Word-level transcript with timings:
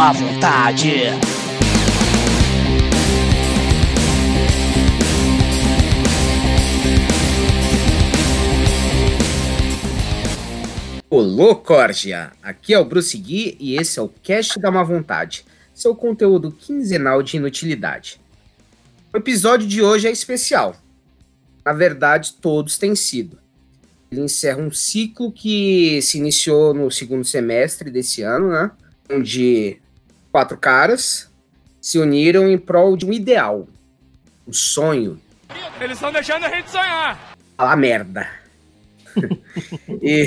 má 0.00 0.12
vontade. 0.12 0.88
Olô, 11.10 11.54
Cordia! 11.54 12.32
Aqui 12.42 12.72
é 12.72 12.78
o 12.78 12.84
Bruce 12.86 13.14
Gui 13.18 13.58
e 13.60 13.76
esse 13.76 13.98
é 13.98 14.02
o 14.02 14.08
Cast 14.08 14.58
da 14.58 14.70
Má 14.70 14.82
Vontade, 14.82 15.44
seu 15.74 15.94
conteúdo 15.94 16.50
quinzenal 16.50 17.22
de 17.22 17.36
inutilidade. 17.36 18.18
O 19.12 19.18
episódio 19.18 19.68
de 19.68 19.82
hoje 19.82 20.08
é 20.08 20.10
especial. 20.10 20.76
Na 21.62 21.74
verdade, 21.74 22.32
todos 22.40 22.78
têm 22.78 22.94
sido. 22.94 23.38
Ele 24.10 24.22
encerra 24.22 24.62
um 24.62 24.72
ciclo 24.72 25.30
que 25.30 26.00
se 26.00 26.16
iniciou 26.16 26.72
no 26.72 26.90
segundo 26.90 27.22
semestre 27.22 27.90
desse 27.90 28.22
ano, 28.22 28.48
né? 28.48 28.70
Onde 29.10 29.78
quatro 30.30 30.56
caras 30.56 31.30
se 31.80 31.98
uniram 31.98 32.48
em 32.48 32.58
prol 32.58 32.96
de 32.96 33.06
um 33.06 33.12
ideal, 33.12 33.68
um 34.46 34.52
sonho. 34.52 35.20
Eles 35.80 35.96
estão 35.96 36.12
deixando 36.12 36.44
a 36.44 36.48
gente 36.48 36.70
sonhar. 36.70 37.36
Fala 37.56 37.76
merda. 37.76 38.28
e, 40.02 40.26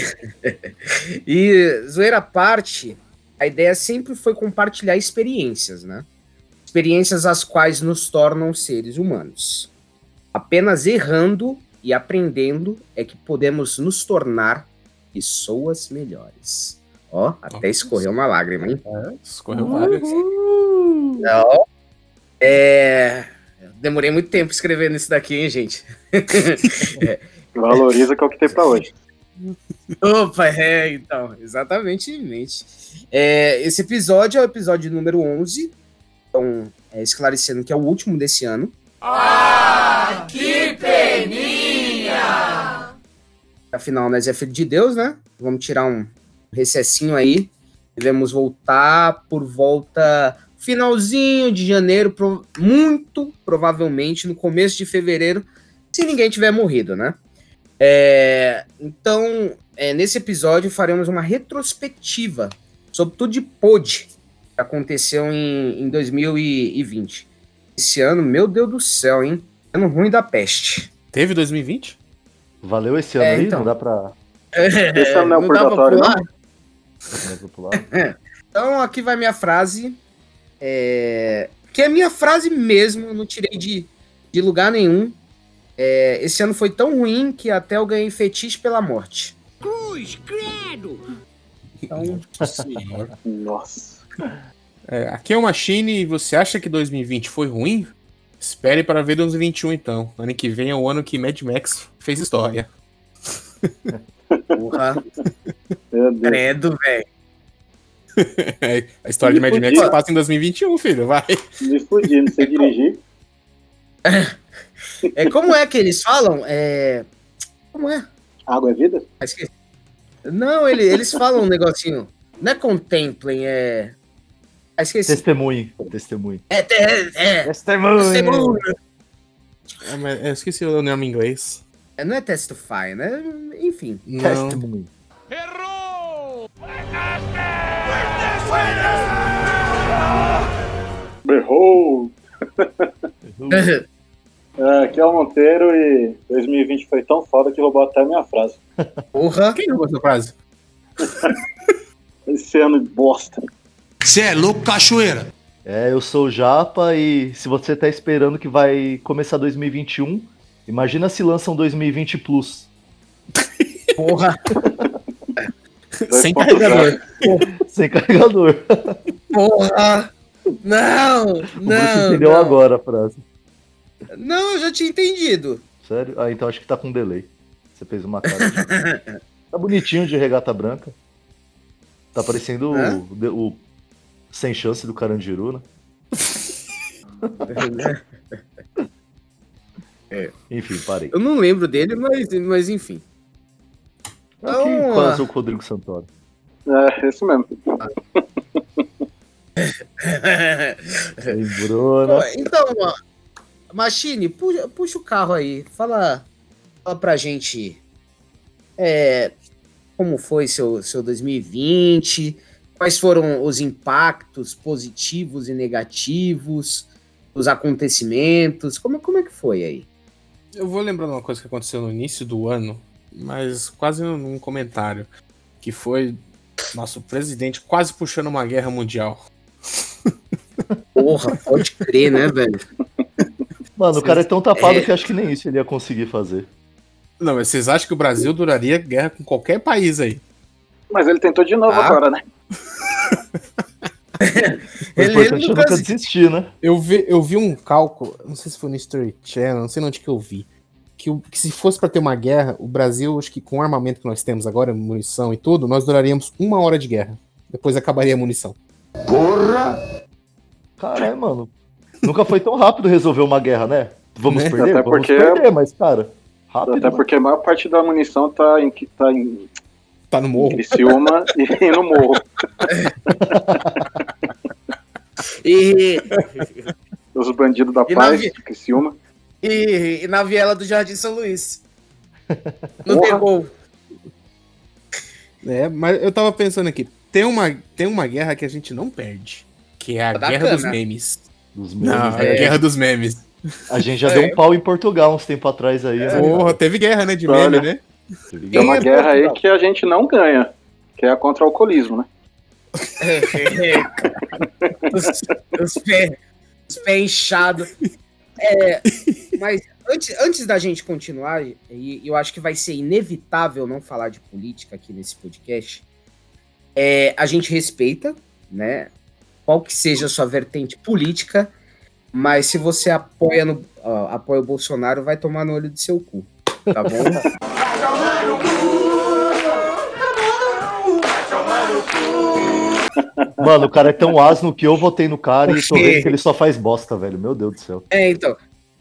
e, 1.26 1.88
zoeira 1.88 2.18
à 2.18 2.22
parte, 2.22 2.98
a 3.40 3.48
ideia 3.48 3.76
sempre 3.76 4.16
foi 4.16 4.34
compartilhar 4.34 4.98
experiências, 4.98 5.84
né? 5.84 6.06
Experiências 6.66 7.26
as 7.26 7.44
quais 7.44 7.82
nos 7.82 8.10
tornam 8.10 8.54
seres 8.54 8.98
humanos. 8.98 9.72
Apenas 10.34 10.88
errando 10.88 11.58
e 11.84 11.94
aprendendo 11.94 12.80
é 12.96 13.04
que 13.04 13.16
podemos 13.16 13.78
nos 13.78 14.04
tornar 14.04 14.68
pessoas 15.14 15.90
melhores. 15.90 16.82
Ó, 17.16 17.36
até 17.44 17.58
Nossa. 17.58 17.68
escorreu 17.68 18.10
uma 18.10 18.26
lágrima, 18.26 18.66
hein? 18.68 18.82
É, 18.84 19.14
escorreu 19.24 19.68
várias. 19.68 20.02
Não. 20.02 21.66
É. 22.42 23.26
Demorei 23.76 24.10
muito 24.10 24.30
tempo 24.30 24.52
escrevendo 24.52 24.96
isso 24.96 25.12
daqui, 25.12 25.36
hein, 25.36 25.48
gente? 25.48 25.86
é. 26.12 27.20
Valoriza 27.54 28.16
que 28.16 28.24
é 28.24 28.26
o 28.26 28.30
que 28.32 28.40
tem 28.40 28.50
pra 28.50 28.66
hoje. 28.66 28.96
Opa, 30.02 30.48
é, 30.48 30.94
então, 30.94 31.36
exatamente. 31.40 32.66
É, 33.12 33.62
esse 33.62 33.82
episódio 33.82 34.40
é 34.40 34.42
o 34.42 34.46
episódio 34.46 34.92
número 34.92 35.22
11. 35.22 35.72
Então, 36.30 36.74
é, 36.92 37.04
esclarecendo 37.04 37.64
que 37.64 37.72
é 37.72 37.76
o 37.76 37.80
último 37.80 38.18
desse 38.18 38.44
ano. 38.44 38.74
Ah, 39.00 40.26
que 40.28 40.74
peninha! 40.78 42.16
Afinal, 43.72 44.10
nós 44.10 44.28
é 44.28 44.34
filho 44.34 44.52
de 44.52 44.66
Deus, 44.66 44.96
né? 44.96 45.16
Vamos 45.40 45.64
tirar 45.64 45.86
um 45.86 46.08
recessinho 46.54 47.16
aí. 47.16 47.50
Devemos 47.96 48.32
voltar 48.32 49.24
por 49.30 49.44
volta 49.46 50.38
finalzinho 50.58 51.52
de 51.52 51.66
janeiro, 51.66 52.10
pro, 52.12 52.46
muito 52.58 53.34
provavelmente 53.46 54.28
no 54.28 54.34
começo 54.34 54.78
de 54.78 54.86
fevereiro, 54.86 55.46
se 55.92 56.06
ninguém 56.06 56.30
tiver 56.30 56.52
morrido, 56.52 56.96
né? 56.96 57.14
É, 57.78 58.64
então, 58.80 59.52
é, 59.76 59.94
nesse 59.94 60.18
episódio 60.18 60.72
faremos 60.72 61.10
uma 61.10 61.22
retrospectiva 61.22 62.50
sobre 62.94 63.18
tudo 63.18 63.34
de 63.34 63.42
pod 63.42 64.08
que 64.56 64.62
aconteceu 64.62 65.32
em, 65.32 65.82
em 65.82 65.90
2020. 65.90 67.28
Esse 67.78 68.00
ano, 68.02 68.22
meu 68.24 68.48
Deus 68.48 68.70
do 68.70 68.80
céu, 68.80 69.22
hein? 69.24 69.44
Ano 69.74 69.88
ruim 69.90 70.10
da 70.10 70.24
peste. 70.24 70.94
Teve 71.12 71.34
2020? 71.34 71.98
Valeu 72.62 72.98
esse 72.98 73.18
ano 73.18 73.26
É, 73.26 73.36
aí? 73.36 73.46
então. 73.46 73.60
Não 73.60 73.66
dá 73.66 73.76
pra. 73.76 74.12
Esse 74.56 75.14
ano 75.16 75.34
é 75.34 75.38
o 75.38 75.42
purgatório, 75.46 75.98
não? 75.98 76.14
Então, 78.50 78.80
aqui 78.82 79.02
vai 79.02 79.16
minha 79.16 79.34
frase. 79.34 79.96
é, 80.62 81.50
que 81.74 81.82
é 81.82 81.90
minha 81.90 82.12
frase 82.12 82.52
mesmo, 82.52 83.08
eu 83.08 83.14
não 83.16 83.26
tirei 83.26 83.58
de, 83.58 83.84
de 84.32 84.42
lugar 84.42 84.72
nenhum. 84.72 85.12
É, 85.76 86.20
esse 86.22 86.44
ano 86.44 86.54
foi 86.54 86.70
tão 86.70 87.00
ruim 87.00 87.32
que 87.32 87.50
até 87.50 87.78
eu 87.78 87.86
ganhei 87.86 88.12
fetiche 88.12 88.60
pela 88.60 88.80
morte. 88.80 89.36
Cruz, 89.60 90.20
credo. 90.24 91.18
Então. 91.82 92.22
Nossa. 93.26 94.04
É, 94.88 95.08
aqui 95.10 95.34
é 95.34 95.38
o 95.38 95.42
Machine 95.42 96.02
e 96.02 96.06
você 96.06 96.36
acha 96.36 96.60
que 96.60 96.70
2020 96.70 97.30
foi 97.30 97.48
ruim? 97.48 97.88
Espere 98.40 98.84
para 98.84 99.02
ver 99.02 99.16
2021 99.16 99.74
então. 99.74 100.14
Ano 100.18 100.36
que 100.36 100.50
vem 100.50 100.70
é 100.70 100.76
o 100.76 100.88
ano 100.88 101.04
que 101.04 101.18
Mad 101.18 101.42
Max 101.42 101.88
fez 101.98 102.20
história. 102.20 102.70
porra, 104.48 105.02
Meu 105.92 106.12
Deus. 106.12 106.22
credo, 106.22 106.78
velho. 106.84 107.06
É, 108.62 108.86
a 109.04 109.10
história 109.10 109.34
de 109.34 109.40
Mad 109.40 109.54
Max 109.60 109.90
passa 109.90 110.12
em 110.12 110.14
2021, 110.14 110.78
filho, 110.78 111.08
vai. 111.08 111.24
Me 111.60 111.80
fudi, 111.80 112.22
não 112.22 112.32
sei 112.32 112.46
dirigir. 112.46 113.00
É, 115.16 115.30
como 115.30 115.54
é 115.54 115.66
que 115.68 115.78
eles 115.78 116.02
falam? 116.02 116.44
É, 116.46 117.04
como 117.74 117.90
é? 117.90 118.06
Água 118.46 118.72
é 118.72 118.74
vida? 118.74 119.04
Ah. 119.20 119.26
Não, 120.32 120.68
ele- 120.70 120.84
eles 120.84 121.12
falam 121.12 121.44
um 121.44 121.46
negocinho. 121.46 122.08
Não 122.42 122.52
é 122.52 122.56
contemplem, 122.56 123.46
é. 123.46 123.94
Ah, 124.78 124.84
esqueci. 124.84 125.12
Testemunhe. 125.14 125.74
Testemunhe. 125.92 126.42
É, 126.50 126.60
é, 126.60 127.12
é. 127.16 127.44
Testemunhe! 127.44 128.14
Testemunho. 128.14 128.58
É, 129.92 129.96
mas 129.98 130.26
eu 130.26 130.34
esqueci 130.34 130.66
o 130.66 130.82
nome 130.82 131.06
em 131.06 131.10
inglês. 131.10 131.64
É, 131.98 132.06
Não 132.06 132.16
é 132.16 132.22
testify, 132.22 132.96
né? 132.96 133.24
Enfim. 133.60 134.00
Não. 134.06 134.50
Testemunhe. 134.50 134.86
Errou! 135.34 136.48
Berrou! 141.26 142.12
É, 144.56 144.84
aqui 144.84 145.00
é 145.00 145.06
o 145.06 145.12
Monteiro 145.12 145.76
e 145.76 146.16
2020 146.30 146.88
foi 146.88 147.02
tão 147.02 147.26
foda 147.26 147.52
que 147.52 147.60
roubou 147.60 147.82
até 147.82 148.02
a 148.02 148.06
minha 148.06 148.24
frase. 148.24 148.54
Porra. 149.12 149.52
Quem 149.52 149.68
roubou 149.68 149.88
essa 149.88 150.00
frase? 150.00 150.34
Esse 152.28 152.60
ano 152.60 152.80
de 152.80 152.88
bosta. 152.88 153.42
Cê 154.04 154.22
é 154.22 154.36
louco, 154.36 154.62
cachoeira. 154.62 155.34
É, 155.66 155.92
eu 155.92 156.00
sou 156.00 156.26
o 156.26 156.32
Japa 156.32 156.94
e 156.94 157.34
se 157.34 157.48
você 157.48 157.76
tá 157.76 157.90
esperando 157.90 158.38
que 158.38 158.48
vai 158.48 159.02
começar 159.04 159.38
2021, 159.38 160.22
imagina 160.68 161.10
se 161.10 161.24
lançam 161.24 161.56
2020 161.56 162.20
Plus. 162.20 162.70
Porra. 163.96 164.36
Sem 166.12 166.34
2.0. 166.34 166.36
carregador. 166.36 167.00
Sem 167.68 167.90
carregador. 167.90 168.56
Porra. 169.32 170.14
Não. 170.64 171.34
O 171.34 171.44
Não. 171.62 172.08
entendeu 172.10 172.32
não. 172.32 172.40
agora 172.40 172.76
a 172.76 172.80
frase. 172.80 173.16
Não, 174.18 174.54
eu 174.54 174.60
já 174.60 174.72
tinha 174.72 174.90
entendido. 174.90 175.62
Sério? 175.88 176.20
Ah, 176.20 176.32
então 176.32 176.48
acho 176.48 176.60
que 176.60 176.68
tá 176.68 176.76
com 176.78 176.92
delay. 176.92 177.26
Você 177.76 177.86
fez 177.86 178.04
uma 178.06 178.22
cara. 178.22 178.38
de- 178.50 179.22
Tá 179.52 179.58
bonitinho 179.58 180.08
de 180.08 180.18
regata 180.18 180.52
branca. 180.52 180.92
Tá 182.14 182.24
parecendo 182.24 182.72
o, 182.72 183.16
de- 183.16 183.28
o 183.28 183.56
sem 184.32 184.54
chance 184.54 184.86
do 184.88 184.94
Carandiru, 184.94 185.54
né? 185.54 185.62
Enfim, 190.52 190.78
parei. 190.86 191.10
Eu 191.12 191.20
não 191.20 191.38
lembro 191.40 191.68
dele, 191.68 191.96
mas, 191.96 192.28
mas 192.42 192.70
enfim. 192.70 193.02
Então, 194.44 194.94
quase 194.94 195.22
o 195.22 195.26
Rodrigo 195.26 195.64
Santoro. 195.64 196.06
É, 196.68 197.08
esse 197.08 197.24
mesmo. 197.24 197.48
Lembrou, 201.24 202.08
Pô, 202.08 202.20
né? 202.20 202.34
então, 202.38 202.66
ó, 202.78 202.94
Machine, 203.74 204.28
puxa, 204.28 204.68
puxa 204.68 204.98
o 204.98 205.04
carro 205.04 205.34
aí. 205.34 205.64
Fala, 205.72 206.26
fala 206.84 206.96
pra 206.98 207.16
gente 207.16 207.82
é, 208.78 209.32
como 209.96 210.18
foi 210.18 210.48
seu, 210.48 210.84
seu 210.84 211.02
2020, 211.02 212.36
quais 212.78 212.98
foram 212.98 213.44
os 213.44 213.62
impactos 213.62 214.54
positivos 214.54 215.48
e 215.48 215.54
negativos, 215.54 216.88
os 217.34 217.48
acontecimentos, 217.48 218.78
como, 218.78 219.00
como 219.00 219.20
é 219.20 219.24
que 219.24 219.32
foi 219.32 219.64
aí? 219.64 219.86
Eu 220.54 220.68
vou 220.68 220.82
lembrar 220.82 221.06
de 221.08 221.14
uma 221.14 221.22
coisa 221.22 221.40
que 221.42 221.48
aconteceu 221.48 221.82
no 221.82 221.90
início 221.90 222.26
do 222.26 222.50
ano, 222.50 222.80
mas 223.16 223.70
quase 223.70 224.04
num 224.04 224.38
comentário. 224.40 225.06
Que 225.62 225.72
foi 225.72 226.16
nosso 226.76 227.02
presidente 227.02 227.62
quase 227.62 227.94
puxando 227.94 228.28
uma 228.28 228.46
guerra 228.46 228.70
mundial. 228.70 229.26
Porra, 230.94 231.36
pode 231.38 231.72
crer, 231.72 232.12
né, 232.12 232.28
velho? 232.28 232.60
Mano, 233.78 234.00
o 234.00 234.02
cara 234.02 234.22
é 234.22 234.24
tão 234.24 234.42
tapado 234.42 234.78
É. 234.80 234.82
que 234.82 234.92
acho 234.92 235.06
que 235.06 235.14
nem 235.14 235.32
isso 235.32 235.48
ele 235.48 235.58
ia 235.58 235.66
conseguir 235.66 236.06
fazer. 236.08 236.46
Não, 237.20 237.36
mas 237.36 237.48
vocês 237.48 237.68
acham 237.70 237.88
que 237.88 237.94
o 237.94 237.98
Brasil 237.98 238.34
duraria 238.34 238.78
guerra 238.78 239.10
com 239.10 239.24
qualquer 239.24 239.60
país 239.60 240.00
aí? 240.00 240.20
Mas 240.92 241.08
ele 241.08 241.20
tentou 241.20 241.44
de 241.44 241.56
novo 241.56 241.80
Ah. 241.80 241.86
agora, 241.88 242.10
né? 242.10 242.22
O 244.96 245.02
Ele- 245.02 245.12
importante 245.12 245.34
ele 245.34 245.46
é 245.46 245.48
nunca 245.48 245.66
desistir, 245.66 246.30
né? 246.30 246.48
Eu 246.62 246.80
vi, 246.80 247.04
eu 247.08 247.22
vi 247.22 247.36
um 247.38 247.56
cálculo, 247.56 248.16
não 248.26 248.36
sei 248.36 248.52
se 248.52 248.58
foi 248.60 248.70
no 248.70 248.76
History 248.76 249.16
Channel, 249.24 249.60
não 249.62 249.68
sei 249.70 249.84
onde 249.84 250.00
que 250.00 250.08
eu 250.08 250.20
vi. 250.20 250.46
Que, 250.98 251.10
o- 251.10 251.20
que 251.30 251.38
se 251.38 251.52
fosse 251.52 251.80
pra 251.80 251.90
ter 251.90 252.00
uma 252.00 252.16
guerra, 252.16 252.56
o 252.60 252.68
Brasil, 252.68 253.18
acho 253.20 253.32
que 253.32 253.42
com 253.42 253.58
o 253.58 253.62
armamento 253.62 254.00
que 254.00 254.08
nós 254.08 254.24
temos 254.24 254.46
agora, 254.48 254.74
munição 254.74 255.34
e 255.34 255.38
tudo, 255.38 255.68
nós 255.68 255.86
duraríamos 255.86 256.32
uma 256.40 256.60
hora 256.62 256.78
de 256.80 256.88
guerra. 256.88 257.18
Depois 257.50 257.76
acabaria 257.76 258.14
a 258.14 258.18
munição. 258.18 258.56
Caralho, 260.78 261.18
mano. 261.18 261.50
Nunca 262.02 262.26
foi 262.26 262.40
tão 262.40 262.56
rápido 262.56 262.88
resolver 262.88 263.22
uma 263.22 263.40
guerra, 263.40 263.68
né? 263.68 263.90
Vamos 264.16 264.44
Né? 264.44 264.50
perder? 264.50 264.72
Até 264.78 264.82
Vamos 264.84 264.98
porque- 265.08 265.16
perder, 265.18 265.52
mas, 265.52 265.72
cara, 265.74 266.10
rápido. 266.48 266.76
Até 266.78 266.86
mano. 266.86 266.96
porque 266.96 267.16
a 267.16 267.20
maior 267.20 267.38
parte 267.38 267.68
da 267.70 267.82
munição 267.82 268.30
tá 268.30 268.62
em, 268.62 268.70
tá 268.98 269.12
em 269.12 269.48
Tá 270.10 270.22
no 270.22 270.30
morro. 270.30 270.50
Criciúma 270.52 271.26
e 271.60 271.72
no 271.72 271.84
morro. 271.84 272.14
E, 275.44 276.00
Os 277.16 277.32
bandidos 277.32 277.74
da 277.74 277.86
E 277.90 277.94
na 277.96 278.02
paz 278.02 278.22
de 278.22 278.30
Criciúma. 278.32 278.96
E, 279.44 280.02
e 280.04 280.08
na 280.08 280.24
viela 280.24 280.56
do 280.56 280.66
Jardim 280.66 280.96
São 280.96 281.14
Luís. 281.16 281.62
No 282.86 282.96
Porra. 282.98 283.12
Degol. 283.14 283.46
É, 285.46 285.68
mas 285.70 286.02
eu 286.02 286.12
tava 286.12 286.32
pensando 286.32 286.68
aqui, 286.68 286.88
tem 287.12 287.24
uma, 287.26 287.54
tem 287.76 287.86
uma 287.86 288.08
guerra 288.08 288.34
que 288.36 288.46
a 288.46 288.50
gente 288.50 288.74
não 288.74 288.90
perde, 288.90 289.46
que 289.78 289.98
é 289.98 290.04
a 290.06 290.14
Da 290.14 290.30
guerra 290.30 290.52
dos 290.52 290.62
cana. 290.62 290.72
memes. 290.72 291.20
Dos 291.54 291.74
Não, 291.76 291.82
memes, 291.92 292.16
a 292.16 292.24
né? 292.24 292.34
guerra 292.36 292.58
dos 292.58 292.76
memes. 292.78 293.18
A 293.70 293.80
gente 293.80 294.00
já 294.00 294.10
É. 294.10 294.14
deu 294.14 294.24
um 294.24 294.36
pau 294.36 294.54
em 294.56 294.60
Portugal 294.60 295.14
uns 295.14 295.26
tempos 295.26 295.52
atrás 295.52 295.86
aí, 295.86 296.00
né? 296.00 296.18
Porra, 296.20 296.54
teve 296.54 296.78
guerra, 296.80 297.06
né, 297.06 297.16
de 297.16 297.28
Olha. 297.28 297.50
meme, 297.62 297.74
né? 297.74 297.80
É 298.54 298.60
uma 298.62 298.78
É, 298.78 298.80
guerra 298.80 299.12
aí 299.12 299.30
que 299.34 299.46
a 299.48 299.58
gente 299.58 299.86
não 299.86 300.08
ganha. 300.08 300.50
Que 300.98 301.06
é 301.06 301.10
a 301.12 301.16
contra 301.18 301.44
o 301.44 301.48
alcoolismo, 301.48 301.98
né? 301.98 302.06
os, 304.94 305.06
os 305.62 305.74
pés 305.84 306.12
pé 306.86 307.00
inchados. 307.00 307.70
É, 308.44 308.82
mas 309.40 309.62
antes, 309.90 310.20
antes 310.20 310.46
da 310.46 310.60
gente 310.60 310.84
continuar, 310.84 311.42
e 311.70 312.02
eu 312.04 312.16
acho 312.16 312.34
que 312.34 312.40
vai 312.40 312.56
ser 312.56 312.74
inevitável 312.74 313.66
não 313.66 313.82
falar 313.82 314.10
de 314.10 314.20
política 314.20 314.76
aqui 314.76 314.92
nesse 314.92 315.16
podcast. 315.16 315.84
É, 316.76 317.14
a 317.16 317.26
gente 317.26 317.52
respeita, 317.52 318.14
né? 318.52 318.90
Qual 319.46 319.62
que 319.62 319.74
seja 319.74 320.08
a 320.08 320.10
sua 320.10 320.26
vertente 320.26 320.78
política, 320.78 321.50
mas 322.12 322.48
se 322.48 322.58
você 322.58 322.90
apoia, 322.90 323.46
no, 323.46 323.64
ó, 323.82 324.08
apoia 324.08 324.42
o 324.42 324.46
Bolsonaro, 324.46 325.04
vai 325.04 325.18
tomar 325.18 325.46
no 325.46 325.54
olho 325.54 325.70
do 325.70 325.80
seu 325.80 326.00
cu. 326.00 326.26
Tá 326.66 326.84
bom? 326.84 327.04
Mano, 333.38 333.66
o 333.66 333.70
cara 333.70 333.90
é 333.90 333.94
tão 333.94 334.20
asno 334.20 334.54
que 334.54 334.66
eu 334.68 334.78
votei 334.78 335.08
no 335.08 335.18
cara 335.18 335.52
e 335.58 335.62
tô 335.68 335.76
vendo 335.76 336.02
que 336.02 336.08
ele 336.08 336.18
só 336.18 336.34
faz 336.34 336.58
bosta, 336.58 336.96
velho. 336.98 337.18
Meu 337.20 337.34
Deus 337.36 337.54
do 337.56 337.60
céu. 337.60 337.84
É, 337.90 338.10
então. 338.10 338.36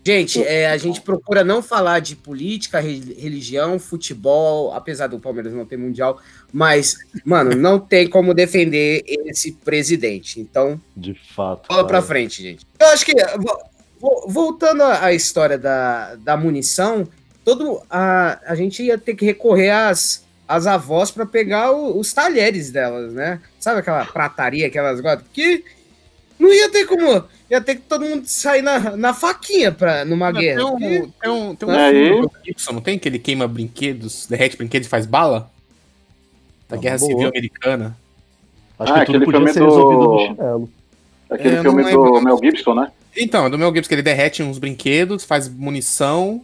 Gente, 0.05 0.43
é, 0.43 0.69
a 0.69 0.77
gente 0.77 1.01
procura 1.01 1.45
não 1.45 1.63
falar 1.63 2.01
de 2.01 2.17
política, 2.17 2.81
re- 2.81 3.15
religião, 3.17 3.79
futebol, 3.79 4.73
apesar 4.75 5.07
do 5.07 5.21
Palmeiras 5.21 5.53
não 5.53 5.65
ter 5.65 5.77
mundial, 5.77 6.21
mas, 6.53 6.97
mano, 7.25 7.55
não 7.55 7.79
tem 7.79 8.09
como 8.11 8.35
defender 8.35 9.05
esse 9.07 9.53
presidente. 9.53 10.41
Então, 10.41 10.81
De 10.97 11.15
fato. 11.15 11.69
bola 11.69 11.87
pra 11.87 12.03
frente, 12.03 12.43
gente. 12.43 12.67
Eu 12.81 12.89
acho 12.89 13.07
que, 13.07 13.15
vo- 13.15 13.63
vo- 14.01 14.25
voltando 14.27 14.83
à 14.83 15.05
à 15.05 15.13
história 15.13 15.57
da, 15.57 16.17
da 16.17 16.37
munição, 16.37 17.07
todo 17.45 17.81
a, 17.89 18.41
a 18.45 18.57
gente 18.57 18.83
ia 18.83 18.99
ter 18.99 19.15
que 19.15 19.25
recorrer 19.25 19.71
às, 19.71 20.25
às 20.57 20.67
avós 20.67 21.11
pra 21.11 21.25
pegar 21.27 21.73
o- 21.73 21.99
os 21.99 22.13
talheres 22.13 22.71
delas, 22.71 23.13
né? 23.13 23.41
Sabe 23.59 23.81
aquela 23.81 24.05
prataria 24.05 24.69
que 24.71 24.79
elas 24.79 25.01
gostam? 25.01 25.25
Que 25.33 25.65
não 26.39 26.53
ia 26.53 26.69
ter 26.71 26.87
como. 26.87 27.25
Ia 27.51 27.61
ter 27.61 27.75
que 27.77 27.83
todo 27.83 28.05
mundo 28.05 28.27
sair 28.27 28.63
na, 28.63 28.97
na 28.97 29.13
faquinha 29.15 29.71
pra, 29.73 30.05
numa 30.05 30.33
guerra. 30.33 30.57
Tem 30.57 30.65
um, 30.67 30.71
porque- 30.71 31.09
tem 31.21 31.31
um, 31.31 31.55
tem 31.55 31.69
um 31.69 31.73
Aí. 31.73 32.07
filme 32.09 32.23
do 32.23 32.33
Gibson, 32.45 32.73
não 32.73 32.81
tem? 32.81 32.99
Que 32.99 33.09
ele 33.09 33.19
queima 33.19 33.47
brinquedos, 33.47 34.27
derrete 34.27 34.57
brinquedos 34.57 34.87
e 34.87 34.91
faz 34.91 35.05
bala? 35.07 35.51
Da 36.69 36.77
Ah, 36.77 36.79
Guerra 36.81 36.99
boa. 36.99 37.11
Civil 37.11 37.29
Americana. 37.29 37.97
Acho 38.79 38.93
Ah, 38.93 39.01
que 39.01 39.07
tudo 39.07 39.17
aquele 39.19 39.25
podia 39.39 39.53
ser 39.53 39.59
do- 39.61 39.65
resolvido 39.67 40.01
no 40.03 40.19
chinelo. 40.19 40.71
Aquele 41.31 41.57
É, 41.57 41.61
filme 41.63 41.83
não 41.83 42.05
do 42.13 42.21
Mel 42.23 42.39
Gibson, 42.43 42.75
né? 42.75 42.91
Então, 43.17 43.47
é 43.47 43.51
do 43.51 43.59
Mel 43.59 43.73
Gibson, 43.75 43.89
que 43.89 43.95
ele 43.95 44.03
derrete 44.03 44.43
uns 44.43 44.59
brinquedos, 44.59 45.23
faz 45.25 45.49
munição 45.49 46.43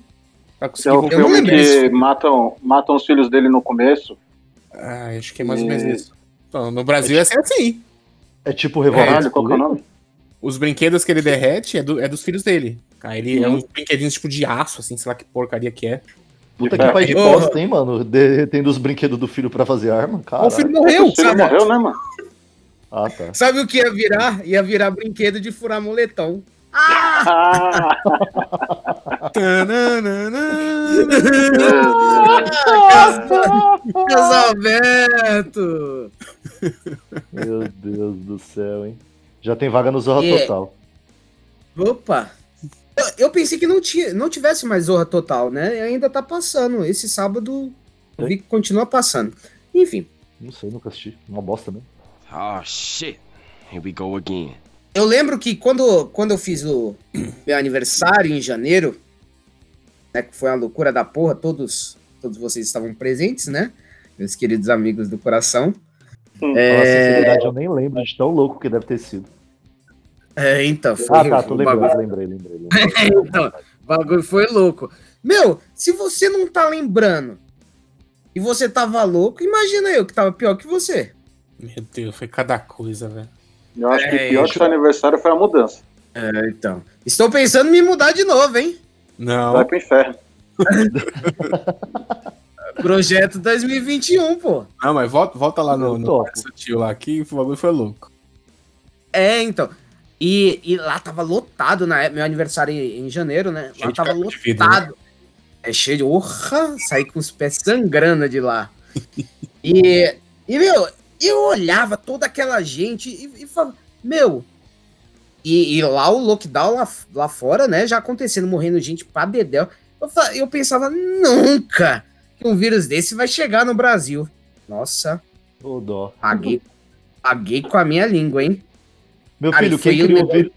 é 0.60 0.92
o 0.92 1.08
filme 1.08 1.42
que 1.42 1.88
matam, 1.90 2.56
matam 2.62 2.96
os 2.96 3.06
filhos 3.06 3.28
dele 3.30 3.48
no 3.48 3.62
começo. 3.62 4.16
Ah, 4.72 5.10
acho 5.16 5.32
que 5.34 5.42
é 5.42 5.44
mais 5.44 5.60
ou 5.62 5.66
menos 5.68 5.82
isso. 5.84 6.12
Então, 6.48 6.70
no 6.70 6.82
Brasil 6.84 7.16
ia 7.16 7.24
ser 7.24 7.38
assim. 7.38 7.80
É 8.44 8.52
tipo 8.52 8.80
Revolver. 8.80 9.06
Caralho, 9.08 9.30
qual 9.30 9.46
que 9.46 9.52
é 9.52 9.54
o 9.54 9.58
nome? 9.58 9.84
Os 10.40 10.56
brinquedos 10.56 11.04
que 11.04 11.12
ele 11.12 11.20
derrete 11.22 11.78
é, 11.78 11.82
do- 11.82 12.00
é 12.00 12.08
dos 12.08 12.22
filhos 12.22 12.42
dele. 12.42 12.78
Aí 13.02 13.18
ele 13.18 13.42
é 13.44 13.48
uns 13.48 13.64
brinquedinhos 13.64 14.14
tipo 14.14 14.28
de 14.28 14.44
aço, 14.44 14.80
assim, 14.80 14.96
sei 14.96 15.10
lá 15.10 15.14
que 15.14 15.24
porcaria 15.24 15.70
que 15.70 15.86
é. 15.86 16.00
Puta 16.56 16.74
É. 16.76 16.78
que 16.78 16.92
pai 16.92 17.04
de 17.04 17.14
bosta, 17.14 17.58
hein, 17.60 17.68
mano? 17.68 18.02
Derretendo 18.02 18.68
os 18.70 18.78
brinquedos 18.78 19.18
do 19.18 19.28
filho 19.28 19.48
pra 19.50 19.64
fazer 19.66 19.90
arma. 19.90 20.18
o 20.18 20.22
Cara. 20.22 20.50
filho 20.50 20.70
morreu, 20.72 21.06
O 21.06 21.14
filho 21.14 21.28
sabe? 21.28 21.42
morreu, 21.42 21.68
né, 21.68 21.78
mano? 21.78 21.96
Ah, 22.90 23.10
tá. 23.10 23.34
Sabe 23.34 23.60
o 23.60 23.66
que 23.66 23.76
ia 23.78 23.92
virar? 23.92 24.44
Ia 24.46 24.62
virar 24.62 24.90
brinquedo 24.90 25.40
de 25.40 25.52
furar 25.52 25.80
moletão. 25.80 26.42
Ah, 26.72 27.96
Casalberto! 34.08 36.12
Meu 37.32 37.68
Deus 37.68 38.16
do 38.18 38.38
céu, 38.38 38.86
hein? 38.86 38.98
Já 39.40 39.56
tem 39.56 39.68
vaga 39.68 39.90
no 39.90 40.00
Zorra 40.00 40.24
É. 40.24 40.38
Total. 40.40 40.74
Opa! 41.76 42.30
Eu, 42.96 43.04
eu 43.18 43.30
pensei 43.30 43.58
que 43.58 43.66
não, 43.66 43.80
tinha, 43.80 44.12
não 44.12 44.28
tivesse 44.28 44.66
mais 44.66 44.84
Zorra 44.84 45.06
Total, 45.06 45.50
né? 45.50 45.76
E 45.76 45.80
ainda 45.80 46.10
tá 46.10 46.22
passando. 46.22 46.84
Esse 46.84 47.08
sábado 47.08 47.72
eu 48.16 48.26
vi 48.26 48.38
que 48.38 48.44
continua 48.44 48.84
passando. 48.84 49.32
Enfim, 49.74 50.06
Não 50.40 50.52
sei, 50.52 50.70
nunca 50.70 50.88
assisti. 50.88 51.16
Uma 51.28 51.42
bosta 51.42 51.70
mesmo. 51.70 51.86
Oh 52.32 52.60
shit. 52.64 53.18
Here 53.70 53.82
we 53.84 53.92
go 53.92 54.16
again. 54.16 54.54
Eu 54.98 55.04
lembro 55.04 55.38
que 55.38 55.54
quando, 55.54 56.06
quando 56.08 56.32
eu 56.32 56.38
fiz 56.38 56.64
o 56.64 56.94
meu 57.46 57.56
aniversário 57.56 58.32
em 58.32 58.40
janeiro, 58.40 58.98
né, 60.12 60.22
que 60.22 60.34
foi 60.36 60.50
uma 60.50 60.56
loucura 60.56 60.92
da 60.92 61.04
porra, 61.04 61.34
todos, 61.34 61.96
todos 62.20 62.36
vocês 62.36 62.66
estavam 62.66 62.94
presentes, 62.94 63.46
né? 63.46 63.72
Meus 64.18 64.34
queridos 64.34 64.68
amigos 64.68 65.08
do 65.08 65.16
coração. 65.18 65.72
Falar 66.38 66.54
sinceridade, 66.86 67.44
eu 67.44 67.52
nem 67.52 67.68
lembro 67.68 68.02
de 68.02 68.16
tão 68.16 68.30
louco 68.30 68.60
que 68.60 68.68
deve 68.68 68.86
ter 68.86 68.98
sido. 68.98 69.24
É, 70.36 70.64
então, 70.64 70.96
foi, 70.96 71.18
Ah, 71.18 71.24
tá, 71.28 71.42
tô 71.42 71.54
o 71.54 71.56
bagulho- 71.56 71.96
lembrando, 71.98 72.16
lembrei, 72.16 72.26
lembrei. 72.26 72.58
lembrei. 73.08 73.28
Então, 73.28 73.52
o 73.82 73.86
bagulho 73.86 74.22
foi 74.22 74.46
louco. 74.46 74.90
Meu, 75.22 75.60
se 75.74 75.90
você 75.92 76.28
não 76.28 76.46
tá 76.46 76.68
lembrando 76.68 77.38
e 78.34 78.38
você 78.40 78.68
tava 78.68 79.02
louco, 79.02 79.42
imagina 79.42 79.88
eu 79.90 80.06
que 80.06 80.12
tava 80.14 80.30
pior 80.30 80.54
que 80.56 80.66
você. 80.66 81.12
Meu 81.58 81.84
Deus, 81.92 82.14
foi 82.14 82.28
cada 82.28 82.56
coisa, 82.58 83.08
velho. 83.08 83.28
Eu 83.78 83.88
acho 83.90 84.08
que 84.08 84.16
É, 84.16 84.28
pior 84.30 84.46
que 84.46 84.54
seu 84.54 84.66
aniversário 84.66 85.18
foi 85.18 85.30
a 85.30 85.34
mudança. 85.34 85.80
É, 86.14 86.48
então. 86.48 86.82
Estou 87.04 87.30
pensando 87.30 87.68
em 87.68 87.72
me 87.72 87.82
mudar 87.82 88.12
de 88.12 88.24
novo, 88.24 88.56
hein? 88.58 88.76
Não. 89.18 89.52
Vai 89.52 89.64
pro 89.64 89.76
inferno. 89.76 90.14
Projeto 92.80 93.38
2021, 93.38 94.36
pô. 94.36 94.64
Não, 94.82 94.94
mas 94.94 95.10
volta, 95.10 95.36
volta 95.36 95.62
lá 95.62 95.76
no, 95.76 95.98
no 95.98 96.24
tio 96.54 96.78
lá, 96.78 96.94
que 96.94 97.22
o 97.22 97.36
bagulho 97.36 97.56
foi 97.56 97.70
louco. 97.70 98.10
É, 99.12 99.42
então. 99.42 99.68
E, 100.20 100.60
e 100.64 100.76
lá 100.76 100.98
tava 100.98 101.22
lotado 101.22 101.86
na 101.86 102.02
época, 102.02 102.16
meu 102.16 102.24
aniversário 102.24 102.72
em, 102.72 103.06
em 103.06 103.10
janeiro, 103.10 103.50
né? 103.50 103.70
Cheio 103.74 103.88
lá 103.88 103.94
tava 103.94 104.08
caco 104.10 104.28
de 104.28 104.36
vidro, 104.36 104.64
lotado. 104.64 104.96
É 105.62 105.72
cheio 105.72 105.96
de. 105.98 106.04
Orra! 106.04 106.76
Saí 106.88 107.04
com 107.04 107.18
os 107.18 107.30
pés 107.30 107.58
sangrando 107.62 108.28
de 108.28 108.40
lá. 108.40 108.70
e, 109.62 110.16
e, 110.46 110.58
meu, 110.58 110.88
eu 111.20 111.44
olhava 111.44 111.96
toda 111.96 112.26
aquela 112.26 112.60
gente 112.62 113.08
e, 113.10 113.42
e 113.44 113.46
falava, 113.46 113.76
meu. 114.02 114.44
E, 115.44 115.76
e 115.78 115.82
lá 115.82 116.10
o 116.10 116.18
lockdown 116.18 116.74
lá, 116.74 116.88
lá 117.14 117.28
fora, 117.28 117.66
né? 117.68 117.86
Já 117.86 117.98
acontecendo, 117.98 118.46
morrendo 118.46 118.78
gente 118.80 119.04
pra 119.04 119.24
dedéu. 119.24 119.68
Eu, 120.00 120.08
fa- 120.08 120.34
eu 120.34 120.46
pensava, 120.46 120.90
nunca 120.90 122.04
que 122.38 122.46
um 122.46 122.54
vírus 122.56 122.86
desse 122.86 123.14
vai 123.14 123.26
chegar 123.26 123.64
no 123.64 123.74
Brasil. 123.74 124.28
Nossa, 124.68 125.22
Ô, 125.62 125.80
dó. 125.80 126.12
paguei, 126.20 126.60
paguei 127.22 127.62
com 127.62 127.76
a 127.78 127.84
minha 127.84 128.06
língua, 128.06 128.44
hein? 128.44 128.62
Meu 129.40 129.52
filho, 129.52 129.78
quem 129.78 130.04
criou 130.04 130.24
o 130.24 130.32
vírus? 130.32 130.52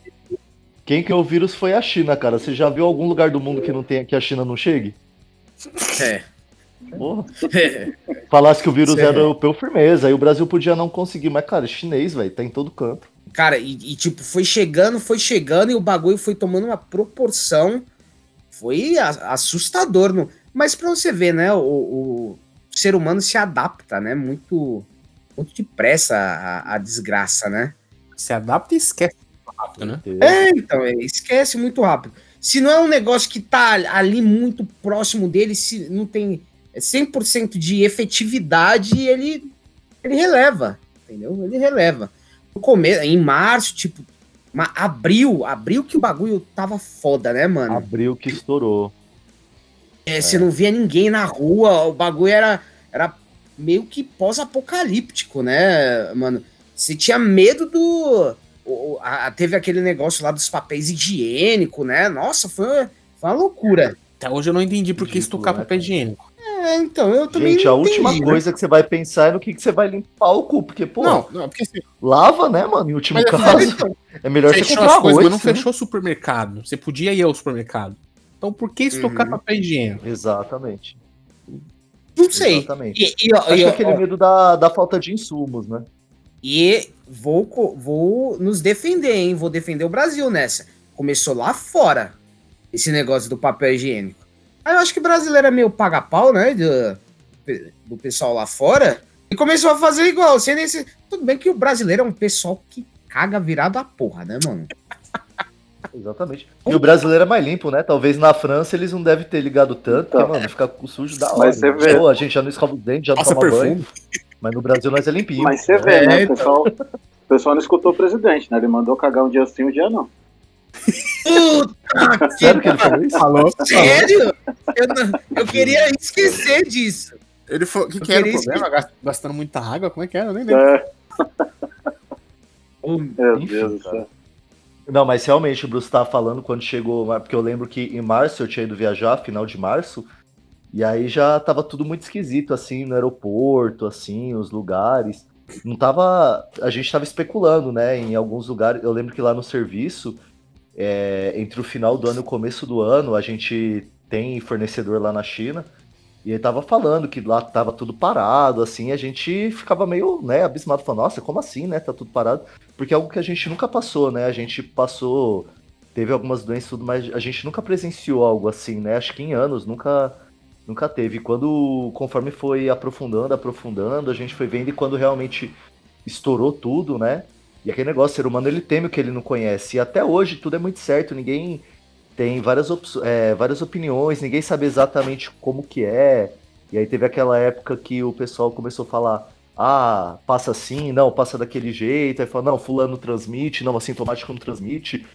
Quem 0.85 1.03
criou 1.03 1.21
o 1.21 1.23
vírus 1.23 1.55
foi 1.55 1.73
a 1.73 1.81
China, 1.81 2.17
cara. 2.17 2.37
Você 2.37 2.53
já 2.53 2.69
viu 2.69 2.85
algum 2.85 3.07
lugar 3.07 3.29
do 3.29 3.39
mundo 3.39 3.61
que 3.61 3.71
não 3.71 3.83
tem 3.83 4.03
que 4.03 4.15
a 4.15 4.19
China 4.19 4.43
não 4.43 4.57
chegue? 4.57 4.93
É. 6.01 6.23
Porra. 6.89 7.25
Falasse 8.29 8.61
que 8.61 8.69
o 8.69 8.71
vírus 8.71 8.95
Sério. 8.95 9.09
era 9.09 9.19
europeu, 9.19 9.53
firmeza. 9.53 10.07
Aí 10.07 10.13
o 10.13 10.17
Brasil 10.17 10.45
podia 10.47 10.75
não 10.75 10.89
conseguir, 10.89 11.29
mas, 11.29 11.45
cara, 11.45 11.67
chinês, 11.67 12.13
velho, 12.13 12.31
tá 12.31 12.43
em 12.43 12.49
todo 12.49 12.71
canto. 12.71 13.07
Cara, 13.33 13.57
e, 13.57 13.73
e, 13.73 13.95
tipo, 13.95 14.23
foi 14.23 14.43
chegando, 14.43 14.99
foi 14.99 15.17
chegando 15.17 15.71
e 15.71 15.75
o 15.75 15.79
bagulho 15.81 16.17
foi 16.17 16.35
tomando 16.35 16.65
uma 16.65 16.77
proporção. 16.77 17.83
Foi 18.49 18.97
a- 18.97 19.09
assustador. 19.33 20.13
No... 20.13 20.29
Mas 20.53 20.75
pra 20.75 20.89
você 20.89 21.11
ver, 21.11 21.33
né? 21.33 21.53
O, 21.53 21.59
o 21.59 22.39
ser 22.75 22.95
humano 22.95 23.21
se 23.21 23.37
adapta, 23.37 23.99
né? 24.01 24.13
Muito, 24.15 24.83
muito 25.37 25.53
depressa 25.55 26.15
à, 26.15 26.75
à 26.75 26.77
desgraça, 26.77 27.49
né? 27.49 27.73
Se 28.17 28.33
adapta 28.33 28.73
e 28.73 28.77
esquece 28.77 29.15
muito 29.15 29.57
rápido, 29.57 29.85
né? 29.85 29.99
É, 30.19 30.49
então, 30.49 30.83
é, 30.83 30.91
esquece 30.95 31.57
muito 31.57 31.81
rápido. 31.81 32.13
Se 32.39 32.59
não 32.59 32.71
é 32.71 32.79
um 32.79 32.87
negócio 32.87 33.29
que 33.29 33.39
tá 33.39 33.73
ali 33.95 34.21
muito 34.21 34.65
próximo 34.81 35.29
dele, 35.29 35.55
se 35.55 35.89
não 35.89 36.05
tem 36.05 36.41
100% 36.79 37.57
de 37.57 37.83
efetividade, 37.83 38.99
ele, 39.07 39.51
ele 40.03 40.15
releva, 40.15 40.79
entendeu? 41.03 41.43
Ele 41.43 41.57
releva. 41.57 42.09
no 42.55 42.61
começo, 42.61 43.01
em 43.01 43.17
março, 43.17 43.75
tipo, 43.75 44.03
ma- 44.53 44.71
abril, 44.75 45.45
abril 45.45 45.83
que 45.83 45.97
o 45.97 45.99
bagulho 45.99 46.39
tava 46.55 46.77
foda, 46.79 47.33
né, 47.33 47.47
mano? 47.47 47.77
Abril 47.77 48.15
que 48.15 48.29
estourou. 48.29 48.91
É, 50.05 50.19
Você 50.19 50.37
não 50.39 50.49
via 50.49 50.71
ninguém 50.71 51.09
na 51.09 51.23
rua, 51.25 51.83
o 51.85 51.93
bagulho 51.93 52.31
era, 52.33 52.61
era 52.91 53.13
meio 53.57 53.83
que 53.85 54.03
pós-apocalíptico, 54.03 55.41
né, 55.43 56.13
mano? 56.13 56.43
Você 56.75 56.95
tinha 56.95 57.19
medo 57.19 57.65
do. 57.69 58.35
o- 58.65 58.97
a- 59.01 59.29
teve 59.31 59.55
aquele 59.55 59.81
negócio 59.81 60.23
lá 60.23 60.31
dos 60.31 60.49
papéis 60.49 60.89
higiênicos, 60.89 61.85
né? 61.85 62.09
Nossa, 62.09 62.49
foi, 62.49 62.87
foi 63.19 63.29
uma 63.29 63.33
loucura. 63.33 63.95
Até 64.17 64.29
hoje 64.29 64.49
eu 64.49 64.53
não 64.53 64.61
entendi 64.61 64.93
por 64.93 65.07
que 65.07 65.17
estocar 65.19 65.53
papel 65.53 65.77
higiênico. 65.77 66.30
É, 66.61 66.77
então, 66.77 67.09
eu 67.13 67.27
também. 67.27 67.53
Gente, 67.53 67.67
a 67.67 67.73
última 67.73 68.09
entendi, 68.09 68.25
né? 68.25 68.31
coisa 68.31 68.53
que 68.53 68.59
você 68.59 68.67
vai 68.67 68.83
pensar 68.83 69.29
é 69.29 69.31
no 69.31 69.39
que, 69.39 69.53
que 69.53 69.61
você 69.61 69.71
vai 69.71 69.87
limpar 69.87 70.29
o 70.31 70.43
cu, 70.43 70.61
porque, 70.63 70.85
pô, 70.85 71.03
Não, 71.03 71.27
não, 71.31 71.49
porque 71.49 71.63
assim, 71.63 71.79
lava, 72.01 72.47
né, 72.49 72.65
mano? 72.67 72.89
Em 72.89 72.93
último 72.93 73.19
Mas, 73.19 73.29
caso, 73.31 73.95
é 74.23 74.29
melhor 74.29 74.53
você 74.53 74.63
comprar 74.63 74.85
as 74.85 74.97
coisas, 74.97 74.97
arroz. 74.97 75.15
mas 75.15 75.25
não 75.25 75.31
né? 75.31 75.39
fechou 75.39 75.71
o 75.71 75.73
supermercado. 75.73 76.65
Você 76.65 76.77
podia 76.77 77.13
ir 77.13 77.21
ao 77.23 77.33
supermercado. 77.33 77.95
Então 78.37 78.53
por 78.53 78.73
que 78.73 78.83
estocar 78.85 79.25
Uhum. 79.25 79.31
papel 79.31 79.55
higiênico? 79.57 80.07
Exatamente. 80.07 80.97
Não 82.17 82.29
sei. 82.29 82.57
Exatamente. 82.59 83.01
E, 83.01 83.03
e, 83.03 83.33
Acho 83.33 83.53
e, 83.53 83.57
que 83.57 83.63
ó, 83.63 83.67
é 83.67 83.69
aquele 83.69 83.93
medo 83.95 84.17
da, 84.17 84.55
da 84.55 84.69
falta 84.69 84.99
de 84.99 85.13
insumos, 85.13 85.67
né? 85.67 85.83
e 86.43 86.89
vou, 87.07 87.47
vou 87.77 88.39
nos 88.39 88.61
defender, 88.61 89.13
hein? 89.15 89.35
Vou 89.35 89.49
defender 89.49 89.83
o 89.83 89.89
Brasil 89.89 90.29
nessa. 90.29 90.65
Começou 90.95 91.35
lá 91.35 91.53
fora 91.53 92.13
esse 92.73 92.91
negócio 92.91 93.29
do 93.29 93.37
papel 93.37 93.73
higiênico. 93.75 94.20
Aí 94.63 94.75
eu 94.75 94.79
acho 94.79 94.93
que 94.93 94.99
brasileiro 94.99 95.47
é 95.47 95.51
meio 95.51 95.69
paga-pau, 95.69 96.31
né? 96.31 96.53
Do, 96.53 96.97
do 97.85 97.97
pessoal 97.97 98.33
lá 98.33 98.45
fora. 98.45 99.01
E 99.29 99.35
começou 99.35 99.71
a 99.71 99.77
fazer 99.77 100.03
igual. 100.03 100.39
Sem 100.39 100.55
nem 100.55 100.67
se- 100.67 100.85
Tudo 101.09 101.23
bem 101.25 101.37
que 101.37 101.49
o 101.49 101.53
brasileiro 101.53 102.01
é 102.01 102.05
um 102.05 102.11
pessoal 102.11 102.61
que 102.69 102.85
caga 103.09 103.39
virado 103.39 103.77
a 103.77 103.83
porra, 103.83 104.23
né, 104.25 104.37
mano? 104.45 104.67
Exatamente. 105.93 106.47
E 106.65 106.75
o 106.75 106.79
brasileiro 106.79 107.23
é 107.23 107.27
mais 107.27 107.43
limpo, 107.43 107.69
né? 107.71 107.83
Talvez 107.83 108.17
na 108.17 108.33
França 108.33 108.75
eles 108.75 108.93
não 108.93 109.01
devem 109.03 109.25
ter 109.25 109.41
ligado 109.41 109.75
tanto, 109.75 110.09
Então. 110.15 110.27
mano, 110.29 110.47
fica 110.47 110.67
com 110.67 110.85
o 110.85 110.87
sujo 110.87 111.19
da 111.19 111.27
hora. 111.29 111.39
Mas 111.39 111.57
você 111.57 111.71
né? 111.71 111.77
vê. 111.77 111.97
Pô, 111.97 112.07
a 112.07 112.13
gente 112.13 112.33
já 112.33 112.41
não 112.41 112.49
escova 112.49 112.73
os 112.75 112.79
dentes, 112.81 113.07
já 113.07 113.13
não 113.13 113.17
Passa 113.23 113.35
toma 113.35 113.41
perfume. 113.49 113.69
banho. 113.75 113.87
Mas 114.39 114.53
no 114.55 114.61
Brasil 114.61 114.89
nós 114.91 115.07
é 115.07 115.11
limpinho. 115.11 115.43
Mas 115.43 115.61
você 115.61 115.77
vê, 115.79 115.91
É, 115.95 116.07
né? 116.07 116.17
O 116.17 116.21
então. 116.21 116.35
pessoal, 116.35 116.67
o 116.67 117.27
pessoal 117.27 117.55
não 117.55 117.61
escutou 117.61 117.91
o 117.91 117.95
presidente, 117.95 118.49
né? 118.51 118.57
Ele 118.57 118.67
mandou 118.67 118.95
cagar 118.95 119.23
um 119.25 119.29
dia 119.29 119.45
sim, 119.45 119.63
um 119.65 119.71
dia 119.71 119.89
não. 119.89 120.07
Puta 120.71 122.27
que 122.27 122.31
Sério 122.39 122.61
que 122.61 122.69
ele 122.69 122.77
falou 122.77 123.03
isso? 123.03 123.17
Falou? 123.19 123.51
Sério? 123.65 124.33
Eu, 124.75 124.87
não- 124.87 125.19
eu 125.35 125.45
queria 125.45 125.89
esquecer 125.99 126.63
disso. 126.67 127.15
Ele 127.47 127.65
falou 127.65 127.89
que, 127.89 127.99
que 127.99 128.13
era 128.13 128.25
o 128.25 128.31
problema? 128.31 128.69
Gast- 128.69 128.91
Gastando 129.03 129.33
muita 129.33 129.59
água? 129.59 129.89
Como 129.89 130.03
é 130.03 130.07
que 130.07 130.17
era? 130.17 130.29
Eu 130.29 130.33
nem 130.33 130.43
lembro. 130.45 130.63
É, 130.63 130.91
Ô, 132.81 132.97
meu 132.97 133.37
Enfim, 133.37 133.45
Deus 133.53 133.83
cara. 133.83 134.07
Não, 134.87 135.05
mas 135.05 135.23
realmente 135.25 135.65
o 135.65 135.67
Bruce 135.67 135.89
tava 135.89 136.09
falando 136.09 136.41
quando 136.41 136.63
chegou, 136.63 137.05
porque 137.19 137.35
eu 137.35 137.41
lembro 137.41 137.67
que 137.67 137.81
em 137.95 138.01
março 138.01 138.41
eu 138.41 138.47
tinha 138.47 138.63
ido 138.65 138.75
viajar, 138.75 139.17
final 139.17 139.45
de 139.45 139.57
março, 139.57 140.05
e 140.73 140.83
aí 140.83 141.07
já 141.07 141.39
tava 141.39 141.61
tudo 141.63 141.85
muito 141.85 142.01
esquisito, 142.01 142.53
assim, 142.53 142.85
no 142.85 142.95
aeroporto, 142.95 143.85
assim, 143.85 144.33
os 144.33 144.49
lugares. 144.51 145.25
Não 145.65 145.75
tava. 145.75 146.47
A 146.61 146.69
gente 146.69 146.89
tava 146.91 147.03
especulando, 147.03 147.71
né? 147.73 147.97
Em 147.97 148.15
alguns 148.15 148.47
lugares. 148.47 148.81
Eu 148.81 148.91
lembro 148.93 149.13
que 149.13 149.21
lá 149.21 149.33
no 149.33 149.43
serviço, 149.43 150.17
é, 150.75 151.33
entre 151.35 151.59
o 151.59 151.63
final 151.63 151.97
do 151.97 152.09
ano 152.09 152.19
e 152.19 152.21
o 152.21 152.25
começo 152.25 152.65
do 152.65 152.81
ano, 152.81 153.15
a 153.15 153.21
gente 153.21 153.85
tem 154.09 154.39
fornecedor 154.39 155.01
lá 155.01 155.11
na 155.11 155.23
China. 155.23 155.65
E 156.23 156.29
ele 156.31 156.39
tava 156.39 156.61
falando 156.61 157.07
que 157.07 157.19
lá 157.19 157.41
tava 157.41 157.71
tudo 157.71 157.93
parado, 157.93 158.61
assim, 158.61 158.91
a 158.91 158.97
gente 158.97 159.49
ficava 159.51 159.87
meio, 159.87 160.21
né, 160.21 160.43
abismado, 160.43 160.83
falando, 160.83 161.01
nossa, 161.01 161.19
como 161.19 161.39
assim, 161.39 161.65
né, 161.65 161.79
tá 161.79 161.91
tudo 161.91 162.11
parado? 162.11 162.43
Porque 162.77 162.93
é 162.93 162.95
algo 162.95 163.09
que 163.09 163.17
a 163.17 163.23
gente 163.23 163.49
nunca 163.49 163.67
passou, 163.67 164.11
né, 164.11 164.25
a 164.25 164.31
gente 164.31 164.61
passou, 164.61 165.47
teve 165.95 166.13
algumas 166.13 166.43
doenças, 166.43 166.69
tudo, 166.69 166.85
mas 166.85 167.11
a 167.11 167.17
gente 167.17 167.43
nunca 167.43 167.59
presenciou 167.59 168.23
algo 168.23 168.47
assim, 168.47 168.79
né, 168.79 168.97
acho 168.97 169.15
que 169.15 169.23
em 169.23 169.33
anos 169.33 169.65
nunca, 169.65 170.13
nunca 170.67 170.87
teve. 170.87 171.19
Quando, 171.19 171.91
conforme 171.95 172.29
foi 172.29 172.69
aprofundando, 172.69 173.33
aprofundando, 173.33 174.11
a 174.11 174.13
gente 174.13 174.35
foi 174.35 174.45
vendo 174.45 174.69
e 174.69 174.73
quando 174.73 174.95
realmente 174.95 175.51
estourou 176.05 176.51
tudo, 176.51 176.99
né, 176.99 177.23
e 177.65 177.71
aquele 177.71 177.89
negócio, 177.89 178.13
o 178.13 178.15
ser 178.15 178.27
humano, 178.27 178.47
ele 178.47 178.61
teme 178.61 178.87
o 178.87 178.89
que 178.89 178.99
ele 178.99 179.11
não 179.11 179.21
conhece, 179.21 179.77
e 179.77 179.79
até 179.79 180.03
hoje 180.03 180.37
tudo 180.37 180.55
é 180.55 180.59
muito 180.59 180.79
certo, 180.79 181.13
ninguém 181.13 181.61
tem 182.15 182.41
várias, 182.41 182.69
é, 183.03 183.33
várias 183.35 183.61
opiniões, 183.61 184.21
ninguém 184.21 184.41
sabe 184.41 184.65
exatamente 184.65 185.31
como 185.41 185.63
que 185.63 185.83
é. 185.83 186.33
E 186.71 186.77
aí 186.77 186.85
teve 186.85 187.05
aquela 187.05 187.37
época 187.37 187.75
que 187.75 188.03
o 188.03 188.13
pessoal 188.13 188.51
começou 188.51 188.85
a 188.85 188.87
falar, 188.87 189.31
ah, 189.57 190.17
passa 190.25 190.51
assim, 190.51 190.91
não, 190.91 191.11
passa 191.11 191.37
daquele 191.37 191.71
jeito, 191.71 192.21
aí 192.21 192.27
fala, 192.27 192.45
não, 192.45 192.57
fulano 192.57 192.97
transmite, 192.97 193.63
não, 193.63 193.75
assintomático 193.75 194.31
não 194.31 194.39
transmite. 194.39 195.05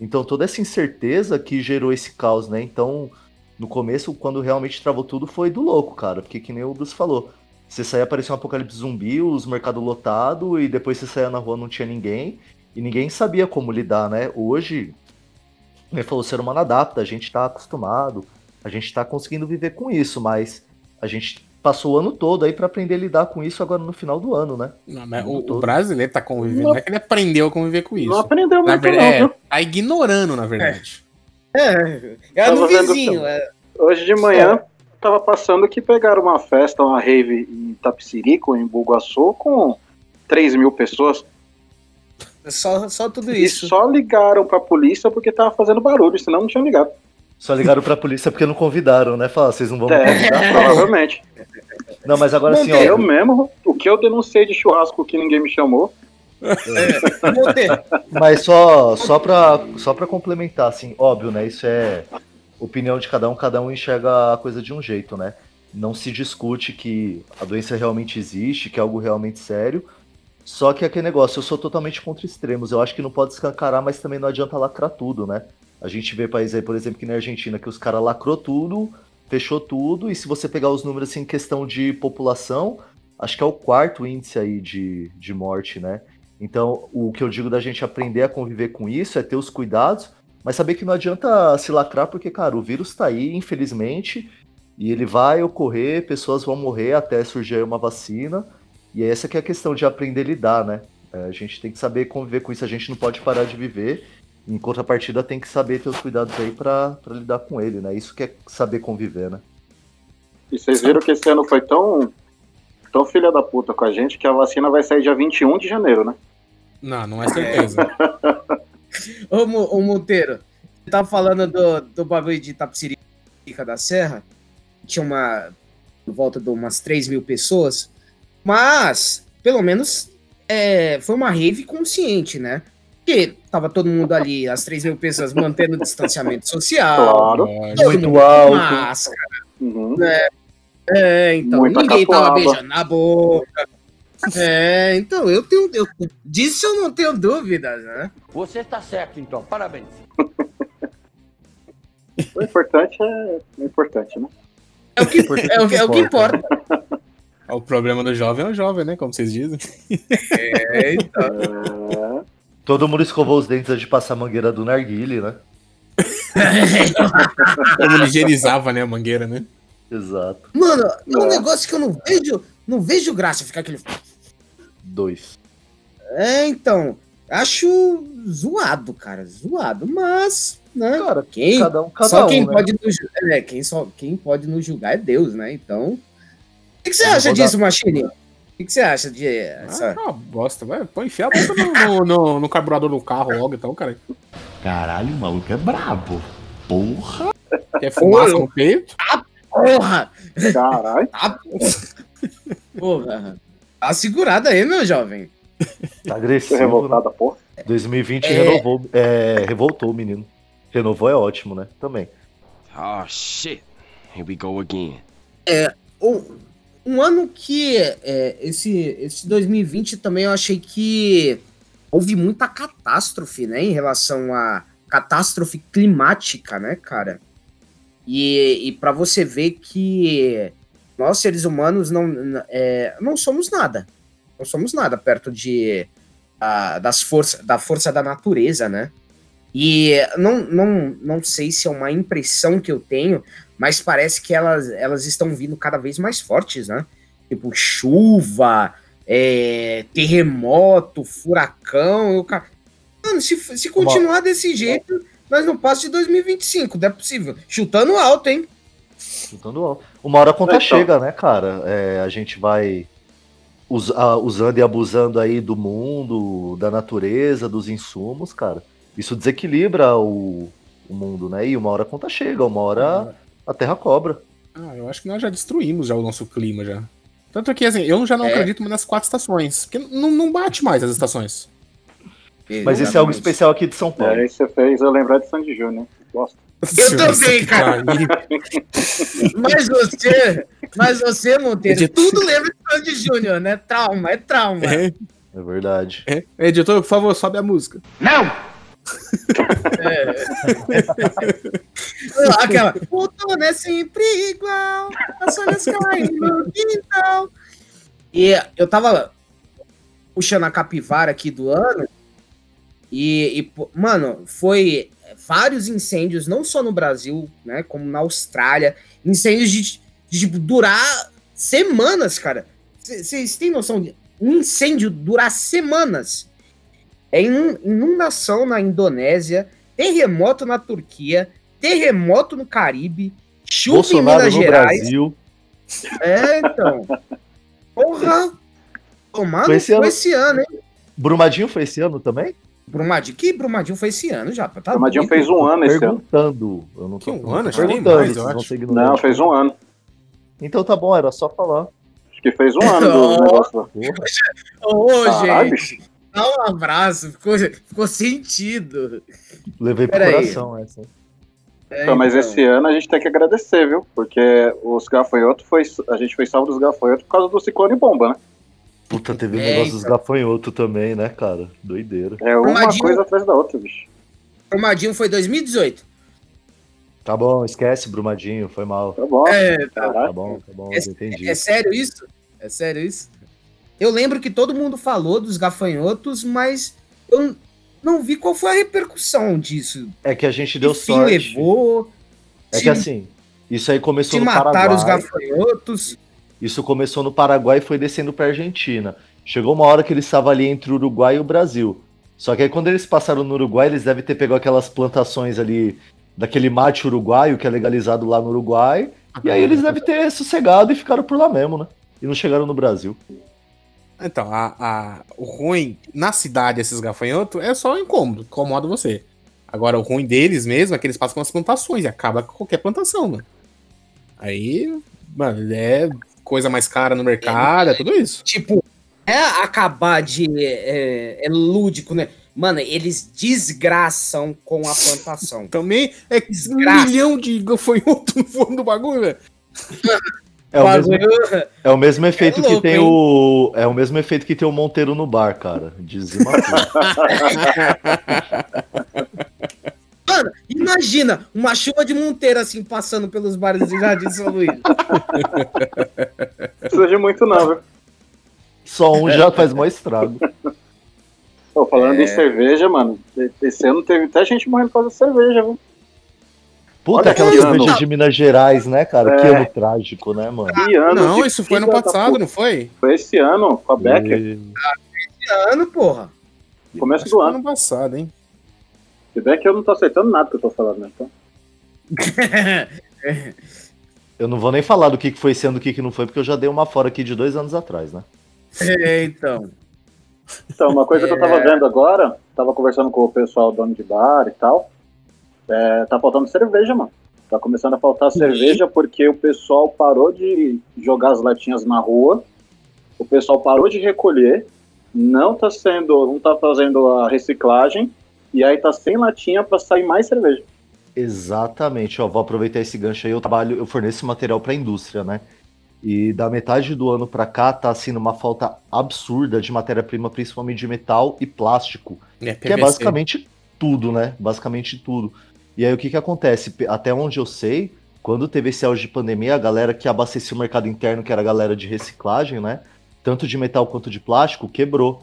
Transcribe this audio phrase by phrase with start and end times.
[0.00, 2.62] Então toda essa incerteza que gerou esse caos, né?
[2.62, 3.10] Então,
[3.58, 6.94] no começo, quando realmente travou tudo, foi do louco, cara, porque que nem o Bruce
[6.94, 7.30] falou.
[7.72, 11.56] Você saía, parecia um apocalipse zumbi, os mercados lotados, e depois você saía na rua,
[11.56, 12.38] não tinha ninguém,
[12.76, 14.30] e ninguém sabia como lidar, né?
[14.34, 14.94] Hoje,
[15.90, 18.26] ele falou, o ser humano adapta, a gente tá acostumado,
[18.62, 20.62] a gente tá conseguindo viver com isso, mas
[21.00, 23.94] a gente passou o ano todo aí pra aprender a lidar com isso agora no
[23.94, 24.72] final do ano, né?
[24.86, 26.70] Não, mas O o, brasileiro tá convivendo, Não.
[26.72, 28.10] não é que ele aprendeu a conviver com isso.
[28.10, 29.32] Não aprendeu Na muito, verdade, não, é, viu?
[29.48, 31.02] tá ignorando, na verdade.
[31.54, 33.14] É, é Tava no vendo vizinho.
[33.14, 33.32] também.
[33.32, 34.60] É, Hoje de manhã
[35.02, 39.76] tava passando que pegaram uma festa, uma rave em Tapicirico, em Bugaçu, com
[40.28, 41.24] 3 mil pessoas.
[42.48, 43.66] só, só tudo E isso.
[43.66, 46.90] só ligaram pra polícia porque tava fazendo barulho, senão não tinham ligado.
[47.38, 49.28] Só ligaram pra polícia porque não convidaram, né?
[49.28, 50.52] Falaram, vocês não vão me É, convidar?
[50.52, 51.22] provavelmente.
[52.06, 52.98] Não, mas agora assim, Monteiro, Eu ó.
[52.98, 55.92] mesmo, o que eu denunciei de churrasco que ninguém me chamou,
[56.40, 61.46] Monteiro, Mas só, só, pra, só pra complementar, assim, óbvio, né?
[61.46, 62.04] Isso é
[62.64, 65.34] opinião de cada um, cada um enxerga a coisa de um jeito, né?
[65.74, 69.84] Não se discute que a doença realmente existe, que é algo realmente sério.
[70.44, 72.72] Só que aquele negócio, eu sou totalmente contra extremos.
[72.72, 75.42] Eu acho que não pode escancarar, mas também não adianta lacrar tudo, né?
[75.80, 78.92] A gente vê países aí, por exemplo, que na Argentina, que os caras lacrou tudo,
[79.28, 82.78] fechou tudo, e se você pegar os números assim, em questão de população,
[83.18, 86.02] acho que é o quarto índice aí de, de morte, né?
[86.40, 89.48] Então, o que eu digo da gente aprender a conviver com isso é ter os
[89.48, 90.10] cuidados,
[90.44, 94.30] mas saber que não adianta se lacrar, porque, cara, o vírus tá aí, infelizmente,
[94.78, 98.46] e ele vai ocorrer, pessoas vão morrer até surgir aí uma vacina,
[98.94, 100.82] e essa que é a questão de aprender a lidar, né?
[101.12, 103.56] É, a gente tem que saber conviver com isso, a gente não pode parar de
[103.56, 104.06] viver,
[104.48, 107.94] em contrapartida tem que saber ter os cuidados aí pra pra lidar com ele, né?
[107.94, 109.40] Isso que é saber conviver, né?
[110.52, 112.12] e vocês viram que esse ano foi tão,
[112.92, 115.66] tão filha da puta com a gente que a vacina vai sair dia 21 de
[115.66, 116.14] janeiro, né?
[116.82, 117.76] Não, não é certeza.
[119.30, 119.36] ô,
[119.76, 120.38] ô, Monteiro,
[120.84, 124.22] você tava falando do, do bagulho de Tapsirica da Serra,
[124.86, 125.48] tinha uma,
[126.04, 127.90] por volta de umas 3 mil pessoas,
[128.44, 130.10] mas, pelo menos,
[130.48, 132.62] é, foi uma rave consciente, né?
[133.04, 137.46] Porque tava todo mundo ali, as 3 mil pessoas mantendo o distanciamento social, Claro.
[137.84, 138.54] Muito alto.
[138.56, 139.16] máscara,
[139.60, 139.96] Uhum.
[140.90, 142.34] é, então, Muita ninguém tava catuaba.
[142.34, 143.68] beijando na boca,
[144.36, 145.70] É, então, eu tenho.
[145.74, 145.86] Eu,
[146.24, 148.10] disso eu não tenho dúvidas, né?
[148.32, 149.42] Você está certo, então.
[149.44, 149.86] Parabéns.
[152.34, 154.28] O importante é o importante, né?
[154.96, 155.22] É o que, é
[155.62, 156.40] o, que- é o que importa.
[157.48, 158.96] O problema do jovem é o jovem, né?
[158.96, 159.58] Como vocês dizem.
[160.30, 162.20] É, então.
[162.20, 162.24] É,
[162.64, 165.34] Todo mundo escovou os dentes antes de passar a mangueira do narguile, né?
[167.76, 168.82] Como ele higienizava, né?
[168.82, 169.44] A mangueira, né?
[169.90, 170.48] Exato.
[170.54, 171.28] Mano, é um É.
[171.28, 172.42] negócio que eu não vejo.
[172.66, 173.80] Não vejo graça ficar aquele.
[174.82, 175.38] Dois.
[176.10, 176.96] É, então.
[177.30, 179.24] Acho zoado, cara.
[179.24, 179.86] Zoado.
[179.86, 180.98] Mas, né?
[180.98, 182.52] Cara, Quem, cada um, cada só um, quem né?
[182.52, 185.52] pode nos, ju- é, quem só quem pode nos julgar é Deus, né?
[185.52, 185.92] Então.
[185.92, 185.98] O
[186.84, 188.04] que, que você acha vou dar- disso, Machine?
[188.04, 188.10] O
[188.64, 189.94] que, você acha de essa.
[189.98, 190.84] Ah, uma bosta, vai.
[190.84, 193.96] Põe enfiar a bosta no, no, no- no carburador do carro logo, então, cara.
[194.62, 196.20] Caralho, o maluco é brabo.
[196.68, 197.30] Porra.
[197.80, 198.94] Quer fumaça no peito?
[199.50, 200.10] Porra!
[200.52, 201.08] caralho.
[201.08, 201.38] Tá,
[202.78, 203.06] porra!
[203.06, 203.34] Dá
[203.86, 205.30] uma segurada aí, meu jovem.
[206.06, 206.54] Tá agressivo.
[206.54, 206.60] né?
[206.60, 207.36] revoltada, porra.
[207.66, 208.28] 2020 É.
[208.42, 210.26] renovou, é, revoltou o menino.
[210.70, 211.68] Renovou é ótimo, né?
[211.80, 212.08] Também.
[212.76, 213.62] Oh shit.
[214.14, 215.00] Here we go again.
[216.00, 216.22] Um,
[216.84, 221.38] um ano que é, esse, esse 2020 também eu achei que
[221.90, 223.62] houve muita catástrofe, né?
[223.62, 227.20] Em relação a catástrofe climática, né, cara?
[228.06, 230.52] E, e para você ver que
[231.02, 232.12] nós, seres humanos, não,
[232.48, 233.86] é, não somos nada.
[234.38, 235.86] Não somos nada perto de,
[236.40, 238.90] ah, das força, da força da natureza, né?
[239.54, 243.22] E não, não, não sei se é uma impressão que eu tenho,
[243.58, 246.86] mas parece que elas, elas estão vindo cada vez mais fortes, né?
[247.28, 248.74] Tipo, chuva,
[249.06, 252.14] é, terremoto, furacão.
[252.14, 252.26] Eu,
[253.04, 257.36] Mano, se, se continuar desse jeito, nós não passamos de 2025, não é possível.
[257.48, 258.48] Chutando alto, hein?
[259.36, 259.82] Chutando alto.
[260.02, 260.60] Uma hora a conta Então.
[260.66, 261.62] chega, né, cara?
[261.66, 262.86] É, a gente vai
[263.68, 268.62] us- a- usando e abusando aí do mundo, da natureza, dos insumos, cara.
[268.96, 270.50] Isso desequilibra o,
[270.88, 271.46] o mundo, né?
[271.48, 273.14] E uma hora a conta chega, uma hora
[273.46, 274.20] a terra cobra.
[274.54, 276.82] Ah, eu acho que nós já destruímos já o nosso clima já.
[277.32, 278.30] Tanto que, assim, eu já não É.
[278.30, 279.64] acredito mais nas quatro estações.
[279.64, 281.48] Porque não, não bate mais as estações.
[282.62, 284.12] Mas esse é algo especial aqui de São Paulo.
[284.12, 285.86] É, você fez eu lembrar de Sandy Júnior.
[286.12, 286.36] Gosto.
[286.78, 287.82] Eu também, cara.
[287.86, 288.06] Aí,
[289.36, 290.46] Mas você,
[290.76, 293.56] mas você, Monteiro, tudo lembra de Sandy Júnior, né?
[293.56, 294.64] Trauma, é trauma.
[294.64, 294.92] é,
[295.34, 296.04] É verdade.
[296.06, 296.22] é.
[296.38, 297.80] Editor, por favor, sobe a música.
[302.40, 307.28] Aquela, outono é sempre igual, as folhas caem no quintal.
[308.12, 309.12] E eu tava
[310.14, 311.88] puxando a capivara aqui do ano,
[312.90, 314.90] e, e, mano, foi
[315.32, 321.10] vários incêndios, não só no Brasil, né, como na Austrália, incêndios de, de tipo, durar
[321.34, 322.44] semanas, cara.
[322.78, 326.28] Vocês têm noção de um incêndio durar semanas?
[327.10, 333.10] É inun- inundação na Indonésia, terremoto na Turquia, terremoto no Caribe,
[333.50, 334.80] chuva Bolsonaro em Minas no Gerais.
[334.80, 335.16] Brasil.
[336.02, 336.86] É, então.
[337.74, 338.32] Porra!
[339.10, 339.86] Tomado Foi esse foi ano.
[339.86, 340.58] esse ano, hein?
[340.94, 342.34] Brumadinho foi esse ano também?
[342.72, 344.48] Brumadinho, que Brumadinho foi esse ano já?
[344.48, 345.10] Tá o Madinho doido?
[345.14, 346.00] fez um ano esse ano.
[346.10, 346.64] Perguntando.
[346.74, 347.48] Eu não tô Que um ano?
[347.50, 348.56] Acho perguntando, mais, eu acho.
[348.72, 349.54] Não, fez um ano.
[350.40, 351.68] Então tá bom, era só falar.
[352.10, 353.20] Acho que fez um ano do Oh.
[353.24, 353.68] negócio
[354.64, 355.82] Ô, gente,
[356.14, 359.02] dá um abraço, ficou, ficou sentido.
[359.60, 360.14] levei pro Peraí.
[360.14, 360.80] coração essa.
[361.70, 362.20] É, Então, mas então.
[362.20, 363.86] esse ano a gente tem que agradecer, viu?
[363.94, 364.20] Porque
[364.62, 365.62] os gafanhotos foi.
[365.90, 368.14] A gente foi salvo dos gafanhotos por causa do ciclone bomba, né?
[368.92, 369.96] Puta, teve o É, negócio dos então.
[369.96, 371.48] gafanhotos também, né, cara?
[371.62, 372.16] Doideira.
[372.20, 373.86] É uma Brumadinho- coisa atrás da outra, bicho.
[374.50, 375.82] Brumadinho foi 2018.
[377.02, 378.92] Tá bom, esquece, Brumadinho, foi mal.
[378.92, 379.26] Tá bom.
[379.26, 379.90] É, tá.
[379.92, 381.26] Tá bom, tá bom, É- eu entendi.
[381.28, 382.04] É sério isso?
[382.38, 383.08] É sério isso?
[383.80, 386.76] Eu lembro que todo mundo falou dos gafanhotos, mas
[387.10, 387.34] eu
[387.82, 389.88] não vi qual foi a repercussão disso.
[390.04, 391.34] É que a gente deu que fim sorte.
[391.34, 391.90] levou?
[392.52, 393.08] É se, que assim,
[393.50, 395.00] isso aí começou se no mataram os Paraguai.
[395.02, 395.96] gafanhotos.
[396.42, 398.96] Isso começou no Paraguai e foi descendo pra Argentina.
[399.24, 401.80] Chegou uma hora que eles estavam ali entre o Uruguai e o Brasil.
[402.18, 405.78] Só que aí quando eles passaram no Uruguai, eles devem ter pegado aquelas plantações ali
[406.16, 408.90] daquele mate uruguaio que é legalizado lá no Uruguai.
[409.22, 411.68] E aí eles devem ter sossegado e ficaram por lá mesmo, né?
[412.02, 412.96] E não chegaram no Brasil.
[414.02, 419.04] Então, a, a- o ruim na cidade, esses gafanhotos, é só incômodo, incomoda você.
[419.46, 422.32] Agora, o ruim deles mesmo é que eles passam com as plantações e acaba com
[422.32, 423.24] qualquer plantação, mano.
[424.18, 424.76] Aí,
[425.14, 425.88] mano, é
[426.24, 428.22] coisa mais cara no mercado, é tudo isso.
[428.24, 428.64] Tipo,
[429.06, 430.26] é acabar de.
[430.38, 432.08] É, é lúdico, né?
[432.34, 435.46] Mano, eles desgraçam com a plantação.
[435.48, 436.86] Também é um Desgraça.
[436.86, 439.16] milhão de gafanhotos no fundo do bagulho, velho.
[440.50, 440.92] É o, mesmo,
[441.64, 442.80] é o mesmo efeito que louco, tem hein?
[442.82, 443.52] o.
[443.54, 445.72] É o mesmo efeito que tem o Monteiro no bar, cara.
[445.78, 446.30] Dizima.
[450.08, 454.48] Mano, imagina uma chuva de monteiro assim passando pelos bares do Jardim São Luís.
[454.48, 454.62] Não
[456.60, 457.58] precisa de muito, não, viu?
[458.64, 460.18] Só um já faz mó estrago.
[461.54, 462.04] Pô, falando É.
[462.04, 462.98] em cerveja, mano,
[463.42, 465.58] esse ano teve até gente morrendo por causa de cerveja, viu?
[466.84, 467.78] Puta, Olha aquela que cerveja ano.
[467.78, 469.16] de Minas Gerais, né, cara?
[469.20, 469.36] Que É.
[469.36, 470.52] ano trágico, né, mano?
[470.52, 472.70] Que ano Não, de isso foi no da passado, não foi?
[472.80, 474.18] Foi esse ano, com a Becker.
[474.18, 474.38] E-
[475.52, 476.10] ano, porra.
[476.76, 477.34] Começo Acho que do foi ano.
[477.36, 478.12] ano passado, hein?
[479.12, 480.90] Se bem que eu não tô acertando nada que eu tô falando, né?
[480.94, 481.10] Então,
[484.22, 486.20] Eu não vou nem falar do que foi sendo o que que não foi, porque
[486.20, 488.04] eu já dei uma fora aqui de dois anos atrás, né?
[488.60, 489.50] É, então.
[490.48, 493.82] então, uma coisa que eu tava vendo agora, tava conversando com o pessoal dono de
[493.82, 494.70] bar e tal,
[495.48, 496.92] é, tá faltando cerveja, mano.
[497.28, 502.22] Tá começando a faltar cerveja porque o pessoal parou de jogar as latinhas na rua,
[503.00, 504.46] o pessoal parou de recolher,
[504.94, 507.90] não tá sendo, não tá fazendo a reciclagem,
[508.32, 510.42] e aí tá sem latinha pra sair mais cerveja.
[510.94, 515.02] Exatamente, ó, vou aproveitar esse gancho aí, eu trabalho, eu forneço material para a indústria,
[515.02, 515.20] né?
[515.82, 520.58] E da metade do ano para cá tá assim uma falta absurda de matéria-prima, principalmente
[520.58, 524.14] de metal e plástico, É, que é basicamente tudo, né?
[524.18, 525.12] Basicamente tudo.
[525.56, 526.54] E aí o que que acontece?
[526.68, 530.38] Até onde eu sei, quando teve esse auge de pandemia, a galera que abastecia o
[530.38, 532.60] mercado interno, que era a galera de reciclagem, né?
[533.02, 535.02] Tanto de metal quanto de plástico, quebrou.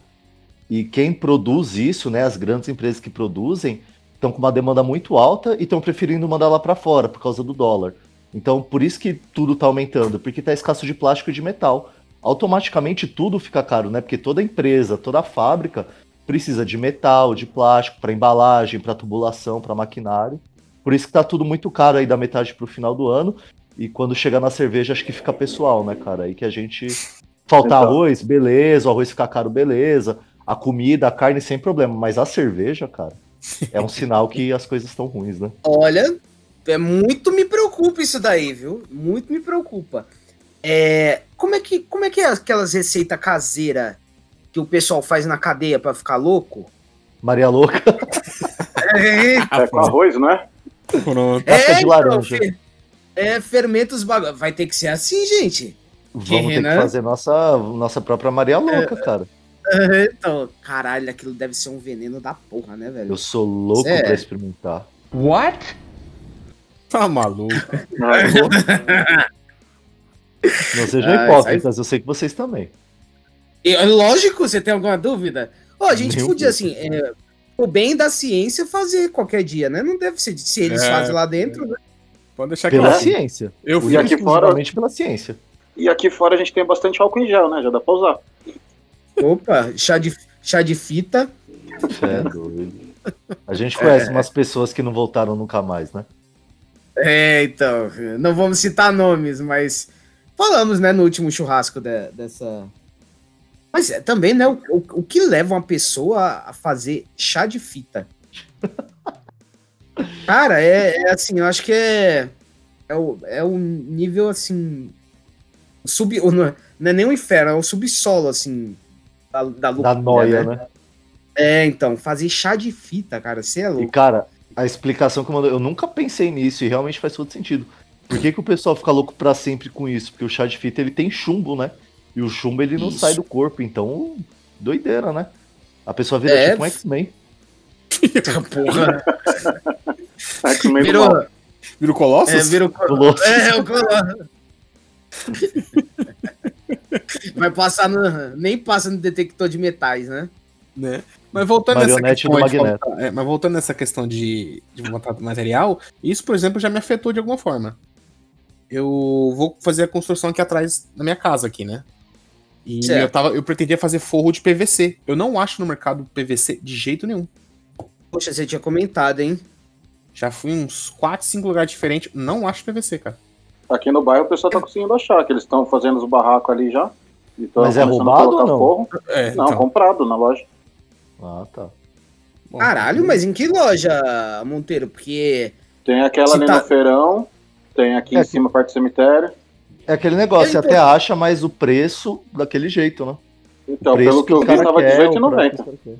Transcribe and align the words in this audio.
E 0.69 0.84
quem 0.84 1.12
produz 1.12 1.75
isso, 1.75 2.10
né? 2.10 2.23
As 2.23 2.38
grandes 2.38 2.69
empresas 2.69 2.99
que 2.99 3.10
produzem, 3.10 3.82
estão 4.13 4.32
com 4.32 4.38
uma 4.38 4.51
demanda 4.51 4.84
muito 4.84 5.17
alta 5.17 5.55
e 5.60 5.63
estão 5.63 5.82
preferindo 5.82 6.27
mandar 6.27 6.49
lá 6.49 6.60
para 6.60 6.75
fora 6.75 7.08
por 7.10 7.21
causa 7.21 7.43
do 7.43 7.53
dólar. 7.53 7.93
Então, 8.34 8.62
por 8.62 8.84
isso 8.84 8.99
que 8.99 9.13
tudo 9.13 9.53
está 9.53 9.65
aumentando, 9.65 10.19
porque 10.19 10.41
está 10.41 10.53
escasso 10.53 10.86
de 10.86 10.93
plástico 10.93 11.29
e 11.29 11.34
de 11.34 11.41
metal. 11.41 11.91
Automaticamente 12.21 13.08
tudo 13.08 13.39
fica 13.39 13.63
caro, 13.63 13.89
né? 13.89 14.01
Porque 14.01 14.17
toda 14.17 14.43
empresa, 14.43 14.97
toda 14.97 15.23
fábrica 15.23 15.88
precisa 16.27 16.63
de 16.63 16.77
metal, 16.77 17.34
de 17.34 17.45
plástico 17.47 17.99
para 17.99 18.13
embalagem, 18.13 18.79
para 18.79 18.93
tubulação, 18.93 19.60
para 19.60 19.73
maquinário. 19.73 20.39
Por 20.84 20.93
isso 20.93 21.08
que 21.08 21.13
tá 21.13 21.23
tudo 21.23 21.43
muito 21.43 21.71
caro 21.71 21.97
aí 21.97 22.05
da 22.05 22.17
metade 22.17 22.53
pro 22.53 22.67
final 22.67 22.93
do 22.93 23.08
ano. 23.08 23.36
E 23.77 23.88
quando 23.88 24.13
chegar 24.13 24.39
na 24.39 24.49
cerveja, 24.49 24.93
acho 24.93 25.05
que 25.05 25.12
fica 25.12 25.34
pessoal, 25.34 25.84
né, 25.84 25.95
cara? 25.95 26.23
Aí 26.23 26.36
que 26.36 26.45
a 26.45 26.49
gente 26.49 26.88
faltar 27.47 27.82
Então. 27.82 27.89
arroz, 27.89 28.21
beleza, 28.21 28.88
o 28.88 28.91
arroz 28.91 29.10
ficar 29.10 29.27
caro, 29.27 29.49
beleza. 29.49 30.19
A 30.50 30.56
comida, 30.56 31.08
a 31.08 31.12
carne 31.12 31.40
sem 31.40 31.60
problema, 31.60 31.94
mas 31.94 32.18
a 32.18 32.26
cerveja, 32.26 32.88
cara, 32.88 33.14
é 33.72 33.80
um 33.80 33.88
sinal 33.90 34.28
que 34.28 34.52
as 34.52 34.66
coisas 34.66 34.90
estão 34.90 35.06
ruins, 35.06 35.40
né? 35.40 35.52
Olha, 35.64 36.18
é 36.68 36.78
muito 36.78 37.32
me 37.32 37.46
preocupa 37.46 38.02
isso 38.02 38.20
daí, 38.20 38.52
viu? 38.52 38.82
Muito 38.90 39.32
me 39.32 39.40
preocupa. 39.40 40.08
É, 40.64 41.22
como 41.38 41.54
é 41.54 41.60
que 41.60 41.80
como 41.82 42.04
é 42.04 42.10
que 42.10 42.20
é 42.20 42.28
aquelas 42.30 42.74
receitas 42.74 43.20
caseiras 43.20 43.96
que 44.52 44.60
o 44.60 44.66
pessoal 44.66 45.02
faz 45.04 45.26
na 45.26 45.38
cadeia 45.38 45.78
pra 45.78 45.94
ficar 45.94 46.16
louco? 46.16 46.70
Maria 47.22 47.50
Louca, 47.50 47.82
É, 48.96 49.36
É 49.64 49.68
com 49.68 49.80
arroz, 49.80 50.20
né? 50.20 50.48
Pronto. 51.04 51.46
casca 51.46 51.76
de 51.76 51.86
laranja. 51.86 52.38
fe- 52.38 52.56
é 53.16 53.40
fermenta 53.40 53.94
os 53.94 54.04
bagulho. 54.04 54.36
Vai 54.36 54.52
ter 54.52 54.66
que 54.66 54.76
ser 54.76 54.88
assim, 54.88 55.26
gente. 55.28 55.78
Vamos 56.14 56.48
ter 56.54 56.62
né? 56.62 56.76
que 56.76 56.82
fazer 56.82 57.02
nossa, 57.04 57.58
nossa 57.58 58.02
própria 58.02 58.32
Maria 58.32 58.58
Louca, 58.58 58.96
cara. 58.96 59.28
É, 59.71 60.05
Então, 60.17 60.49
caralho, 60.62 61.10
aquilo 61.10 61.34
deve 61.34 61.53
ser 61.53 61.69
um 61.69 61.79
veneno 61.79 62.19
da 62.19 62.34
porra, 62.34 62.75
né, 62.77 62.89
velho? 62.89 63.12
Eu 63.13 63.17
sou 63.17 63.45
louco 63.45 63.84
Sério? 63.84 64.05
pra 64.05 64.13
experimentar. 64.13 64.88
What? 65.13 65.77
Tá 66.89 67.08
maluco. 67.08 67.53
Não 70.75 70.88
sejam 70.88 71.12
Ah, 71.12 71.25
hipócritas, 71.25 71.77
eu 71.77 71.84
sei 71.84 71.99
que 71.99 72.05
vocês 72.05 72.34
também. 72.34 72.69
E, 73.63 73.75
lógico, 73.86 74.47
você 74.47 74.62
tem 74.62 74.73
alguma 74.73 74.97
dúvida? 74.97 75.51
Ó, 75.79 75.88
a 75.89 75.95
gente 75.95 76.23
podia, 76.23 76.49
assim, 76.49 76.73
é, 76.75 77.12
o 77.58 77.67
bem 77.67 77.95
da 77.95 78.10
ciência 78.10 78.65
fazer 78.65 79.10
qualquer 79.10 79.43
dia, 79.43 79.69
né? 79.69 79.84
Não 79.84 79.97
deve 79.97 80.21
ser 80.21 80.38
se 80.38 80.62
eles 80.62 80.82
É. 80.82 80.89
fazem 80.91 81.13
lá 81.13 81.25
dentro, 81.25 81.65
né? 81.67 81.75
Pode 82.36 82.49
deixar 82.49 82.71
Pela 82.71 82.88
claro. 82.88 82.99
ciência. 83.03 83.51
Eu 83.65 83.79
E 83.79 83.82
fui 83.82 83.97
aqui 83.97 84.17
fora- 84.17 84.55
pela 84.73 84.89
ciência. 84.89 85.36
E 85.75 85.89
aqui 85.89 86.10
fora 86.10 86.36
a 86.36 86.38
gente 86.38 86.53
tem 86.53 86.65
bastante 86.65 87.01
álcool 87.01 87.19
em 87.19 87.27
gel, 87.27 87.49
né? 87.49 87.62
Já 87.62 87.69
dá 87.69 87.79
pra 87.82 87.93
usar. 87.93 88.17
Opa, 89.21 89.71
chá 89.77 89.97
de, 89.97 90.15
chá 90.41 90.62
de 90.62 90.75
fita. 90.75 91.29
É 92.01 92.23
doido. 92.23 92.89
A 93.47 93.53
gente 93.53 93.77
conhece 93.77 94.10
umas 94.10 94.29
pessoas 94.29 94.73
que 94.73 94.84
não 94.84 94.93
voltaram 94.93 95.36
nunca 95.36 95.62
mais, 95.62 95.91
né? 95.91 96.05
É, 96.97 97.43
então, 97.43 97.89
não 98.19 98.36
vamos 98.36 98.60
citar 98.60 98.91
nomes, 98.91 99.39
mas 99.39 99.89
falamos, 100.36 100.79
né, 100.79 100.91
no 100.91 101.03
último 101.03 101.32
churrasco 101.32 101.79
de- 101.79 102.12
dessa. 102.12 102.67
Mas 103.71 103.89
é, 103.89 104.01
também, 104.01 104.34
né, 104.34 104.47
o, 104.47 104.62
o, 104.69 104.84
o 104.99 105.03
que 105.03 105.21
leva 105.21 105.55
uma 105.55 105.62
pessoa 105.62 106.43
a 106.45 106.53
fazer 106.53 107.05
chá 107.15 107.45
de 107.45 107.60
fita? 107.60 108.08
Cara, 110.25 110.62
é, 110.62 110.95
é 111.03 111.12
assim, 111.12 111.39
eu 111.39 111.45
acho 111.45 111.63
que 111.63 111.71
é. 111.71 112.29
É 112.88 112.95
o, 112.95 113.17
é 113.23 113.43
o 113.43 113.58
nível 113.58 114.29
assim. 114.29 114.91
Sub, 115.86 116.17
não, 116.19 116.45
é, 116.45 116.55
não 116.79 116.89
é 116.91 116.93
nem 116.93 117.05
o 117.05 117.13
inferno, 117.13 117.51
é 117.51 117.53
o 117.53 117.63
subsolo, 117.63 118.27
assim. 118.27 118.75
Da, 119.32 119.44
da, 119.44 119.72
Da 119.72 119.96
noia, 119.96 120.44
né? 120.44 120.68
É, 121.36 121.65
então, 121.65 121.96
fazer 121.96 122.28
chá 122.30 122.56
de 122.56 122.72
fita, 122.72 123.22
cara, 123.22 123.42
você 123.44 123.62
é 123.62 123.65
E, 123.65 123.70
louco. 123.70 123.92
cara, 123.92 124.28
a 124.56 124.65
explicação 124.65 125.24
que 125.24 125.30
eu 125.32 125.36
mandei, 125.36 125.52
eu 125.52 125.60
nunca 125.60 125.88
pensei 125.88 126.32
nisso 126.32 126.63
e 126.65 126.68
realmente 126.68 127.00
faz 127.00 127.13
todo 127.13 127.32
sentido. 127.32 127.65
Por 128.08 128.18
que, 128.20 128.32
que 128.32 128.39
o 128.39 128.44
pessoal 128.44 128.76
fica 128.76 128.92
louco 128.92 129.13
pra 129.13 129.34
sempre 129.36 129.70
com 129.70 129.88
isso? 129.88 130.12
Porque 130.12 130.26
o 130.26 130.30
chá 130.30 130.46
de 130.48 130.58
fita 130.58 130.82
ele 130.82 130.89
tem 130.92 131.12
chumbo, 131.12 131.56
né? 131.56 131.70
E 132.15 132.22
o 132.24 132.30
chumbo 132.30 132.63
ele 132.63 132.76
não 132.78 132.89
Isso. 132.89 132.98
sai 133.00 133.13
do 133.13 133.22
corpo, 133.24 133.62
então 133.62 134.18
doideira, 134.60 135.13
né? 135.13 135.28
A 135.86 135.94
pessoa 135.94 136.20
vira 136.20 136.34
É. 136.34 136.50
tipo 136.52 136.63
um 136.63 136.65
X-Men. 136.65 137.13
Porra. 138.52 139.04
É 140.44 140.68
meio 140.68 140.86
do 140.94 141.28
Virou, 141.80 141.96
o 141.96 141.98
Colossus? 141.98 142.34
é, 142.34 142.44
virou 142.50 142.70
Colossus. 142.70 143.26
É, 143.26 143.56
o 143.56 143.63
Colossus. 143.63 144.28
Vai 147.36 147.52
passar 147.52 147.88
no. 147.88 148.36
Nem 148.36 148.58
passa 148.58 148.89
no 148.89 148.97
detector 148.97 149.47
de 149.47 149.58
metais, 149.58 150.08
né? 150.08 150.30
né? 150.75 151.04
Mas 151.32 151.47
voltando 151.47 151.80
nessa 151.80 152.02
questão, 152.02 152.47
de 152.47 152.58
é, 153.04 153.12
mas 153.12 153.25
voltando 153.25 153.54
nessa 153.54 153.73
questão 153.73 154.08
de, 154.08 154.63
de 154.73 154.89
montar 154.89 155.13
material, 155.19 155.80
isso, 156.04 156.23
por 156.23 156.34
exemplo, 156.34 156.60
já 156.60 156.69
me 156.69 156.78
afetou 156.80 157.13
de 157.13 157.19
alguma 157.19 157.38
forma. 157.38 157.78
Eu 158.69 159.34
vou 159.36 159.58
fazer 159.60 159.84
a 159.84 159.88
construção 159.88 160.30
aqui 160.32 160.41
atrás 160.41 160.88
da 160.95 161.04
minha 161.04 161.15
casa 161.15 161.47
aqui, 161.47 161.65
né? 161.65 161.84
E 162.65 162.84
Certo. 162.84 163.02
eu, 163.02 163.10
tava, 163.10 163.30
eu 163.30 163.43
pretendia 163.43 163.78
fazer 163.78 163.99
forro 163.99 164.32
de 164.32 164.41
PVC. 164.41 164.97
Eu 165.06 165.15
não 165.15 165.39
acho 165.39 165.62
no 165.62 165.67
mercado 165.67 166.06
PVC 166.13 166.60
de 166.62 166.75
jeito 166.75 167.06
nenhum. 167.06 167.28
Poxa, 168.12 168.34
você 168.34 168.45
tinha 168.45 168.60
comentado, 168.60 169.19
hein? 169.19 169.39
Já 170.13 170.32
fui 170.32 170.52
em 170.52 170.65
uns 170.65 170.89
4, 170.89 171.25
5 171.25 171.47
lugares 171.47 171.71
diferentes, 171.71 172.12
não 172.13 172.47
acho 172.47 172.63
PVC, 172.63 172.99
cara. 172.99 173.17
Aqui 173.69 173.91
no 173.91 174.01
bairro 174.01 174.25
o 174.25 174.27
pessoal 174.29 174.49
tá 174.51 174.60
conseguindo 174.60 174.93
achar, 174.93 175.23
que 175.23 175.32
eles 175.32 175.43
estão 175.43 175.65
fazendo 175.65 175.97
os 175.97 176.10
barracos 176.10 176.53
ali 176.53 176.71
já. 176.71 176.89
E 177.38 177.45
tão 177.47 177.63
Mas 177.63 177.77
é 177.77 177.84
roubado 177.84 178.32
ou 178.32 178.45
não? 178.47 178.58
forro. 178.58 178.89
É, 179.10 179.32
Não, 179.36 179.45
então. 179.45 179.58
comprado 179.58 180.05
na 180.05 180.15
loja. 180.15 180.43
Ah, 181.21 181.45
tá. 181.53 181.67
Bom, 182.49 182.58
Caralho, 182.58 183.05
mas 183.05 183.23
em 183.23 183.32
que 183.32 183.47
loja, 183.47 184.01
Monteiro? 184.45 184.88
Porque. 184.88 185.53
Tem 185.86 186.01
aquela 186.01 186.34
ali 186.36 186.45
tá- 186.45 186.55
no 186.60 186.63
feirão, 186.65 187.27
tem 187.75 187.95
aqui 187.95 188.17
É. 188.17 188.21
em 188.21 188.23
cima 188.23 188.49
perto 188.49 188.67
do 188.67 188.71
cemitério. 188.73 189.32
É 189.88 189.93
aquele 189.93 190.15
negócio, 190.15 190.51
você 190.51 190.58
até 190.58 190.77
acha, 190.77 191.15
mas 191.15 191.43
o 191.43 191.49
preço 191.49 192.21
daquele 192.34 192.69
jeito, 192.69 193.05
né? 193.05 193.15
Então, 193.67 193.95
pelo 193.95 194.23
que 194.23 194.34
eu 194.34 194.38
o 194.38 194.39
vi, 194.41 194.45
cara 194.47 194.63
tava 194.63 194.79
quer, 194.82 194.93
o 194.93 194.95
preço 194.97 195.13
R$18,90. 195.19 195.49
que 195.55 195.62
o 195.62 195.65
cara 195.65 195.77
quer. 195.84 195.95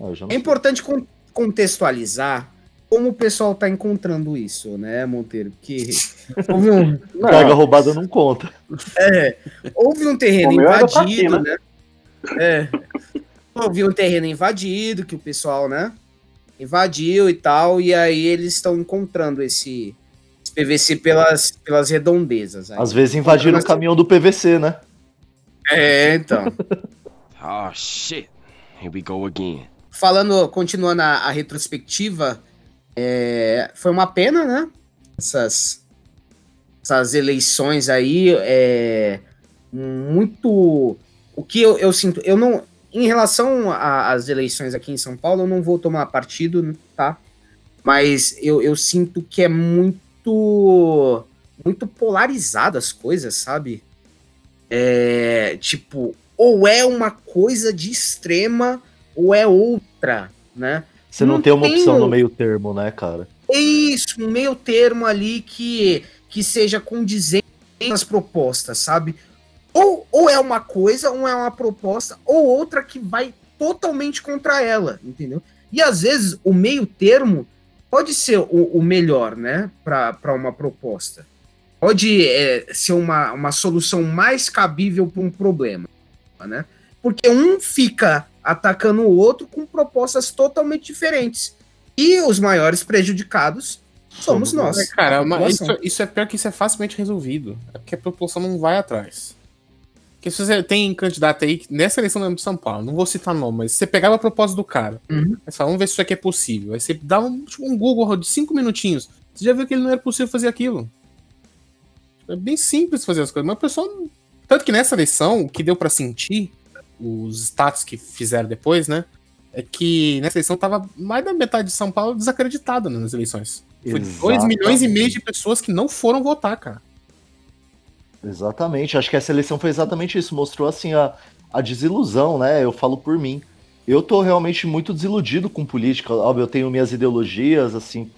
Ah, 0.00 0.04
eu 0.06 0.14
já 0.14 0.26
não 0.26 0.32
é 0.32 0.36
importante 0.36 0.82
con- 0.82 1.04
contextualizar 1.32 2.48
como 2.90 3.10
o 3.10 3.14
pessoal 3.14 3.54
tá 3.54 3.68
encontrando 3.68 4.36
isso, 4.36 4.76
né, 4.76 5.06
Monteiro? 5.06 5.52
Porque 5.52 5.90
houve 6.50 6.70
um, 6.70 6.98
Carga 7.20 7.54
roubada 7.54 7.94
não 7.94 8.08
conta. 8.08 8.52
é, 8.98 9.36
houve 9.76 10.06
um 10.08 10.18
terreno 10.18 10.52
invadido, 10.52 11.36
aqui, 11.36 11.48
né? 11.48 11.56
É. 12.38 12.68
Houve 13.54 13.84
um 13.84 13.92
terreno 13.92 14.26
invadido 14.26 15.06
que 15.06 15.14
o 15.14 15.18
pessoal, 15.18 15.68
né? 15.68 15.92
Invadiu 16.58 17.30
e 17.30 17.34
tal, 17.34 17.80
e 17.80 17.94
aí 17.94 18.26
eles 18.26 18.54
estão 18.54 18.76
encontrando 18.76 19.40
esse, 19.40 19.94
esse 20.44 20.52
PVC 20.52 20.96
pelas, 20.96 21.52
pelas 21.52 21.90
redondezas. 21.90 22.72
aí. 22.72 22.78
Às 22.78 22.92
vezes 22.92 23.14
invadiram 23.14 23.58
o 23.58 23.64
caminhão 23.64 23.94
do 23.94 24.04
PVC, 24.04 24.58
né? 24.58 24.76
É, 25.70 26.16
então. 26.16 26.52
Oh 27.42 27.70
shit. 27.72 28.28
Here 28.82 28.90
we 28.92 29.00
go 29.00 29.24
again. 29.24 29.66
Falando, 29.90 30.46
continuando 30.50 31.00
a, 31.00 31.06
a 31.06 31.30
retrospectiva, 31.30 32.38
é, 33.00 33.70
foi 33.74 33.90
uma 33.90 34.06
pena, 34.06 34.44
né? 34.44 34.68
Essas, 35.18 35.84
essas 36.82 37.14
eleições 37.14 37.88
aí, 37.88 38.34
é, 38.34 39.20
muito. 39.72 40.96
O 41.34 41.42
que 41.42 41.60
eu, 41.60 41.78
eu 41.78 41.92
sinto, 41.92 42.20
eu 42.24 42.36
não. 42.36 42.62
Em 42.92 43.06
relação 43.06 43.70
às 43.70 44.28
eleições 44.28 44.74
aqui 44.74 44.90
em 44.90 44.96
São 44.96 45.16
Paulo, 45.16 45.42
eu 45.42 45.46
não 45.46 45.62
vou 45.62 45.78
tomar 45.78 46.06
partido, 46.06 46.76
tá? 46.96 47.16
Mas 47.84 48.36
eu, 48.40 48.60
eu 48.60 48.74
sinto 48.76 49.22
que 49.22 49.42
é 49.42 49.48
muito. 49.48 51.24
Muito 51.62 51.86
polarizado 51.86 52.78
as 52.78 52.90
coisas, 52.90 53.34
sabe? 53.34 53.82
É, 54.70 55.58
tipo, 55.60 56.16
ou 56.36 56.66
é 56.66 56.86
uma 56.86 57.10
coisa 57.10 57.70
de 57.70 57.90
extrema 57.90 58.82
ou 59.14 59.34
é 59.34 59.46
outra, 59.46 60.30
né? 60.56 60.84
Você 61.10 61.24
não, 61.24 61.34
Não 61.34 61.42
tem 61.42 61.52
uma 61.52 61.66
tem 61.66 61.76
opção 61.76 61.98
no 61.98 62.08
meio 62.08 62.28
termo, 62.28 62.72
né, 62.72 62.90
cara? 62.90 63.26
É 63.50 63.58
isso, 63.58 64.14
um 64.20 64.30
meio 64.30 64.54
termo 64.54 65.04
ali 65.04 65.40
que, 65.40 66.04
que 66.28 66.42
seja 66.44 66.78
condizente 66.80 67.44
com 67.84 67.92
as 67.92 68.04
propostas, 68.04 68.78
sabe? 68.78 69.16
Ou, 69.72 70.06
ou 70.12 70.30
é 70.30 70.38
uma 70.38 70.60
coisa, 70.60 71.10
ou 71.10 71.26
é 71.26 71.34
uma 71.34 71.50
proposta, 71.50 72.16
ou 72.24 72.44
outra 72.46 72.82
que 72.82 72.98
vai 72.98 73.34
totalmente 73.58 74.22
contra 74.22 74.62
ela, 74.62 75.00
entendeu? 75.04 75.42
E 75.72 75.82
às 75.82 76.02
vezes 76.02 76.38
o 76.44 76.52
meio 76.52 76.86
termo 76.86 77.46
pode 77.90 78.14
ser 78.14 78.38
o, 78.38 78.70
o 78.72 78.82
melhor, 78.82 79.36
né, 79.36 79.70
para 79.84 80.32
uma 80.34 80.52
proposta. 80.52 81.26
Pode 81.80 82.26
é, 82.26 82.66
ser 82.72 82.92
uma, 82.92 83.32
uma 83.32 83.52
solução 83.52 84.02
mais 84.02 84.48
cabível 84.48 85.06
para 85.06 85.22
um 85.22 85.30
problema, 85.30 85.88
né? 86.40 86.64
Porque 87.02 87.28
um 87.28 87.58
fica 87.58 88.26
atacando 88.42 89.02
o 89.02 89.16
outro 89.16 89.46
com 89.46 89.66
propostas 89.66 90.30
totalmente 90.30 90.86
diferentes. 90.86 91.54
E 91.96 92.20
os 92.22 92.38
maiores 92.38 92.82
prejudicados 92.82 93.80
somos 94.08 94.52
nós. 94.52 94.78
É, 94.78 94.86
cara, 94.86 95.22
isso, 95.48 95.64
isso 95.82 96.02
é 96.02 96.06
pior 96.06 96.26
que 96.26 96.36
isso 96.36 96.48
é 96.48 96.50
facilmente 96.50 96.96
resolvido. 96.96 97.58
É 97.74 97.78
porque 97.78 97.94
a 97.94 97.98
população 97.98 98.42
não 98.42 98.58
vai 98.58 98.78
atrás. 98.78 99.36
Porque 100.16 100.30
se 100.30 100.44
você 100.44 100.62
tem 100.62 100.92
candidato 100.94 101.44
aí, 101.44 101.62
nessa 101.70 102.00
eleição 102.00 102.34
de 102.34 102.42
São 102.42 102.54
Paulo, 102.56 102.84
não 102.84 102.94
vou 102.94 103.06
citar 103.06 103.34
nome, 103.34 103.58
mas 103.58 103.72
você 103.72 103.86
pegava 103.86 104.16
a 104.16 104.18
proposta 104.18 104.54
do 104.54 104.62
cara, 104.62 105.00
Uhum. 105.10 105.36
aí 105.46 105.52
você 105.52 105.56
fala, 105.56 105.68
vamos 105.68 105.78
ver 105.78 105.86
se 105.86 105.92
isso 105.94 106.02
aqui 106.02 106.12
é 106.12 106.16
possível. 106.16 106.74
Aí 106.74 106.80
você 106.80 106.92
dá 106.92 107.20
um, 107.20 107.42
tipo, 107.44 107.64
um 107.64 107.76
Google 107.76 108.14
de 108.18 108.26
cinco 108.26 108.52
minutinhos, 108.52 109.08
você 109.34 109.46
já 109.46 109.54
viu 109.54 109.66
que 109.66 109.72
ele 109.72 109.82
não 109.82 109.90
era 109.90 109.98
possível 109.98 110.28
fazer 110.28 110.48
aquilo. 110.48 110.90
É 112.28 112.36
bem 112.36 112.56
simples 112.56 113.04
fazer 113.04 113.22
as 113.22 113.30
coisas, 113.30 113.46
mas 113.46 113.56
o 113.56 113.60
pessoal. 113.60 113.88
Tanto 114.46 114.64
que 114.64 114.72
nessa 114.72 114.94
eleição, 114.94 115.42
o 115.42 115.48
que 115.48 115.62
deu 115.62 115.74
pra 115.74 115.88
sentir, 115.88 116.52
os 117.00 117.42
status 117.42 117.84
que 117.84 117.96
fizeram 117.96 118.48
depois, 118.48 118.86
né? 118.86 119.04
É 119.52 119.62
que 119.62 120.20
nessa 120.20 120.38
eleição 120.38 120.56
tava 120.56 120.88
mais 120.96 121.24
da 121.24 121.32
metade 121.32 121.68
de 121.68 121.74
São 121.74 121.90
Paulo 121.90 122.14
desacreditada 122.14 122.88
nas 122.88 123.12
eleições. 123.12 123.64
Foi 123.88 123.98
2 123.98 124.44
milhões 124.44 124.82
e 124.82 124.88
meio 124.88 125.08
de 125.08 125.20
pessoas 125.20 125.60
que 125.60 125.72
não 125.72 125.88
foram 125.88 126.22
votar, 126.22 126.56
cara. 126.56 126.82
Exatamente, 128.22 128.98
acho 128.98 129.08
que 129.08 129.16
essa 129.16 129.32
eleição 129.32 129.58
foi 129.58 129.70
exatamente 129.70 130.18
isso, 130.18 130.34
mostrou 130.34 130.68
assim 130.68 130.92
a, 130.92 131.14
a 131.52 131.60
desilusão, 131.60 132.38
né? 132.38 132.62
Eu 132.62 132.70
falo 132.70 132.96
por 132.96 133.18
mim. 133.18 133.42
Eu 133.88 134.02
tô 134.02 134.20
realmente 134.20 134.66
muito 134.66 134.92
desiludido 134.92 135.48
com 135.48 135.64
política. 135.64 136.12
Óbvio, 136.12 136.42
eu 136.42 136.46
tenho 136.46 136.70
minhas 136.70 136.92
ideologias, 136.92 137.74
assim, 137.74 138.10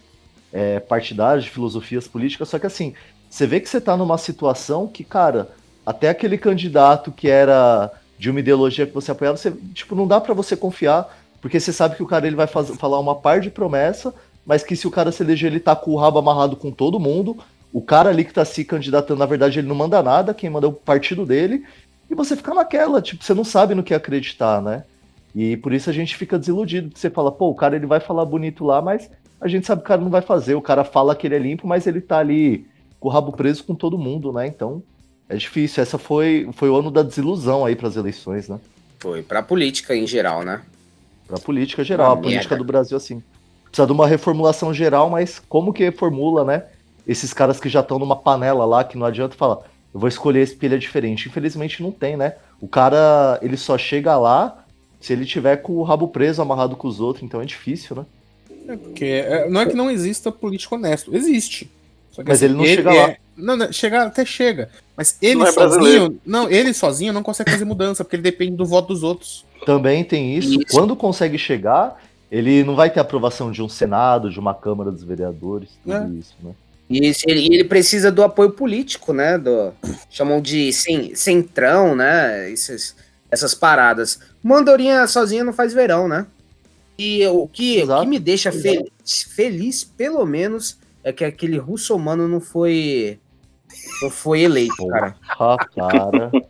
é, 0.52 0.80
partidárias, 0.80 1.44
de 1.44 1.50
filosofias 1.50 2.08
políticas, 2.08 2.48
só 2.48 2.58
que 2.58 2.66
assim, 2.66 2.94
você 3.30 3.46
vê 3.46 3.60
que 3.60 3.68
você 3.68 3.80
tá 3.80 3.96
numa 3.96 4.18
situação 4.18 4.86
que, 4.86 5.02
cara, 5.02 5.50
até 5.86 6.10
aquele 6.10 6.36
candidato 6.36 7.10
que 7.10 7.28
era 7.28 7.90
de 8.22 8.30
uma 8.30 8.38
ideologia 8.38 8.86
que 8.86 8.94
você 8.94 9.10
apoiava, 9.10 9.36
você, 9.36 9.52
tipo, 9.74 9.96
não 9.96 10.06
dá 10.06 10.20
pra 10.20 10.32
você 10.32 10.56
confiar, 10.56 11.12
porque 11.40 11.58
você 11.58 11.72
sabe 11.72 11.96
que 11.96 12.04
o 12.04 12.06
cara 12.06 12.24
ele 12.24 12.36
vai 12.36 12.46
faz- 12.46 12.70
falar 12.76 13.00
uma 13.00 13.16
par 13.16 13.40
de 13.40 13.50
promessa, 13.50 14.14
mas 14.46 14.62
que 14.62 14.76
se 14.76 14.86
o 14.86 14.92
cara 14.92 15.10
se 15.10 15.24
eleger, 15.24 15.50
ele 15.50 15.58
tá 15.58 15.74
com 15.74 15.90
o 15.90 15.96
rabo 15.96 16.20
amarrado 16.20 16.54
com 16.54 16.70
todo 16.70 17.00
mundo, 17.00 17.36
o 17.72 17.82
cara 17.82 18.10
ali 18.10 18.24
que 18.24 18.32
tá 18.32 18.44
se 18.44 18.64
candidatando, 18.64 19.18
na 19.18 19.26
verdade, 19.26 19.58
ele 19.58 19.66
não 19.66 19.74
manda 19.74 20.00
nada, 20.00 20.32
quem 20.32 20.48
manda 20.48 20.68
é 20.68 20.70
o 20.70 20.72
partido 20.72 21.26
dele, 21.26 21.64
e 22.08 22.14
você 22.14 22.36
fica 22.36 22.54
naquela, 22.54 23.02
tipo, 23.02 23.24
você 23.24 23.34
não 23.34 23.42
sabe 23.42 23.74
no 23.74 23.82
que 23.82 23.92
acreditar, 23.92 24.62
né? 24.62 24.84
E 25.34 25.56
por 25.56 25.72
isso 25.72 25.90
a 25.90 25.92
gente 25.92 26.16
fica 26.16 26.38
desiludido, 26.38 26.90
porque 26.90 27.00
você 27.00 27.10
fala, 27.10 27.32
pô, 27.32 27.48
o 27.48 27.56
cara 27.56 27.74
ele 27.74 27.86
vai 27.86 27.98
falar 27.98 28.24
bonito 28.24 28.64
lá, 28.64 28.80
mas 28.80 29.10
a 29.40 29.48
gente 29.48 29.66
sabe 29.66 29.80
que 29.82 29.86
o 29.86 29.88
cara 29.88 30.00
não 30.00 30.10
vai 30.10 30.22
fazer, 30.22 30.54
o 30.54 30.62
cara 30.62 30.84
fala 30.84 31.16
que 31.16 31.26
ele 31.26 31.34
é 31.34 31.40
limpo, 31.40 31.66
mas 31.66 31.88
ele 31.88 32.00
tá 32.00 32.18
ali 32.18 32.68
com 33.00 33.08
o 33.08 33.10
rabo 33.10 33.32
preso 33.32 33.64
com 33.64 33.74
todo 33.74 33.98
mundo, 33.98 34.32
né? 34.32 34.46
Então, 34.46 34.80
é 35.32 35.36
difícil, 35.36 35.82
essa 35.82 35.96
foi, 35.98 36.48
foi 36.52 36.68
o 36.68 36.76
ano 36.76 36.90
da 36.90 37.02
desilusão 37.02 37.64
aí 37.64 37.74
pras 37.74 37.96
eleições, 37.96 38.48
né? 38.48 38.58
Foi 38.98 39.22
pra 39.22 39.42
política 39.42 39.96
em 39.96 40.06
geral, 40.06 40.42
né? 40.44 40.60
Pra 41.26 41.38
política 41.38 41.82
geral, 41.82 42.12
Uma 42.12 42.18
a 42.18 42.22
política 42.22 42.54
merda. 42.54 42.64
do 42.64 42.64
Brasil, 42.64 42.96
assim. 42.96 43.22
Precisa 43.64 43.86
de 43.86 43.92
uma 43.92 44.06
reformulação 44.06 44.72
geral, 44.74 45.08
mas 45.08 45.40
como 45.48 45.72
que 45.72 45.82
reformula, 45.82 46.44
né? 46.44 46.64
Esses 47.06 47.32
caras 47.32 47.58
que 47.58 47.68
já 47.68 47.80
estão 47.80 47.98
numa 47.98 48.14
panela 48.14 48.64
lá, 48.64 48.84
que 48.84 48.98
não 48.98 49.06
adianta 49.06 49.34
falar, 49.34 49.58
eu 49.92 49.98
vou 49.98 50.08
escolher 50.08 50.40
esse 50.40 50.54
pilha 50.54 50.78
diferente. 50.78 51.28
Infelizmente 51.28 51.82
não 51.82 51.90
tem, 51.90 52.16
né? 52.16 52.34
O 52.60 52.68
cara, 52.68 53.38
ele 53.42 53.56
só 53.56 53.76
chega 53.78 54.16
lá 54.18 54.64
se 55.00 55.12
ele 55.12 55.24
tiver 55.24 55.56
com 55.56 55.72
o 55.72 55.82
rabo 55.82 56.08
preso, 56.08 56.40
amarrado 56.42 56.76
com 56.76 56.86
os 56.86 57.00
outros, 57.00 57.24
então 57.24 57.40
é 57.40 57.44
difícil, 57.44 57.96
né? 57.96 58.06
É 58.68 58.76
porque 58.76 59.04
é, 59.04 59.48
não 59.48 59.60
é 59.62 59.66
que 59.66 59.74
não 59.74 59.90
exista 59.90 60.30
político 60.30 60.76
honesto, 60.76 61.14
existe. 61.16 61.68
Só 62.12 62.22
que, 62.22 62.28
Mas 62.28 62.42
ele 62.42 62.54
não 62.54 62.64
chega 62.64 62.92
é- 62.94 63.06
lá. 63.06 63.16
Não, 63.36 63.56
não, 63.56 63.72
chega, 63.72 64.02
até 64.04 64.24
chega. 64.24 64.68
Mas 64.96 65.16
ele 65.22 65.36
Não 65.36 65.46
é 65.46 65.52
sozinho. 65.52 65.70
brasileiro. 65.80 66.20
Não, 66.26 66.50
ele 66.50 66.74
sozinho 66.74 67.12
não 67.12 67.22
consegue 67.22 67.50
fazer 67.50 67.64
mudança, 67.64 68.04
porque 68.04 68.16
ele 68.16 68.22
depende 68.22 68.56
do 68.56 68.66
voto 68.66 68.88
dos 68.88 69.02
outros. 69.02 69.44
Também 69.64 70.04
tem 70.04 70.36
isso. 70.36 70.54
Isso. 70.54 70.66
Quando 70.70 70.94
consegue 70.94 71.38
chegar, 71.38 72.02
ele 72.30 72.62
não 72.64 72.74
vai 72.76 72.90
ter 72.90 73.00
aprovação 73.00 73.50
de 73.50 73.62
um 73.62 73.68
Senado, 73.68 74.30
de 74.30 74.38
uma 74.38 74.54
Câmara 74.54 74.90
dos 74.90 75.02
Vereadores, 75.02 75.70
tudo 75.82 75.96
É. 75.96 76.08
isso, 76.18 76.34
né? 76.42 76.52
E 76.90 77.06
esse- 77.06 77.24
ele, 77.26 77.40
e 77.40 77.54
ele 77.54 77.64
precisa 77.64 78.12
do 78.12 78.22
apoio 78.22 78.50
político, 78.50 79.12
né? 79.14 79.38
Do, 79.38 79.72
chamam 80.10 80.40
de 80.42 80.70
cen- 80.72 81.14
centrão, 81.14 81.94
né? 81.96 82.50
Esses, 82.50 82.94
essas 83.30 83.54
paradas. 83.54 84.18
Mandorinha 84.42 85.06
sozinha 85.06 85.42
não 85.44 85.54
faz 85.54 85.72
verão, 85.72 86.06
né? 86.06 86.26
E 86.98 87.26
o 87.28 87.48
que, 87.48 87.82
o 87.82 88.00
que 88.00 88.06
me 88.06 88.18
deixa 88.18 88.52
fe- 88.52 88.84
feliz, 89.34 89.82
pelo 89.84 90.26
menos, 90.26 90.76
é 91.04 91.12
que 91.12 91.24
aquele 91.24 91.58
russomano 91.58 92.26
não 92.28 92.40
foi. 92.40 93.18
Não 94.02 94.10
foi 94.10 94.42
eleito, 94.42 94.86
cara. 94.88 95.16
Ah, 95.38 95.56
cara. 95.74 96.30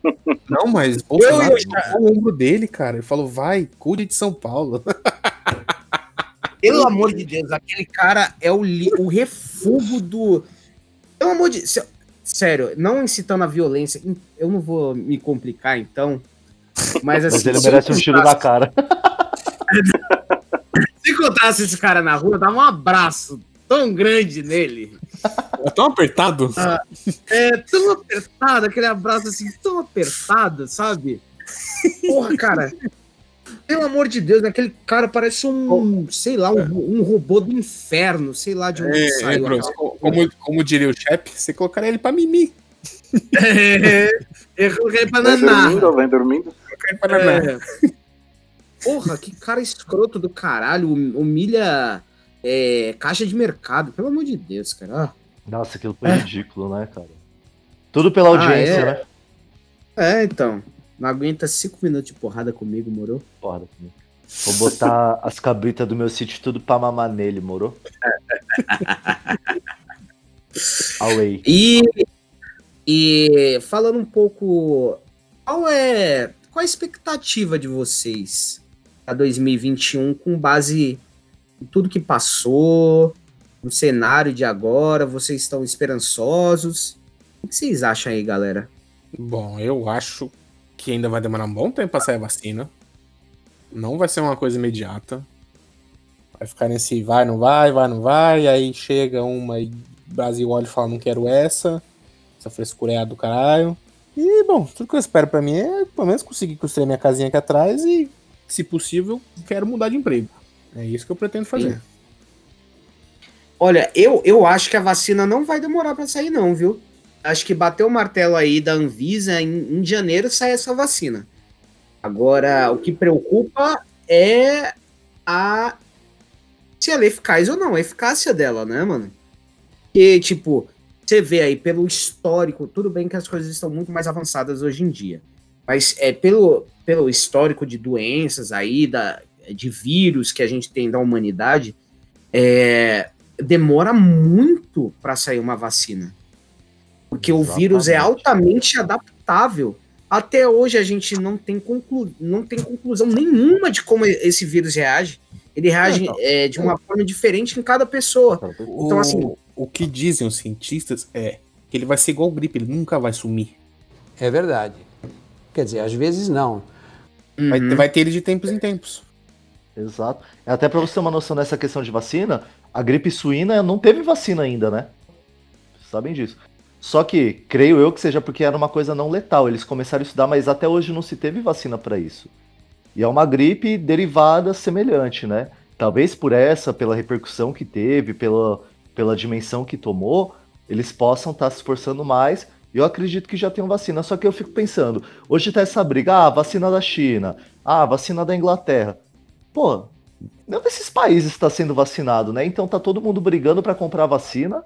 Não, 0.49 0.67
mas 0.67 1.01
Bolsonaro 1.01 1.53
eu- 1.53 1.59
chamou 1.59 2.01
o 2.09 2.11
ombro 2.17 2.31
dele, 2.35 2.67
cara. 2.67 2.97
Ele 2.97 3.01
falou, 3.05 3.27
vai, 3.27 3.67
cuide 3.79 4.05
de 4.05 4.13
São 4.13 4.33
Paulo. 4.33 4.83
Pelo 6.61 6.85
amor 6.85 7.13
de 7.13 7.23
Deus, 7.25 7.49
aquele 7.51 7.85
cara 7.85 8.33
é 8.41 8.51
o, 8.51 8.61
li- 8.63 8.91
o 8.99 9.07
refúgio 9.07 10.01
do. 10.01 10.43
Pelo 11.17 11.31
amor 11.31 11.49
de 11.49 11.65
sé- 11.65 11.87
Sério, 12.23 12.71
não 12.77 13.03
incitando 13.03 13.43
a 13.43 13.47
violência, 13.47 14.01
eu 14.37 14.49
não 14.49 14.59
vou 14.59 14.93
me 14.95 15.17
complicar 15.17 15.77
então. 15.77 16.21
Mas 17.03 17.23
assim. 17.25 17.37
Mas 17.37 17.45
ele 17.45 17.57
eu 17.57 17.61
merece 17.63 17.91
um 17.91 17.95
tiro 17.95 18.21
na 18.21 18.35
cara. 18.35 18.71
Se 21.03 21.11
encontrasse 21.11 21.63
esse 21.63 21.77
cara 21.77 22.01
na 22.01 22.15
rua, 22.15 22.37
dava 22.37 22.53
um 22.53 22.61
abraço 22.61 23.39
tão 23.77 23.93
grande 23.93 24.43
nele. 24.43 24.97
É 25.65 25.69
tão 25.71 25.85
apertado. 25.85 26.53
É 27.29 27.57
tão 27.57 27.91
apertado, 27.91 28.65
aquele 28.65 28.85
abraço 28.85 29.27
assim, 29.27 29.49
tão 29.61 29.79
apertado, 29.79 30.67
sabe? 30.67 31.21
Porra, 32.05 32.35
cara. 32.37 32.73
Pelo 33.67 33.85
amor 33.85 34.07
de 34.07 34.19
Deus, 34.19 34.43
aquele 34.43 34.73
cara 34.85 35.07
parece 35.07 35.45
um, 35.47 36.07
sei 36.11 36.37
lá, 36.37 36.51
um, 36.51 36.97
um 36.99 37.01
robô 37.03 37.39
do 37.39 37.51
inferno, 37.53 38.33
sei 38.33 38.53
lá 38.53 38.71
de 38.71 38.83
onde 38.83 38.97
É, 38.97 39.05
é, 39.05 39.09
saiu. 39.19 39.59
Co- 39.75 39.97
como, 39.99 40.31
como 40.39 40.63
diria 40.63 40.89
o 40.89 40.93
chefe, 40.93 41.29
você 41.35 41.53
colocaria 41.53 41.89
ele 41.89 41.97
pra 41.97 42.11
mimir. 42.11 42.51
É, 43.35 44.09
eu 44.57 44.75
coloquei 44.77 45.05
pra 45.07 45.21
Vem 45.21 45.37
nanar. 45.41 45.63
dormindo, 45.69 45.93
vem 45.95 46.07
dormindo. 46.09 46.55
Colocaria 46.65 46.97
pra 46.99 47.07
nanar. 47.09 47.45
É. 47.83 47.89
Porra, 48.83 49.17
que 49.17 49.33
cara 49.35 49.61
escroto 49.61 50.19
do 50.19 50.29
caralho. 50.29 50.89
hum- 50.89 51.13
Humilha 51.15 52.01
é, 52.43 52.95
caixa 52.99 53.25
de 53.25 53.35
mercado. 53.35 53.91
Pelo 53.91 54.09
amor 54.09 54.23
de 54.23 54.37
Deus, 54.37 54.73
cara. 54.73 55.03
Ah. 55.03 55.13
Nossa, 55.47 55.77
aquilo 55.77 55.95
foi 55.99 56.09
ridículo, 56.09 56.77
né, 56.77 56.87
cara? 56.93 57.07
Tudo 57.91 58.11
pela 58.11 58.29
audiência, 58.29 58.73
é? 58.73 58.85
né? 58.85 59.01
É, 59.95 60.23
então. 60.23 60.61
Não 60.99 61.09
aguenta 61.09 61.47
cinco 61.47 61.79
minutos 61.81 62.07
de 62.07 62.13
porrada 62.13 62.53
comigo, 62.53 62.89
moro? 62.89 63.21
Porra, 63.41 63.59
comigo. 63.59 63.93
Vou 64.45 64.53
botar 64.55 65.19
as 65.23 65.39
cabritas 65.39 65.87
do 65.87 65.95
meu 65.95 66.09
sítio 66.09 66.39
tudo 66.41 66.59
pra 66.59 66.79
mamar 66.79 67.11
nele, 67.11 67.39
moro? 67.39 67.77
Away. 70.99 71.41
E, 71.45 71.81
e 72.85 73.59
falando 73.61 73.99
um 73.99 74.05
pouco, 74.05 74.99
qual 75.43 75.67
é 75.67 76.33
qual 76.51 76.61
a 76.61 76.65
expectativa 76.65 77.57
de 77.57 77.67
vocês 77.67 78.61
para 79.03 79.15
2021 79.15 80.13
com 80.13 80.37
base 80.37 80.99
tudo 81.71 81.89
que 81.89 81.99
passou, 81.99 83.13
no 83.63 83.71
cenário 83.71 84.33
de 84.33 84.43
agora? 84.43 85.05
Vocês 85.05 85.41
estão 85.41 85.63
esperançosos? 85.63 86.97
O 87.41 87.47
que 87.47 87.55
vocês 87.55 87.83
acham 87.83 88.11
aí, 88.11 88.23
galera? 88.23 88.69
Bom, 89.17 89.59
eu 89.59 89.87
acho 89.89 90.31
que 90.75 90.91
ainda 90.91 91.07
vai 91.07 91.21
demorar 91.21 91.45
um 91.45 91.53
bom 91.53 91.71
tempo 91.71 91.89
pra 91.89 91.99
sair 91.99 92.15
a 92.15 92.19
vacina. 92.19 92.69
Não 93.71 93.97
vai 93.97 94.07
ser 94.07 94.21
uma 94.21 94.35
coisa 94.35 94.57
imediata. 94.57 95.25
Vai 96.37 96.47
ficar 96.47 96.67
nesse 96.67 97.01
vai, 97.03 97.23
não 97.23 97.37
vai, 97.37 97.71
vai, 97.71 97.87
não 97.87 98.01
vai. 98.01 98.47
Aí 98.47 98.73
chega 98.73 99.23
uma 99.23 99.59
e 99.59 99.71
Brasil 100.05 100.49
olha 100.49 100.65
e 100.65 100.67
fala, 100.67 100.89
não 100.89 100.99
quero 100.99 101.27
essa. 101.27 101.81
Essa 102.39 102.49
frescura 102.49 102.93
é 102.93 102.97
a 102.97 103.05
do 103.05 103.15
caralho. 103.15 103.77
E, 104.15 104.43
bom, 104.43 104.65
tudo 104.65 104.87
que 104.87 104.95
eu 104.95 104.99
espero 104.99 105.27
pra 105.27 105.41
mim 105.41 105.55
é 105.55 105.85
pelo 105.85 106.07
menos 106.07 106.21
conseguir 106.21 106.55
construir 106.57 106.85
minha 106.85 106.97
casinha 106.97 107.29
aqui 107.29 107.37
atrás 107.37 107.83
e, 107.83 108.09
se 108.47 108.63
possível, 108.63 109.21
quero 109.47 109.65
mudar 109.65 109.89
de 109.89 109.95
emprego. 109.95 110.29
É 110.75 110.85
isso 110.85 111.05
que 111.05 111.11
eu 111.11 111.15
pretendo 111.15 111.45
fazer. 111.45 111.73
Sim. 111.73 111.81
Olha, 113.59 113.91
eu, 113.95 114.21
eu 114.25 114.45
acho 114.45 114.69
que 114.69 114.77
a 114.77 114.81
vacina 114.81 115.25
não 115.25 115.45
vai 115.45 115.59
demorar 115.59 115.95
para 115.95 116.07
sair, 116.07 116.29
não, 116.29 116.53
viu? 116.53 116.81
Acho 117.23 117.45
que 117.45 117.53
bateu 117.53 117.87
o 117.87 117.91
martelo 117.91 118.35
aí 118.35 118.59
da 118.59 118.73
Anvisa, 118.73 119.41
em, 119.41 119.79
em 119.79 119.85
janeiro 119.85 120.29
sai 120.29 120.51
essa 120.51 120.73
vacina. 120.73 121.25
Agora, 122.01 122.71
o 122.71 122.77
que 122.77 122.91
preocupa 122.91 123.81
é 124.07 124.73
a 125.25 125.77
se 126.83 126.91
ela 126.91 127.05
é 127.05 127.07
eficaz 127.07 127.47
ou 127.47 127.55
não, 127.55 127.75
a 127.75 127.79
eficácia 127.79 128.33
dela, 128.33 128.65
né, 128.65 128.83
mano? 128.83 129.09
E, 129.95 130.19
tipo, 130.19 130.67
você 131.05 131.21
vê 131.21 131.39
aí 131.39 131.55
pelo 131.55 131.87
histórico, 131.87 132.67
tudo 132.67 132.89
bem 132.89 133.07
que 133.07 133.15
as 133.15 133.25
coisas 133.25 133.49
estão 133.49 133.69
muito 133.69 133.89
mais 133.89 134.05
avançadas 134.05 134.61
hoje 134.61 134.83
em 134.83 134.89
dia, 134.89 135.21
mas 135.65 135.95
é 135.97 136.11
pelo, 136.11 136.67
pelo 136.85 137.07
histórico 137.07 137.65
de 137.65 137.77
doenças 137.77 138.51
aí, 138.51 138.85
da, 138.85 139.21
de 139.51 139.69
vírus 139.69 140.31
que 140.31 140.43
a 140.43 140.47
gente 140.47 140.71
tem 140.71 140.89
da 140.89 140.99
humanidade, 140.99 141.75
é, 142.31 143.09
demora 143.37 143.93
muito 143.93 144.93
para 145.01 145.15
sair 145.15 145.39
uma 145.39 145.55
vacina. 145.55 146.13
Porque 147.09 147.31
Exatamente. 147.31 147.51
o 147.51 147.55
vírus 147.55 147.87
é 147.87 147.95
altamente 147.95 148.79
adaptável. 148.79 149.77
Até 150.09 150.47
hoje 150.47 150.77
a 150.77 150.83
gente 150.83 151.15
não 151.19 151.37
tem, 151.37 151.59
conclu 151.59 152.13
não 152.19 152.43
tem 152.43 152.59
conclusão 152.59 153.07
nenhuma 153.07 153.71
de 153.71 153.83
como 153.83 154.05
esse 154.05 154.45
vírus 154.45 154.75
reage. 154.75 155.19
Ele 155.55 155.69
reage 155.69 156.07
é, 156.19 156.47
de 156.47 156.59
uma 156.59 156.77
forma 156.77 157.03
diferente 157.03 157.59
em 157.59 157.63
cada 157.63 157.85
pessoa. 157.85 158.39
Então, 158.59 158.99
assim. 158.99 159.35
O 159.55 159.67
que 159.67 159.85
dizem 159.85 160.27
os 160.27 160.37
cientistas 160.37 161.07
é 161.13 161.37
que 161.69 161.77
ele 161.77 161.85
vai 161.85 161.97
ser 161.97 162.11
igual 162.11 162.31
gripe, 162.31 162.57
ele 162.57 162.71
nunca 162.71 162.97
vai 162.99 163.13
sumir. 163.13 163.55
É 164.19 164.29
verdade. 164.31 164.75
Quer 165.53 165.65
dizer, 165.65 165.79
às 165.79 165.93
vezes 165.93 166.27
não. 166.27 166.63
Uhum. 167.37 167.49
Vai, 167.49 167.75
vai, 167.75 167.89
ter 167.89 168.01
ele 168.01 168.11
de 168.11 168.21
tempos 168.21 168.51
em 168.51 168.57
tempos. 168.57 169.03
Exato. 169.75 170.23
Até 170.45 170.69
para 170.69 170.79
você 170.79 170.93
ter 170.93 170.99
uma 170.99 171.11
noção 171.11 171.35
dessa 171.35 171.57
questão 171.57 171.81
de 171.81 171.91
vacina, 171.91 172.43
a 172.73 172.81
gripe 172.81 173.09
suína 173.09 173.63
não 173.63 173.77
teve 173.79 174.01
vacina 174.01 174.43
ainda, 174.43 174.69
né? 174.69 174.87
Sabem 175.89 176.13
disso. 176.13 176.37
Só 176.79 177.03
que, 177.03 177.33
creio 177.47 177.77
eu 177.79 177.91
que 177.91 178.01
seja 178.01 178.19
porque 178.19 178.43
era 178.43 178.57
uma 178.57 178.67
coisa 178.67 178.93
não 178.93 179.09
letal. 179.09 179.47
Eles 179.47 179.63
começaram 179.63 180.01
a 180.01 180.05
estudar, 180.05 180.27
mas 180.27 180.47
até 180.47 180.67
hoje 180.67 180.91
não 180.91 181.01
se 181.01 181.15
teve 181.15 181.39
vacina 181.39 181.77
para 181.77 181.97
isso. 181.97 182.29
E 182.95 183.01
é 183.01 183.07
uma 183.07 183.25
gripe 183.25 183.77
derivada 183.77 184.53
semelhante, 184.53 185.25
né? 185.25 185.49
Talvez 185.77 186.13
por 186.13 186.31
essa, 186.31 186.73
pela 186.73 186.95
repercussão 186.95 187.51
que 187.53 187.65
teve, 187.65 188.13
pela, 188.13 188.61
pela 188.93 189.15
dimensão 189.15 189.65
que 189.65 189.77
tomou, 189.77 190.35
eles 190.69 190.91
possam 190.91 191.31
estar 191.31 191.45
tá 191.45 191.51
se 191.51 191.57
esforçando 191.57 192.03
mais. 192.03 192.47
Eu 192.73 192.83
acredito 192.83 193.29
que 193.29 193.37
já 193.37 193.49
tem 193.49 193.65
vacina. 193.65 194.03
Só 194.03 194.17
que 194.17 194.27
eu 194.27 194.31
fico 194.31 194.51
pensando, 194.51 195.03
hoje 195.27 195.51
tá 195.51 195.61
essa 195.61 195.83
briga, 195.83 196.25
ah, 196.25 196.29
vacina 196.29 196.69
da 196.69 196.81
China, 196.81 197.35
ah, 197.63 197.85
vacina 197.85 198.25
da 198.25 198.35
Inglaterra. 198.35 198.97
Pô, 199.53 199.85
nenhum 200.47 200.61
desses 200.61 200.89
países 200.89 201.31
está 201.31 201.49
sendo 201.49 201.75
vacinado, 201.75 202.33
né? 202.33 202.43
Então 202.45 202.67
tá 202.67 202.79
todo 202.79 203.01
mundo 203.01 203.21
brigando 203.21 203.61
para 203.61 203.75
comprar 203.75 204.07
vacina 204.07 204.63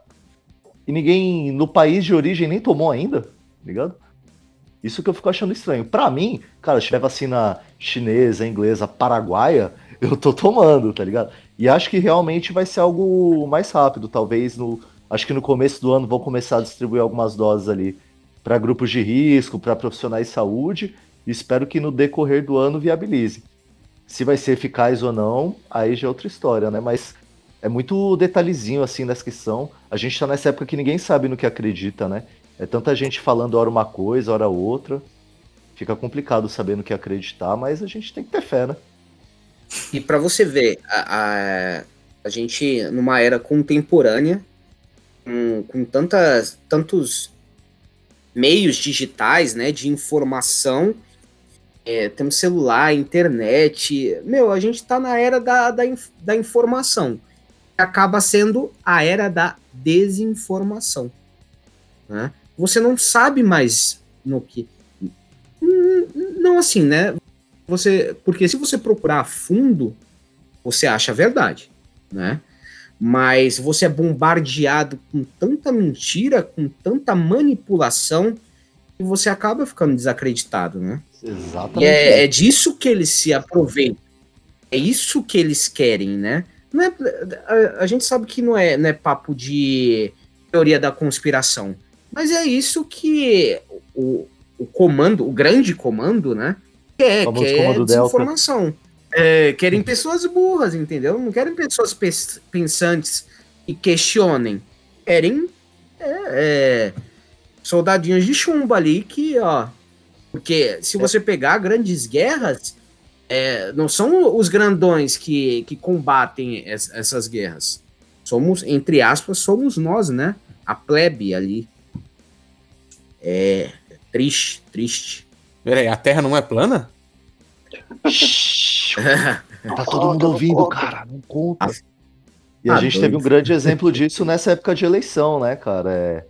e 0.87 0.91
ninguém 0.91 1.51
no 1.51 1.67
país 1.67 2.05
de 2.05 2.15
origem 2.15 2.47
nem 2.47 2.59
tomou 2.59 2.89
ainda, 2.89 3.21
tá 3.21 3.29
ligado? 3.65 3.95
Isso 4.81 5.03
que 5.03 5.09
eu 5.09 5.13
fico 5.13 5.29
achando 5.29 5.51
estranho. 5.51 5.83
Para 5.83 6.09
mim, 6.09 6.39
cara, 6.61 6.79
se 6.79 6.85
tiver 6.87 6.99
vacina 6.99 7.59
chinesa, 7.77 8.47
inglesa, 8.47 8.87
paraguaia, 8.87 9.73
eu 9.99 10.15
tô 10.15 10.31
tomando, 10.31 10.93
tá 10.93 11.03
ligado? 11.03 11.31
E 11.59 11.67
acho 11.67 11.89
que 11.89 11.99
realmente 11.99 12.53
vai 12.53 12.65
ser 12.65 12.79
algo 12.79 13.45
mais 13.47 13.69
rápido, 13.71 14.07
talvez 14.07 14.55
no 14.55 14.79
acho 15.09 15.25
que 15.25 15.33
no 15.33 15.41
começo 15.41 15.81
do 15.81 15.93
ano 15.93 16.05
vão 16.05 16.19
começar 16.19 16.57
a 16.57 16.61
distribuir 16.61 17.01
algumas 17.01 17.33
doses 17.33 17.69
ali 17.69 17.97
para 18.43 18.57
grupos 18.57 18.91
de 18.91 19.01
risco, 19.01 19.57
para 19.57 19.75
profissionais 19.75 20.27
de 20.27 20.33
saúde, 20.33 20.95
espero 21.25 21.65
que 21.65 21.79
no 21.79 21.91
decorrer 21.91 22.45
do 22.45 22.57
ano 22.57 22.79
viabilize. 22.79 23.43
Se 24.07 24.23
vai 24.23 24.37
ser 24.37 24.53
eficaz 24.53 25.03
ou 25.03 25.11
não, 25.11 25.55
aí 25.69 25.95
já 25.95 26.07
é 26.07 26.09
outra 26.09 26.27
história, 26.27 26.71
né? 26.71 26.79
Mas 26.79 27.13
é 27.61 27.67
muito 27.67 28.15
detalhezinho 28.15 28.81
assim 28.81 29.03
nessa 29.03 29.23
questão. 29.23 29.69
A 29.91 29.97
gente 29.97 30.17
tá 30.17 30.25
nessa 30.25 30.49
época 30.49 30.65
que 30.65 30.77
ninguém 30.77 30.97
sabe 30.97 31.27
no 31.27 31.37
que 31.37 31.45
acredita, 31.45 32.07
né? 32.07 32.23
É 32.57 32.65
tanta 32.65 32.95
gente 32.95 33.19
falando 33.19 33.55
hora 33.55 33.69
uma 33.69 33.85
coisa, 33.85 34.31
hora 34.31 34.47
outra. 34.47 35.01
Fica 35.75 35.95
complicado 35.95 36.49
saber 36.49 36.75
no 36.75 36.83
que 36.83 36.93
acreditar, 36.93 37.55
mas 37.55 37.83
a 37.83 37.87
gente 37.87 38.13
tem 38.13 38.23
que 38.23 38.31
ter 38.31 38.41
fé, 38.41 38.65
né? 38.65 38.75
E 39.93 39.99
para 39.99 40.17
você 40.17 40.43
ver, 40.45 40.79
a, 40.89 41.17
a, 41.17 41.83
a, 42.23 42.29
gente, 42.29 42.83
numa 42.85 43.19
era 43.19 43.37
contemporânea, 43.37 44.43
com, 45.23 45.63
com 45.67 45.85
tantas, 45.85 46.57
tantos 46.69 47.31
meios 48.33 48.75
digitais, 48.77 49.53
né, 49.53 49.71
de 49.71 49.89
informação, 49.89 50.95
é, 51.87 52.09
temos 52.09 52.35
celular, 52.35 52.93
internet. 52.93 54.19
Meu, 54.25 54.51
a 54.51 54.59
gente 54.59 54.83
tá 54.83 54.99
na 54.99 55.17
era 55.17 55.39
da, 55.39 55.71
da, 55.71 55.83
da 56.21 56.35
informação. 56.35 57.17
Acaba 57.77 58.19
sendo 58.19 58.73
a 58.83 59.05
era 59.05 59.29
da 59.29 59.55
desinformação. 59.71 61.09
Né? 62.09 62.31
Você 62.57 62.81
não 62.81 62.97
sabe 62.97 63.41
mais 63.41 64.01
no 64.25 64.41
que. 64.41 64.67
Não 66.39 66.59
assim, 66.59 66.83
né? 66.83 67.15
Você, 67.67 68.15
porque 68.25 68.47
se 68.49 68.57
você 68.57 68.77
procurar 68.77 69.21
a 69.21 69.25
fundo, 69.25 69.95
você 70.63 70.87
acha 70.87 71.13
a 71.13 71.15
verdade, 71.15 71.71
né? 72.11 72.41
Mas 72.99 73.59
você 73.59 73.85
é 73.85 73.89
bombardeado 73.89 74.99
com 75.11 75.23
tanta 75.39 75.71
mentira, 75.71 76.43
com 76.43 76.67
tanta 76.67 77.15
manipulação, 77.15 78.35
que 78.97 79.03
você 79.03 79.29
acaba 79.29 79.65
ficando 79.65 79.95
desacreditado, 79.95 80.79
né? 80.79 81.01
Exatamente. 81.23 81.83
E 81.83 81.85
é, 81.85 82.23
é 82.23 82.27
disso 82.27 82.75
que 82.75 82.87
eles 82.87 83.09
se 83.09 83.33
aproveitam. 83.33 83.97
É 84.71 84.77
isso 84.77 85.23
que 85.23 85.37
eles 85.37 85.67
querem, 85.67 86.09
né? 86.09 86.45
Não 86.71 86.83
é, 86.83 86.93
a, 87.45 87.83
a, 87.83 87.87
gente 87.87 88.03
sabe 88.03 88.25
que 88.25 88.41
não 88.41 88.57
é, 88.57 88.77
não 88.77 88.89
é 88.89 88.93
papo 88.93 89.33
de 89.33 90.11
teoria 90.51 90.79
da 90.79 90.91
conspiração. 90.91 91.75
Mas 92.11 92.31
é 92.31 92.45
isso 92.45 92.83
que 92.83 93.59
o, 93.95 94.27
o 94.57 94.65
comando, 94.65 95.27
o 95.27 95.31
grande 95.31 95.73
comando, 95.73 96.35
né? 96.35 96.55
Quer, 96.97 97.25
quer 97.33 97.85
desinformação. 97.85 98.73
É, 99.13 99.53
querem 99.53 99.81
pessoas 99.81 100.25
burras, 100.25 100.75
entendeu? 100.75 101.17
Não 101.17 101.31
querem 101.31 101.55
pessoas 101.55 101.95
pensantes 102.51 103.25
e 103.67 103.73
questionem. 103.73 104.61
Querem 105.05 105.47
é, 105.99 106.19
é, 106.29 106.93
soldadinhos 107.63 108.25
de 108.25 108.33
chumbo 108.33 108.73
ali 108.73 109.01
que, 109.01 109.39
ó, 109.39 109.67
porque 110.37 110.77
se 110.83 110.97
você 110.97 111.19
pegar 111.19 111.57
grandes 111.57 112.05
guerras, 112.05 112.75
é, 113.27 113.71
não 113.73 113.89
são 113.89 114.37
os 114.37 114.49
grandões 114.49 115.17
que, 115.17 115.63
que 115.63 115.75
combatem 115.75 116.59
es, 116.69 116.91
essas 116.93 117.27
guerras. 117.27 117.81
Somos, 118.23 118.61
entre 118.61 119.01
aspas, 119.01 119.39
somos 119.39 119.77
nós, 119.77 120.09
né? 120.09 120.35
A 120.63 120.75
plebe 120.75 121.33
ali. 121.33 121.67
É 123.19 123.71
triste, 124.11 124.61
triste. 124.71 125.27
Peraí, 125.63 125.87
a 125.87 125.95
Terra 125.95 126.21
não 126.21 126.37
é 126.37 126.41
plana? 126.41 126.87
tá 129.75 129.85
todo 129.85 130.13
mundo 130.13 130.27
ouvindo, 130.27 130.67
cara. 130.67 131.03
Não 131.11 131.19
conta. 131.21 131.67
E 132.63 132.69
a 132.69 132.75
ah, 132.75 132.79
gente 132.79 132.99
teve 132.99 133.15
um 133.15 133.21
grande 133.21 133.51
exemplo 133.51 133.91
disso 133.91 134.23
nessa 134.23 134.51
época 134.51 134.75
de 134.75 134.85
eleição, 134.85 135.39
né, 135.39 135.55
cara? 135.55 135.91
É 135.91 136.25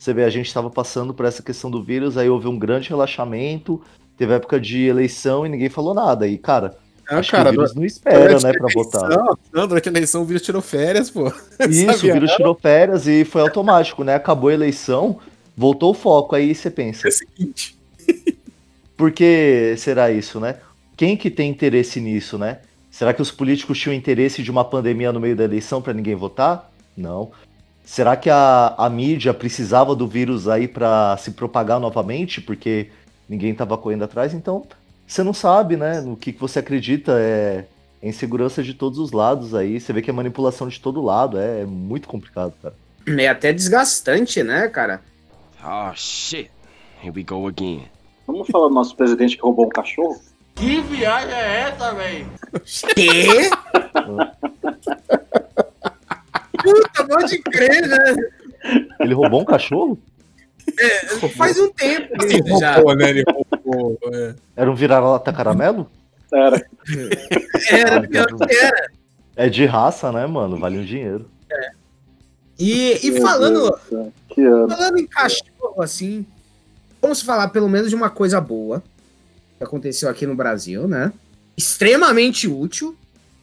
você 0.00 0.14
vê, 0.14 0.24
a 0.24 0.30
gente 0.30 0.46
estava 0.46 0.70
passando 0.70 1.12
por 1.12 1.26
essa 1.26 1.42
questão 1.42 1.70
do 1.70 1.82
vírus, 1.82 2.16
aí 2.16 2.26
houve 2.26 2.48
um 2.48 2.58
grande 2.58 2.88
relaxamento, 2.88 3.82
teve 4.16 4.32
época 4.32 4.58
de 4.58 4.86
eleição 4.86 5.44
e 5.44 5.48
ninguém 5.50 5.68
falou 5.68 5.92
nada. 5.92 6.26
E, 6.26 6.38
cara, 6.38 6.74
ah, 7.06 7.18
acho 7.18 7.30
cara, 7.30 7.50
que 7.50 7.56
o 7.56 7.60
vírus 7.60 7.74
não 7.74 7.84
espera, 7.84 8.40
né, 8.40 8.52
pra 8.54 8.66
votar. 8.72 9.10
Não, 9.52 9.68
durante 9.68 9.90
a 9.90 9.92
eleição 9.92 10.22
o 10.22 10.24
vírus 10.24 10.40
tirou 10.40 10.62
férias, 10.62 11.10
pô. 11.10 11.30
Isso, 11.68 12.08
o 12.08 12.12
vírus 12.14 12.32
tirou 12.32 12.54
férias 12.54 13.06
e 13.06 13.26
foi 13.26 13.42
automático, 13.42 14.02
né? 14.02 14.14
Acabou 14.14 14.48
a 14.48 14.54
eleição, 14.54 15.18
voltou 15.54 15.90
o 15.90 15.94
foco, 15.94 16.34
aí 16.34 16.54
você 16.54 16.70
pensa. 16.70 17.06
É 17.06 17.10
o 17.10 17.12
seguinte. 17.12 17.76
Por 18.96 19.12
que 19.12 19.74
será 19.76 20.10
isso, 20.10 20.40
né? 20.40 20.56
Quem 20.96 21.14
que 21.14 21.30
tem 21.30 21.50
interesse 21.50 22.00
nisso, 22.00 22.38
né? 22.38 22.60
Será 22.90 23.12
que 23.12 23.20
os 23.20 23.30
políticos 23.30 23.78
tinham 23.78 23.94
interesse 23.94 24.42
de 24.42 24.50
uma 24.50 24.64
pandemia 24.64 25.12
no 25.12 25.20
meio 25.20 25.36
da 25.36 25.44
eleição 25.44 25.82
para 25.82 25.92
ninguém 25.92 26.14
votar? 26.14 26.70
Não. 26.96 27.30
Será 27.90 28.14
que 28.14 28.30
a, 28.30 28.72
a 28.78 28.88
mídia 28.88 29.34
precisava 29.34 29.96
do 29.96 30.06
vírus 30.06 30.46
aí 30.46 30.68
pra 30.68 31.16
se 31.16 31.32
propagar 31.32 31.80
novamente? 31.80 32.40
Porque 32.40 32.88
ninguém 33.28 33.52
tava 33.52 33.76
correndo 33.76 34.04
atrás? 34.04 34.32
Então, 34.32 34.64
você 35.04 35.24
não 35.24 35.32
sabe, 35.32 35.76
né? 35.76 36.00
No 36.00 36.16
que, 36.16 36.32
que 36.32 36.38
você 36.38 36.60
acredita. 36.60 37.18
É, 37.18 37.64
é 38.00 38.08
insegurança 38.08 38.62
de 38.62 38.74
todos 38.74 38.96
os 39.00 39.10
lados 39.10 39.56
aí. 39.56 39.80
Você 39.80 39.92
vê 39.92 40.00
que 40.02 40.08
é 40.08 40.12
manipulação 40.12 40.68
de 40.68 40.78
todo 40.78 41.02
lado. 41.02 41.36
É, 41.36 41.62
é 41.62 41.64
muito 41.66 42.06
complicado, 42.06 42.54
cara. 42.62 42.74
É 43.08 43.26
até 43.26 43.52
desgastante, 43.52 44.40
né, 44.44 44.68
cara? 44.68 45.00
Oh 45.60 45.92
shit. 45.92 46.48
Here 47.02 47.12
we 47.12 47.24
go 47.24 47.48
again. 47.48 47.88
Vamos 48.24 48.46
falar 48.52 48.68
do 48.68 48.74
nosso 48.74 48.94
presidente 48.94 49.34
que 49.36 49.42
roubou 49.42 49.66
um 49.66 49.68
cachorro? 49.68 50.16
Que 50.54 50.80
viagem 50.82 51.34
é 51.34 51.60
essa, 51.62 51.92
velho? 51.92 52.28
Quê? 52.94 53.50
Puta, 56.62 57.04
pode 57.06 57.38
crer, 57.42 57.86
né? 57.88 58.16
Ele 59.00 59.14
roubou 59.14 59.40
um 59.42 59.44
cachorro? 59.44 59.98
É, 60.78 61.28
faz 61.30 61.58
um 61.58 61.70
tempo 61.72 62.12
Ele 62.22 62.58
já. 62.58 62.76
roubou, 62.76 62.94
né? 62.94 63.10
Ele 63.10 63.24
roubou. 63.26 63.98
é. 64.12 64.34
Era 64.56 64.70
um 64.70 64.74
vira-lata 64.74 65.32
caramelo? 65.32 65.90
Era. 66.32 66.64
Era, 67.70 68.06
pior 68.06 68.26
que 68.26 68.54
era. 68.54 68.90
É 69.36 69.48
de 69.48 69.64
raça, 69.64 70.12
né, 70.12 70.26
mano? 70.26 70.58
Vale 70.58 70.78
um 70.78 70.84
dinheiro. 70.84 71.28
E, 72.58 73.06
e 73.06 73.10
Meu 73.12 73.22
falando, 73.22 73.80
Deus 74.36 74.70
falando 74.70 74.98
em 74.98 75.06
cachorro, 75.06 75.80
assim, 75.82 76.26
vamos 77.00 77.22
falar 77.22 77.48
pelo 77.48 77.68
menos 77.70 77.88
de 77.88 77.96
uma 77.96 78.10
coisa 78.10 78.38
boa 78.38 78.82
que 79.56 79.64
aconteceu 79.64 80.10
aqui 80.10 80.26
no 80.26 80.34
Brasil, 80.34 80.86
né? 80.86 81.10
Extremamente 81.56 82.46
útil, 82.46 82.94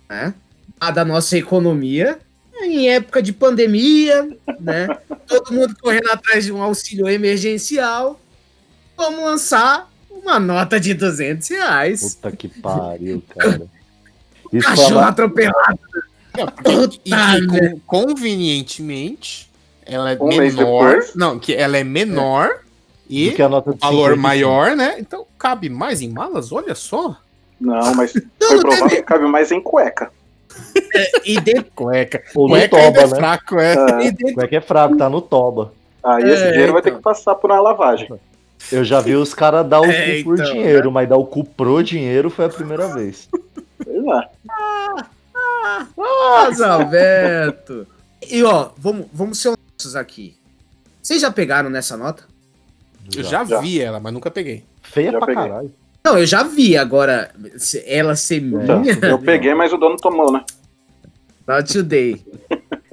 né? 0.08 0.36
A 0.80 0.92
da 0.92 1.04
nossa 1.04 1.36
economia. 1.36 2.20
Em 2.64 2.90
época 2.90 3.22
de 3.22 3.32
pandemia, 3.34 4.28
né? 4.60 4.88
Todo 5.28 5.54
mundo 5.54 5.76
correndo 5.82 6.10
atrás 6.12 6.46
de 6.46 6.52
um 6.52 6.62
auxílio 6.62 7.08
emergencial. 7.08 8.20
Vamos 8.96 9.24
lançar 9.24 9.90
uma 10.10 10.40
nota 10.40 10.80
de 10.80 10.94
200 10.94 11.48
reais. 11.50 12.16
Puta 12.16 12.36
que 12.36 12.48
pariu, 12.48 13.24
cara. 13.38 13.62
Isso 14.52 14.68
Cachorro 14.68 14.90
fala- 14.90 15.08
atropelado. 15.08 15.80
E 17.04 17.10
con- 17.48 17.80
convenientemente, 17.88 19.50
ela 19.86 20.12
é 20.12 20.18
Um 20.20 20.28
menor. 20.38 21.00
Não, 21.16 21.40
que 21.40 21.54
ela 21.54 21.78
é 21.78 21.84
menor 21.84 22.60
e 23.10 23.36
nota 23.50 23.74
de 23.74 23.80
valor 23.80 24.12
55. 24.12 24.22
maior, 24.22 24.76
né? 24.76 24.96
Então 25.00 25.26
cabe 25.38 25.68
mais 25.70 26.02
em 26.02 26.10
malas, 26.10 26.52
olha 26.52 26.76
só. 26.76 27.18
Não, 27.60 27.96
mas 27.96 28.14
Não, 28.14 28.22
foi 28.50 28.56
não 28.58 28.62
provado 28.62 28.84
teve- 28.90 28.96
que 28.98 29.02
cabe 29.04 29.26
mais 29.26 29.52
em 29.52 29.60
cueca. 29.62 30.12
E, 31.26 31.40
de, 31.40 31.62
Cueca. 31.76 32.24
Ou 32.36 32.48
no 32.48 32.54
Cueca 32.56 32.78
toba, 32.78 33.00
é 33.02 33.08
né? 33.08 33.16
fraco, 33.16 33.60
é. 33.60 33.74
É, 33.74 34.08
e 34.08 34.12
de- 34.12 34.24
Como 34.34 34.42
é 34.42 34.48
que 34.48 34.56
é 34.56 34.62
fraco? 34.62 34.98
Tá 34.98 35.10
no 35.10 35.22
toba. 35.22 35.74
aí 36.04 36.24
É, 36.24 36.34
esse 36.34 36.52
dinheiro 36.52 36.74
vai 36.74 36.82
ter 36.82 36.90
então. 36.90 37.00
que 37.00 37.04
passar 37.04 37.36
por 37.36 37.52
uma 37.52 37.60
lavagem. 37.62 38.10
Eu 38.72 38.84
já 38.84 39.00
vi 39.00 39.16
os 39.16 39.34
caras 39.34 39.66
dar 39.68 39.82
o 39.82 39.86
É, 39.86 40.18
cu 40.18 40.24
por 40.30 40.34
então, 40.40 40.52
dinheiro, 40.54 40.92
mas 40.92 41.08
dar 41.08 41.18
o 41.18 41.26
cu 41.26 41.44
pro 41.44 41.82
dinheiro 41.84 42.30
foi 42.30 42.46
a 42.46 42.50
primeira 42.50 42.88
vez. 42.94 43.30
Sei 43.84 44.02
lá. 44.02 44.28
Mas, 45.96 46.62
Alberto. 46.62 47.88
E 48.30 48.44
ó, 48.44 48.70
vamos, 48.78 49.06
vamos 49.14 49.40
ser 49.40 49.50
honestos 49.50 49.96
aqui. 49.96 50.36
Vocês 51.02 51.22
já 51.22 51.32
pegaram 51.32 51.70
nessa 51.70 51.96
nota? 51.96 52.24
Eu 53.16 53.24
já, 53.24 53.46
Já. 53.46 53.62
vi 53.62 53.80
ela, 53.80 54.00
mas 54.00 54.12
nunca 54.14 54.30
peguei. 54.30 54.66
Feia 54.82 55.12
Já 55.12 55.18
pra 55.20 55.28
peguei. 55.28 55.44
caralho. 55.44 55.74
Não, 56.04 56.18
eu 56.18 56.26
já 56.26 56.44
vi. 56.44 56.78
Agora, 56.78 57.32
se- 57.58 57.84
ela 57.86 58.16
ser 58.16 58.42
Então, 58.42 58.80
minha, 58.80 58.98
eu 59.04 59.20
peguei, 59.20 59.54
mas 59.54 59.74
o 59.74 59.78
dono 59.78 59.98
tomou, 59.98 60.32
né? 60.32 60.44
not 61.48 61.72
today. 61.72 62.22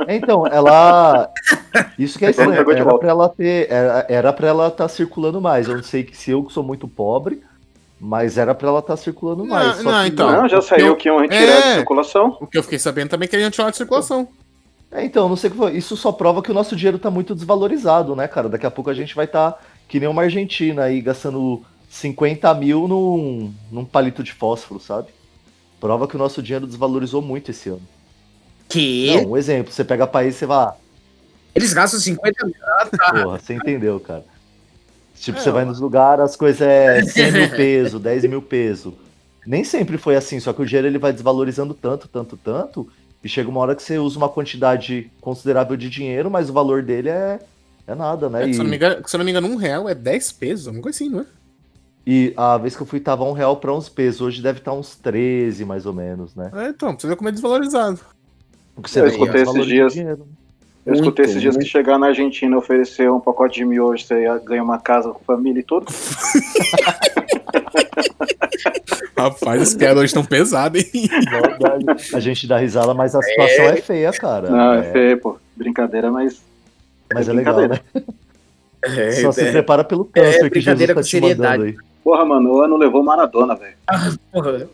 É, 0.07 0.16
Então, 0.16 0.46
ela. 0.46 1.28
Isso 1.98 2.18
que 2.18 2.26
é 2.26 2.30
estranho. 2.30 2.52
pegou 2.55 2.72
de 2.74 2.80
Era 2.80 2.84
volta. 2.90 3.00
pra 3.00 3.11
ela 3.11 3.28
ter. 3.28 3.70
Era, 3.70 4.07
era 4.09 4.32
pra 4.32 4.48
ela 4.48 4.68
estar 4.68 4.88
circulando 4.88 5.40
mais. 5.40 5.68
Eu 5.68 5.76
não 5.76 5.82
sei 5.82 6.05
que 6.05 6.16
se 6.16 6.30
eu 6.30 6.42
que 6.44 6.52
sou 6.52 6.62
muito 6.62 6.86
pobre, 6.86 7.42
mas 8.00 8.36
era 8.38 8.55
pra 8.55 8.68
ela 8.68 8.78
estar 8.80 8.96
circulando 8.96 9.44
mais. 9.44 9.76
Não, 9.78 9.82
só 9.84 9.90
não, 9.92 10.02
que- 10.02 10.09
então. 10.09 10.30
não, 10.32 10.48
já 10.48 10.61
saiu 10.61 10.86
eu- 10.88 10.96
que 10.96 11.09
iam 11.09 11.18
retirar 11.20 11.40
É. 11.40 11.61
de 11.70 11.74
circulação. 11.78 12.36
O 12.40 12.46
que 12.46 12.59
eu 12.59 12.62
fiquei 12.62 12.78
sabendo 12.78 13.09
também 13.11 13.26
é 13.26 13.28
que 13.28 13.34
ele 13.36 13.50
tirar 13.50 13.70
de 13.70 13.76
circulação. 13.76 14.28
É, 14.92 15.05
então, 15.05 15.28
não 15.28 15.34
sei 15.36 15.48
o 15.48 15.52
que 15.52 15.59
foi. 15.59 15.72
Isso 15.76 15.96
só 15.96 16.12
prova 16.12 16.40
que 16.40 16.50
o 16.52 16.55
nosso 16.55 16.76
dinheiro 16.76 16.98
tá 16.98 17.11
muito 17.11 17.34
desvalorizado, 17.34 18.14
né, 18.14 18.28
cara? 18.28 18.48
Daqui 18.48 18.66
a 18.66 18.70
pouco 18.70 18.90
a 18.90 18.94
gente 18.94 19.14
vai 19.16 19.24
estar 19.24 19.61
que 19.88 19.98
nem 19.98 20.09
uma 20.09 20.22
Argentina 20.22 20.82
aí, 20.84 21.00
gastando 21.00 21.62
50 21.95 22.53
mil 22.55 22.88
num, 22.88 23.55
num 23.70 23.84
palito 23.84 24.24
de 24.24 24.32
fósforo, 24.32 24.80
sabe? 24.80 25.09
Prova 25.80 26.09
que 26.09 26.16
o 26.16 26.18
nosso 26.18 26.42
dinheiro 26.42 26.66
desvalorizou 26.66 27.22
muito 27.22 27.53
esse 27.53 27.68
ano. 27.68 27.82
Que? 28.68 29.14
Não, 29.14 29.30
um 29.30 29.36
exemplo, 29.36 29.72
você 29.72 29.84
pega 29.84 30.05
país 30.05 30.34
e 30.34 30.38
você 30.38 30.47
vai, 30.47 30.72
Eles 31.55 31.72
gastam 31.72 32.01
50 32.01 32.47
mil. 32.47 32.55
Ah, 32.64 32.86
tá. 32.86 33.12
porra, 33.12 33.38
você 33.38 33.55
entendeu, 33.55 34.01
cara. 34.01 34.24
Tipo, 35.14 35.38
você 35.38 35.53
vai 35.53 35.64
nos 35.64 35.78
lugares, 35.78 36.24
as 36.24 36.36
coisas 36.36 36.61
é 36.62 37.01
100 37.07 37.32
mil 37.32 37.51
peso, 37.51 38.01
10 38.01 38.24
mil 38.24 38.42
peso. 38.42 38.95
Nem 39.47 39.62
sempre 39.62 39.97
foi 39.97 40.16
assim, 40.16 40.40
só 40.40 40.53
que 40.53 40.62
o 40.62 40.66
dinheiro 40.66 40.88
ele 40.88 40.99
vai 40.99 41.12
desvalorizando 41.12 41.74
tanto, 41.74 42.09
tanto, 42.09 42.36
tanto, 42.36 42.90
e 43.22 43.28
chega 43.28 43.49
uma 43.49 43.61
hora 43.61 43.76
que 43.76 43.82
você 43.82 43.99
usa 43.99 44.18
uma 44.18 44.28
quantidade 44.28 45.12
considerável 45.20 45.76
de 45.76 45.88
dinheiro, 45.88 46.28
mas 46.28 46.51
o 46.51 46.53
valor 46.53 46.82
dele 46.82 47.11
é, 47.11 47.38
é 47.86 47.95
nada, 47.95 48.28
né? 48.28 48.42
É, 48.42 48.49
E, 48.49 48.55
se, 48.55 48.59
eu 48.59 48.64
não 48.64 48.70
me 48.70 48.76
engano, 48.76 49.09
se 49.09 49.14
eu 49.14 49.18
não 49.18 49.24
me 49.24 49.30
engano, 49.30 49.47
um 49.47 49.57
real 49.57 49.88
é 49.88 49.95
10 49.95 50.32
pesos, 50.32 50.66
uma 50.66 50.82
coisa 50.82 50.97
assim, 50.97 51.09
não 51.09 51.20
é? 51.20 51.26
E 52.07 52.32
a 52.36 52.57
vez 52.59 52.76
que 52.76 52.82
eu 52.82 52.86
fui 52.86 53.00
tava 53.00 53.24
um 53.24 53.32
real 53.32 53.57
pra 53.57 53.72
uns 53.72 53.88
pesos, 53.88 54.20
hoje 54.20 54.42
deve 54.42 54.59
estar 54.59 54.72
uns 54.72 54.94
13, 54.96 55.64
mais 55.64 55.86
ou 55.86 55.92
menos, 55.92 56.34
né? 56.34 56.50
É, 56.55 56.68
então, 56.68 56.90
pra 56.92 57.00
você 57.00 57.07
ver 57.09 57.16
como 57.16 57.28
é 57.28 57.32
desvalorizado. 57.32 58.00
Porque 58.74 58.90
você 58.90 59.00
Eu 59.00 59.05
vê 59.05 59.11
escutei 59.11 59.44
que 59.44 59.50
esses 59.50 59.66
dias. 59.66 59.92
dinheiro. 59.94 60.26
Eu 60.84 60.94
escutei 60.94 61.24
esses 61.24 61.40
dias 61.40 61.57
que 61.57 61.64
chegar 61.64 61.98
na 61.98 62.09
Argentina 62.09 62.59
oferecer 62.59 63.11
um 63.11 63.18
pacote 63.18 63.55
de 63.55 63.64
miojo, 63.64 64.05
você 64.05 64.22
ia 64.24 64.36
ganhar 64.36 64.62
uma 64.62 64.78
casa 64.78 65.11
com 65.11 65.24
família 65.24 65.61
e 65.61 65.62
tudo. 65.62 65.86
Rapaz, 69.16 69.62
os 69.62 69.74
caras 69.74 69.96
hoje 69.96 70.07
estão 70.07 70.24
pesados, 70.24 70.82
hein? 70.82 71.09
A 72.12 72.20
gente 72.20 72.46
dá 72.46 72.59
risada, 72.59 72.92
mas 72.92 73.14
a 73.14 73.22
situação 73.22 73.64
é, 73.64 73.76
feia, 73.76 74.12
cara. 74.12 74.50
Não, 74.50 74.74
é 74.74 74.80
É, 74.80 74.92
feio, 74.92 75.20
pô. 75.20 75.38
Brincadeira, 75.57 76.11
mas. 76.11 76.42
mas 77.12 77.28
é 77.28 77.30
é 77.30 77.34
legal, 77.34 77.61
né? 77.68 77.80
Só 79.22 79.32
se 79.32 79.50
prepara 79.50 79.84
pelo 79.84 80.05
câncer 80.05 80.50
que 80.50 80.61
Jesus 80.61 80.86
tá 80.86 80.94
com 80.94 81.00
te 81.00 81.20
mandando 81.20 81.64
aí. 81.64 81.76
Porra, 82.05 82.22
mano, 82.24 82.52
o 82.52 82.61
ano 82.61 82.76
levou 82.76 83.02
Maradona, 83.02 83.57
velho. 83.57 83.76
Porra. 84.28 84.68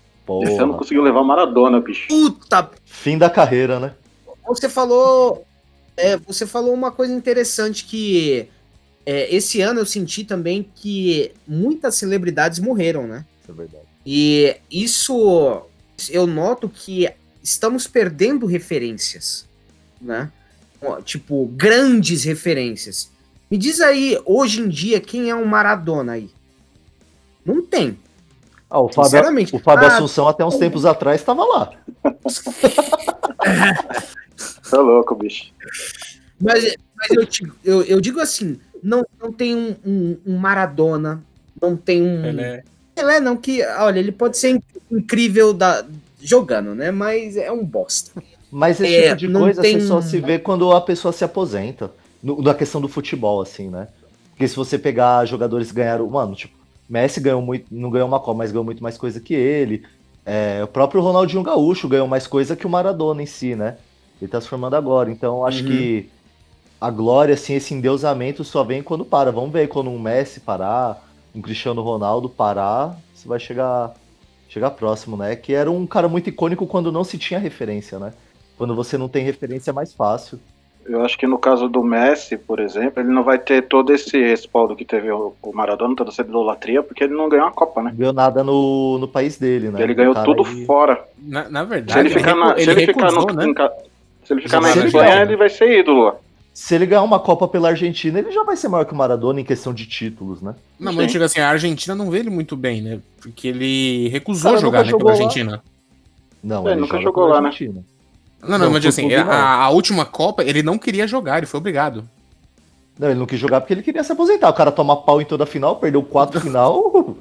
Esse 0.44 0.58
ano 0.60 0.76
conseguiu 0.76 1.02
levar 1.02 1.22
Maradona, 1.22 1.80
bicho. 1.80 2.08
Puta, 2.08 2.68
Fim 2.84 3.16
da 3.16 3.30
carreira, 3.30 3.78
né? 3.78 3.94
você 4.46 4.68
falou. 4.68 5.46
é, 5.96 6.16
você 6.16 6.44
falou 6.44 6.74
uma 6.74 6.90
coisa 6.90 7.12
interessante 7.12 7.84
que 7.84 8.48
é, 9.06 9.32
esse 9.34 9.60
ano 9.60 9.80
eu 9.80 9.86
senti 9.86 10.24
também 10.24 10.68
que 10.74 11.32
muitas 11.46 11.94
celebridades 11.94 12.58
morreram, 12.58 13.06
né? 13.06 13.24
Isso 13.42 13.50
é 13.52 13.54
verdade. 13.54 13.84
E 14.04 14.56
isso 14.70 15.62
eu 16.10 16.26
noto 16.26 16.68
que 16.68 17.08
estamos 17.42 17.86
perdendo 17.86 18.46
referências, 18.46 19.46
né? 20.00 20.30
Tipo, 21.04 21.46
grandes 21.46 22.24
referências. 22.24 23.10
Me 23.50 23.58
diz 23.58 23.80
aí, 23.80 24.18
hoje 24.24 24.62
em 24.62 24.68
dia, 24.68 25.00
quem 25.00 25.28
é 25.28 25.34
o 25.34 25.46
Maradona 25.46 26.12
aí? 26.12 26.30
Não 27.55 27.62
tem. 27.62 27.98
Ah, 28.68 28.80
o 28.80 28.88
Fábio, 28.88 29.05
Sinceramente. 29.11 29.57
o 29.57 29.59
Fábio 29.59 29.88
Ah, 29.88 29.96
Assunção 29.96 30.28
até 30.28 30.44
uns 30.44 30.57
tempos 30.57 30.86
atrás 30.86 31.20
estava 31.20 31.44
lá. 31.44 31.72
Tá 34.70 34.78
louco, 34.80 35.14
bicho. 35.16 35.53
Mas, 36.40 36.76
mas 36.96 37.11
eu, 37.11 37.26
te- 37.26 37.53
eu, 37.64 37.82
eu 37.82 38.01
digo 38.01 38.20
assim, 38.20 38.59
não, 38.82 39.05
não 39.20 39.32
tem 39.32 39.55
um, 39.55 39.74
um- 39.84 40.18
um 40.26 40.36
Maradona, 40.38 41.22
não 41.61 41.76
tem 41.76 42.03
um... 42.03 42.22
Pelé. 42.22 42.62
Pelé 42.94 43.20
não, 43.20 43.36
que, 43.36 43.62
olha, 43.64 43.98
ele 43.98 44.12
pode 44.12 44.38
ser 44.38 44.51
inc- 44.51 44.64
incrível 44.90 45.53
da, 45.53 45.84
jogando, 46.20 46.74
né? 46.74 46.90
Mas 46.90 47.36
é 47.36 47.51
um 47.51 47.64
bosta. 47.64 48.22
Mas 48.51 48.80
esse 48.80 48.94
É, 48.94 49.03
tipo 49.09 49.16
de 49.16 49.28
não 49.28 49.40
coisa 49.42 49.61
tem- 49.62 49.80
você 49.80 49.86
só 49.86 50.01
se 50.01 50.18
vê 50.20 50.38
quando 50.38 50.70
a 50.72 50.80
pessoa 50.80 51.12
se 51.12 51.24
aposenta. 51.24 51.90
No- 52.22 52.40
na 52.42 52.55
questão 52.55 52.80
do 52.80 52.88
futebol, 52.88 53.40
assim, 53.42 53.68
né? 53.68 53.88
Porque 54.30 54.46
se 54.48 54.57
você 54.57 54.78
pegar 54.78 55.24
jogadores 55.26 55.68
que 55.68 55.74
ganharam. 55.74 56.07
Mano, 56.09 56.34
tipo, 56.34 56.55
Messi 56.91 57.20
ganhou 57.20 57.41
muito. 57.43 57.66
Não 57.70 57.91
ganhou 57.91 58.09
uma 58.09 58.20
Copa, 58.20 58.38
mas 58.38 58.51
ganhou 58.53 58.64
muito 58.64 58.82
mais 58.82 58.99
coisa 58.99 59.20
que 59.20 59.34
ele. 59.34 59.84
É, 60.26 60.62
o 60.62 60.66
próprio 60.68 61.01
Ronaldinho 61.01 61.43
Gaúcho 61.43 61.88
ganhou 61.88 62.07
mais 62.09 62.26
coisa 62.26 62.57
que 62.57 62.66
o 62.66 62.70
Maradona 62.70 63.22
em 63.22 63.26
si, 63.26 63.55
né? 63.55 63.78
Ele 64.20 64.30
tá 64.30 64.41
se 64.41 64.49
formando 64.49 64.74
agora. 64.74 65.11
Então 65.11 65.47
acho 65.47 65.62
Uhum. 65.62 65.68
que 65.68 66.11
a 66.80 66.91
glória, 66.91 67.34
assim, 67.34 67.55
esse 67.55 67.74
endeusamento 67.74 68.43
só 68.45 68.64
vem 68.64 68.82
quando 68.82 69.05
para. 69.05 69.30
Vamos 69.32 69.53
ver 69.53 69.68
quando 69.68 69.91
um 69.91 69.99
Messi 69.99 70.41
parar, 70.41 71.03
um 71.34 71.41
Cristiano 71.41 71.82
Ronaldo 71.82 72.28
parar, 72.28 72.97
você 73.14 73.28
vai 73.28 73.38
chegar, 73.41 73.95
chegar 74.49 74.70
próximo, 74.72 75.16
né? 75.16 75.36
Que 75.36 75.55
era 75.55 75.70
um 75.70 75.86
cara 75.86 76.09
muito 76.09 76.28
icônico 76.28 76.66
quando 76.66 76.91
não 76.93 77.05
se 77.05 77.18
tinha 77.18 77.38
referência, 77.41 77.99
né? 77.99 78.12
Quando 78.57 78.74
você 78.74 78.99
não 78.99 79.09
tem 79.09 79.24
referência 79.24 79.70
é 79.70 79.72
mais 79.72 79.95
fácil. 79.95 80.38
Eu 80.91 81.05
acho 81.05 81.16
que 81.16 81.24
no 81.24 81.38
caso 81.38 81.68
do 81.68 81.84
Messi, 81.84 82.36
por 82.36 82.59
exemplo, 82.59 83.01
ele 83.01 83.11
não 83.12 83.22
vai 83.22 83.38
ter 83.38 83.62
todo 83.68 83.93
esse 83.93 84.20
respaldo 84.20 84.74
que 84.74 84.84
teve 84.84 85.09
o 85.12 85.32
Maradona, 85.55 85.95
toda 85.95 86.11
essa 86.11 86.22
idolatria, 86.22 86.82
porque 86.82 87.05
ele 87.05 87.14
não 87.14 87.28
ganhou 87.28 87.47
a 87.47 87.53
Copa, 87.53 87.80
né? 87.80 87.91
Não 87.91 87.97
ganhou 87.97 88.12
nada 88.12 88.43
no, 88.43 88.99
no 88.99 89.07
país 89.07 89.38
dele, 89.38 89.70
né? 89.70 89.80
Ele 89.80 89.95
ganhou 89.95 90.14
tudo 90.24 90.45
aí- 90.45 90.66
fora. 90.66 91.01
Na, 91.16 91.49
na 91.49 91.62
Se 91.62 91.68
verdade, 91.68 92.01
ele 92.01 92.11
ficar, 92.11 92.34
na- 92.34 92.57
se 92.59 92.62
ele 92.68 92.86
ficar 92.86 93.05
recusou, 93.07 93.26
no, 93.28 93.34
né? 93.34 93.45
em 93.47 93.55
Se 94.26 94.32
ele 94.32 94.43
ficar 94.43 94.61
na 94.61 94.72
Se 94.72 94.78
ele 94.80 94.86
Espanha, 94.88 95.22
ele 95.22 95.36
vai 95.36 95.49
ser 95.49 95.78
ídolo. 95.78 96.12
Se 96.53 96.74
ele 96.74 96.86
ganhar 96.86 97.03
uma 97.03 97.20
Copa 97.20 97.47
pela 97.47 97.68
Argentina, 97.68 98.18
ele 98.18 98.32
já 98.32 98.43
vai 98.43 98.57
ser 98.57 98.66
maior 98.66 98.84
que 98.84 98.93
o 98.93 98.97
Maradona 98.97 99.41
em 99.41 99.45
questão 99.45 99.72
de 99.72 99.86
títulos, 99.86 100.43
né? 100.43 100.57
Não, 100.78 100.93
mas 100.93 101.12
chega 101.12 101.26
assim, 101.26 101.38
a 101.41 101.49
Argentina 101.51 101.95
não 101.95 102.11
vê 102.11 102.18
ele 102.18 102.30
muito 102.30 102.57
bem, 102.57 102.82
né? 102.82 102.99
Porque 103.22 103.47
ele 103.47 104.09
recusou 104.09 104.51
Cara, 104.51 104.61
jogar 104.61 104.84
né, 104.84 104.91
pela 104.91 105.05
lá. 105.05 105.11
Argentina. 105.12 105.62
Não, 106.43 106.66
É, 106.68 106.72
ele 106.72 106.80
nunca 106.80 106.95
joga 106.95 107.05
jogou 107.05 107.24
pela 107.26 107.36
lá, 107.36 107.43
né? 107.43 107.51
Não, 108.43 108.51
não, 108.51 108.59
Não, 108.66 108.70
mas 108.72 108.84
assim, 108.86 109.03
clube, 109.03 109.14
a, 109.16 109.55
a 109.64 109.70
última 109.70 110.05
Copa 110.07 110.43
ele 110.43 110.62
não 110.62 110.78
queria 110.78 111.07
jogar, 111.07 111.38
ele 111.38 111.47
foi 111.47 111.59
obrigado. 111.59 112.09
Não, 112.99 113.09
ele 113.09 113.18
não 113.18 113.26
quis 113.26 113.38
jogar 113.41 113.61
porque 113.62 113.72
ele 113.72 113.82
queria 113.82 114.05
se 114.05 114.12
aposentar. 114.12 114.51
O 114.51 114.53
cara 114.55 114.70
toma 114.70 114.95
pau 114.95 115.22
em 115.22 115.24
toda 115.24 115.45
a 115.45 115.47
final, 115.47 115.76
perdeu 115.76 116.03
quatro 116.03 116.38
final, 116.43 116.78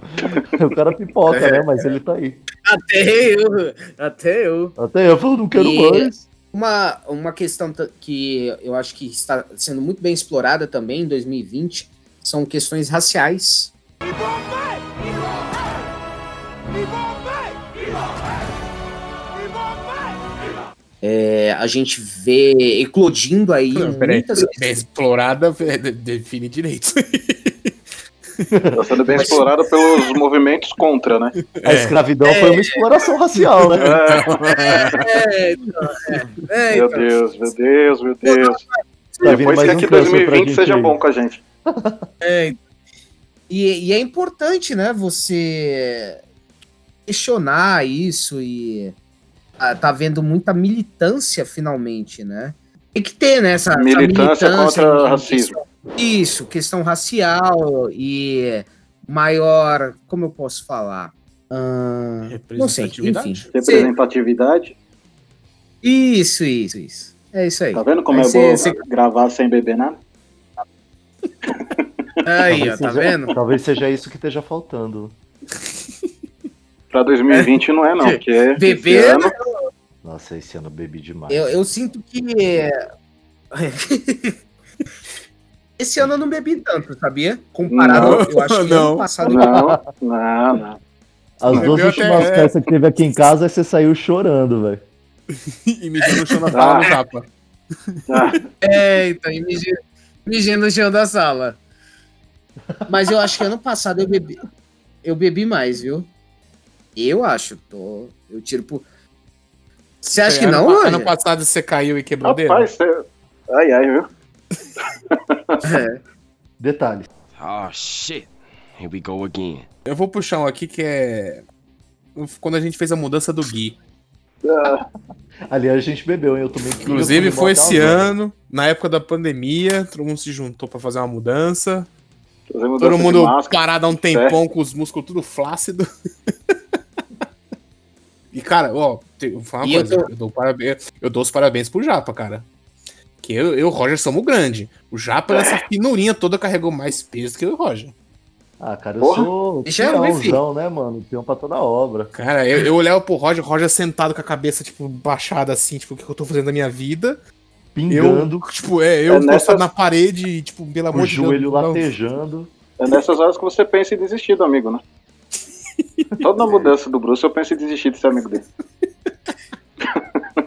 o 0.60 0.76
cara 0.76 0.94
pipoca, 0.94 1.40
né? 1.52 1.62
Mas 1.66 1.86
ele 1.86 2.00
tá 2.00 2.14
aí. 2.14 2.38
Até 2.66 3.36
eu, 3.36 3.74
até 3.98 4.48
eu. 4.48 4.74
Até 4.78 5.10
eu 5.10 5.18
falo, 5.18 5.38
não 5.38 5.48
quero 5.50 5.68
E- 5.70 5.92
mais. 5.92 6.28
Uma, 6.52 6.98
uma 7.08 7.32
questão 7.32 7.72
que 8.02 8.54
eu 8.64 8.74
acho 8.74 8.96
que 8.96 9.06
está 9.06 9.46
sendo 9.56 9.82
muito 9.82 10.02
bem 10.02 10.12
explorada 10.14 10.66
também 10.66 11.02
em 11.02 11.08
2020 11.08 11.88
são 12.24 12.44
questões 12.44 12.90
raciais. 12.90 13.72
É, 21.02 21.56
a 21.58 21.66
gente 21.66 22.02
vê 22.02 22.82
eclodindo 22.82 23.54
aí 23.54 23.72
Não, 23.72 23.94
peraí, 23.94 24.18
muitas 24.18 24.46
bem 24.60 24.72
explorada 24.72 25.56
é, 25.62 25.78
de- 25.78 25.92
define 25.92 26.50
direito. 26.50 26.94
Tá 28.50 28.84
sendo 28.86 29.04
bem 29.04 29.18
explorado 29.18 29.66
pelos 29.70 30.18
movimentos 30.18 30.72
contra, 30.72 31.20
né? 31.20 31.30
A 31.62 31.74
escravidão 31.74 32.34
foi 32.36 32.52
uma 32.52 32.62
exploração 32.62 33.18
racial, 33.18 33.70
né? 33.70 33.78
É, 35.28 35.52
então, 35.52 35.86
é, 36.08 36.72
é, 36.72 36.76
Meu 36.78 36.86
então. 36.86 37.00
Deus, 37.00 37.38
meu 37.38 37.54
Deus, 37.54 38.02
meu 38.02 38.16
Deus. 38.16 38.66
Tá 39.22 39.36
Depois 39.36 39.62
que 39.62 39.70
aqui 39.70 39.88
câncer 39.88 39.88
pra 39.90 39.98
2020 40.00 40.38
gente 40.38 40.56
seja 40.56 40.78
bom 40.78 40.98
com 40.98 41.08
a 41.08 41.12
gente. 41.12 41.44
É, 42.22 42.54
e, 43.50 43.88
e 43.88 43.94
é 43.94 44.00
importante, 44.00 44.74
né, 44.74 44.94
você 44.94 46.20
questionar 47.06 47.86
isso 47.86 48.42
e 48.42 48.94
tá 49.80 49.92
vendo 49.92 50.24
muita 50.24 50.54
militância 50.54 51.46
finalmente, 51.46 52.24
né? 52.24 52.54
Tem 52.94 53.04
que 53.04 53.14
ter, 53.14 53.42
né, 53.42 53.52
essa, 53.52 53.72
essa 53.74 53.80
Militância 53.84 54.50
contra 54.56 55.10
racismo. 55.10 55.60
Isso, 55.98 56.46
questão 56.46 56.82
racial 56.82 57.90
e 57.92 58.64
maior, 59.08 59.94
como 60.08 60.26
eu 60.26 60.30
posso 60.30 60.66
falar? 60.66 61.12
Ah, 61.50 62.30
não 62.52 62.68
sei, 62.68 62.86
enfim. 62.86 63.02
Representatividade. 63.04 63.50
Representatividade. 63.54 64.78
Isso, 65.82 66.44
isso, 66.44 66.78
isso. 66.80 67.16
É 67.32 67.48
isso 67.48 67.64
aí. 67.64 67.74
Tá 67.74 67.84
vendo 67.84 68.04
como 68.04 68.20
Aí 68.20 68.26
é 68.26 68.30
cê- 68.30 68.50
bom 68.52 68.58
cê- 68.58 68.74
gravar 68.88 69.30
sem 69.30 69.48
beber 69.50 69.78
nada? 69.78 69.98
Aí, 72.26 72.64
ó, 72.70 72.72
tá 72.72 72.78
seja- 72.78 72.92
vendo? 72.92 73.34
Talvez 73.34 73.62
seja 73.62 73.90
isso 73.90 74.10
que 74.10 74.18
esteja 74.18 74.42
faltando. 74.42 75.12
Pra 76.90 77.04
2020 77.04 77.72
não 77.72 77.86
é 77.86 77.94
não, 77.96 78.06
porque 78.06 78.32
esse 78.32 78.60
Beber, 78.60 79.12
ano, 79.16 79.32
Nossa, 80.04 80.38
esse 80.38 80.58
ano 80.58 80.68
eu 80.68 80.72
bebi 80.72 81.00
demais. 81.00 81.34
Eu, 81.34 81.48
eu 81.48 81.64
sinto 81.64 82.02
que. 82.02 82.20
Esse 85.78 86.00
ano 86.02 86.14
eu 86.16 86.18
não 86.18 86.28
bebi 86.30 86.58
tanto, 86.58 86.98
sabia? 87.00 87.40
Comparado, 87.54 88.06
Não, 88.12 88.20
eu 88.22 88.42
acho 88.42 88.58
que 88.58 88.64
não. 88.68 88.88
ano 88.90 88.98
passado. 88.98 89.34
não, 89.34 89.82
não, 90.02 90.58
não. 90.58 90.80
As 91.42 91.62
duas 91.62 91.80
até- 91.80 91.88
últimas 91.88 92.26
é. 92.26 92.36
festas 92.36 92.64
que 92.66 92.70
teve 92.70 92.86
aqui 92.86 93.06
em 93.06 93.14
casa, 93.14 93.48
você 93.48 93.64
saiu 93.64 93.96
chorando, 93.96 94.62
velho. 94.64 94.82
e 95.66 95.90
mijando 95.90 96.20
no 96.22 96.28
chão 96.28 96.42
da 96.42 96.52
sala 96.52 96.74
Ah. 96.74 96.78
no 96.78 96.84
japa. 96.84 97.26
Ah, 98.10 98.32
É, 98.60 99.10
então, 99.10 99.32
e 99.32 99.42
mijei 100.26 100.58
no 100.58 100.70
chão 100.70 100.92
da 100.92 101.06
sala. 101.06 101.56
Mas 102.90 103.10
eu 103.10 103.18
acho 103.20 103.38
que 103.38 103.44
ano 103.46 103.58
passado 103.58 104.02
eu 104.02 104.08
bebi. 104.08 104.38
Eu 105.02 105.16
bebi 105.16 105.46
mais, 105.46 105.82
viu? 105.82 106.06
Eu 107.08 107.24
acho. 107.24 107.56
Tô, 107.70 108.10
eu 108.30 108.42
tiro 108.42 108.64
por. 108.64 108.84
Você 110.02 110.22
acha 110.22 110.40
que 110.40 110.46
Ano 110.46 110.58
não, 110.58 110.66
Roger? 110.66 110.88
Ano 110.88 111.02
passado 111.02 111.44
você 111.44 111.62
caiu 111.62 111.98
e 111.98 112.04
quebrou 112.04 112.34
rapaz, 112.34 112.72
você... 112.72 113.04
ai, 113.52 113.72
ai, 113.72 113.86
viu? 113.86 114.08
É. 115.76 116.02
Detalhe. 116.60 117.06
Oh 117.42 117.70
shit. 117.72 118.28
Here 118.80 118.90
we 118.92 119.00
go 119.00 119.24
again. 119.24 119.66
Eu 119.86 119.96
vou 119.96 120.08
puxar 120.08 120.40
um 120.40 120.46
aqui 120.46 120.68
que 120.68 120.82
é. 120.82 121.44
Quando 122.42 122.56
a 122.56 122.62
gente 122.62 122.78
fez 122.78 122.92
a 122.92 122.96
mudança 122.96 123.32
do 123.32 123.42
Gui. 123.44 123.78
Ah, 124.46 124.88
Ali 125.50 125.70
a 125.70 125.80
gente 125.80 126.06
bebeu, 126.06 126.36
hein? 126.36 126.44
Eu 126.44 126.50
tomei 126.50 126.72
Inclusive 126.72 127.28
eu 127.28 127.32
foi 127.32 127.54
esse 127.54 127.80
agora. 127.80 128.02
ano, 128.02 128.34
na 128.50 128.68
época 128.68 128.90
da 128.90 129.00
pandemia, 129.00 129.86
todo 129.86 130.04
mundo 130.04 130.18
se 130.18 130.32
juntou 130.32 130.68
pra 130.68 130.80
fazer 130.80 131.00
uma 131.00 131.08
mudança. 131.08 131.88
mudança 132.54 132.80
Todo 132.80 132.98
mundo 132.98 133.24
máscara. 133.24 133.50
parado 133.58 133.86
há 133.86 133.90
um 133.90 133.96
tempão 133.96 134.48
com 134.48 134.60
os 134.60 134.74
músculos 134.74 135.08
tudo 135.08 135.22
flácido. 135.22 135.88
e, 138.34 138.42
cara, 138.42 138.74
ó, 138.74 139.00
te- 139.18 139.30
vou 139.30 139.44
falar 139.44 139.64
uma 139.64 139.70
E 139.70 139.74
eu 139.76 139.80
coisa. 139.82 139.96
Eu, 139.96 140.08
tô- 140.10 140.16
dou 140.16 140.32
parabéns, 140.32 140.92
eu 141.02 141.10
dou 141.10 141.22
os 141.24 141.32
parabéns 141.32 141.70
pro 141.70 141.84
Japa, 141.84 142.14
cara. 142.14 142.44
Que 143.22 143.34
eu 143.34 143.58
e 143.58 143.64
o 143.64 143.70
Roger 143.70 143.98
somos 144.00 144.24
grande. 144.24 144.70
O 144.90 144.98
Japa, 144.98 145.34
nessa 145.36 145.58
finurinha 145.70 146.14
toda, 146.14 146.38
carregou 146.40 146.72
mais 146.72 147.02
peso 147.04 147.38
que 147.38 147.46
eu 147.46 147.50
e 147.50 147.54
o 147.54 147.56
Roger. 147.56 147.90
Ah, 148.60 148.76
cara, 148.76 148.98
eu 148.98 149.02
Porra. 149.02 149.24
sou 149.24 149.64
eu 149.64 149.64
ver, 149.64 150.00
peãozão, 150.22 150.54
né, 150.54 150.68
mano? 150.68 151.06
Peão 151.10 151.24
pra 151.24 151.36
toda 151.36 151.56
obra. 151.56 152.06
Cara, 152.06 152.46
eu, 152.48 152.60
eu 152.66 152.76
olhava 152.76 153.00
pro 153.00 153.16
Roger, 153.16 153.44
o 153.44 153.48
Roger 153.48 153.70
sentado 153.70 154.14
com 154.14 154.20
a 154.20 154.24
cabeça, 154.24 154.64
tipo, 154.66 154.88
baixada 154.90 155.54
assim, 155.54 155.78
tipo, 155.78 155.94
o 155.94 155.98
que 155.98 156.04
eu 156.04 156.14
tô 156.16 156.26
fazendo 156.26 156.46
da 156.46 156.52
minha 156.52 156.70
vida? 156.70 157.18
Pingando, 157.74 158.36
Eu, 158.44 158.52
tipo, 158.52 158.82
é, 158.82 159.02
eu 159.02 159.16
É 159.16 159.20
nessas- 159.20 159.58
na 159.60 159.70
parede, 159.70 160.42
tipo, 160.42 160.66
pelo 160.66 160.88
o 160.88 160.90
amor 160.90 161.08
de 161.08 161.16
Deus. 161.16 161.28
joelho 161.28 161.52
não- 161.52 161.68
latejando. 161.70 162.48
É 162.78 162.88
nessas 162.88 163.20
horas 163.20 163.38
que 163.38 163.44
você 163.44 163.64
pensa 163.64 163.94
em 163.94 163.98
desistir 163.98 164.36
do 164.36 164.44
amigo, 164.44 164.72
né? 164.72 164.80
Toda 166.22 166.46
mudança 166.48 166.90
do 166.90 167.00
Bruce 167.00 167.24
eu 167.24 167.30
penso 167.30 167.54
em 167.54 167.58
desistir 167.58 167.92
desse 167.92 168.06
amigo 168.08 168.30
dele. 168.30 168.44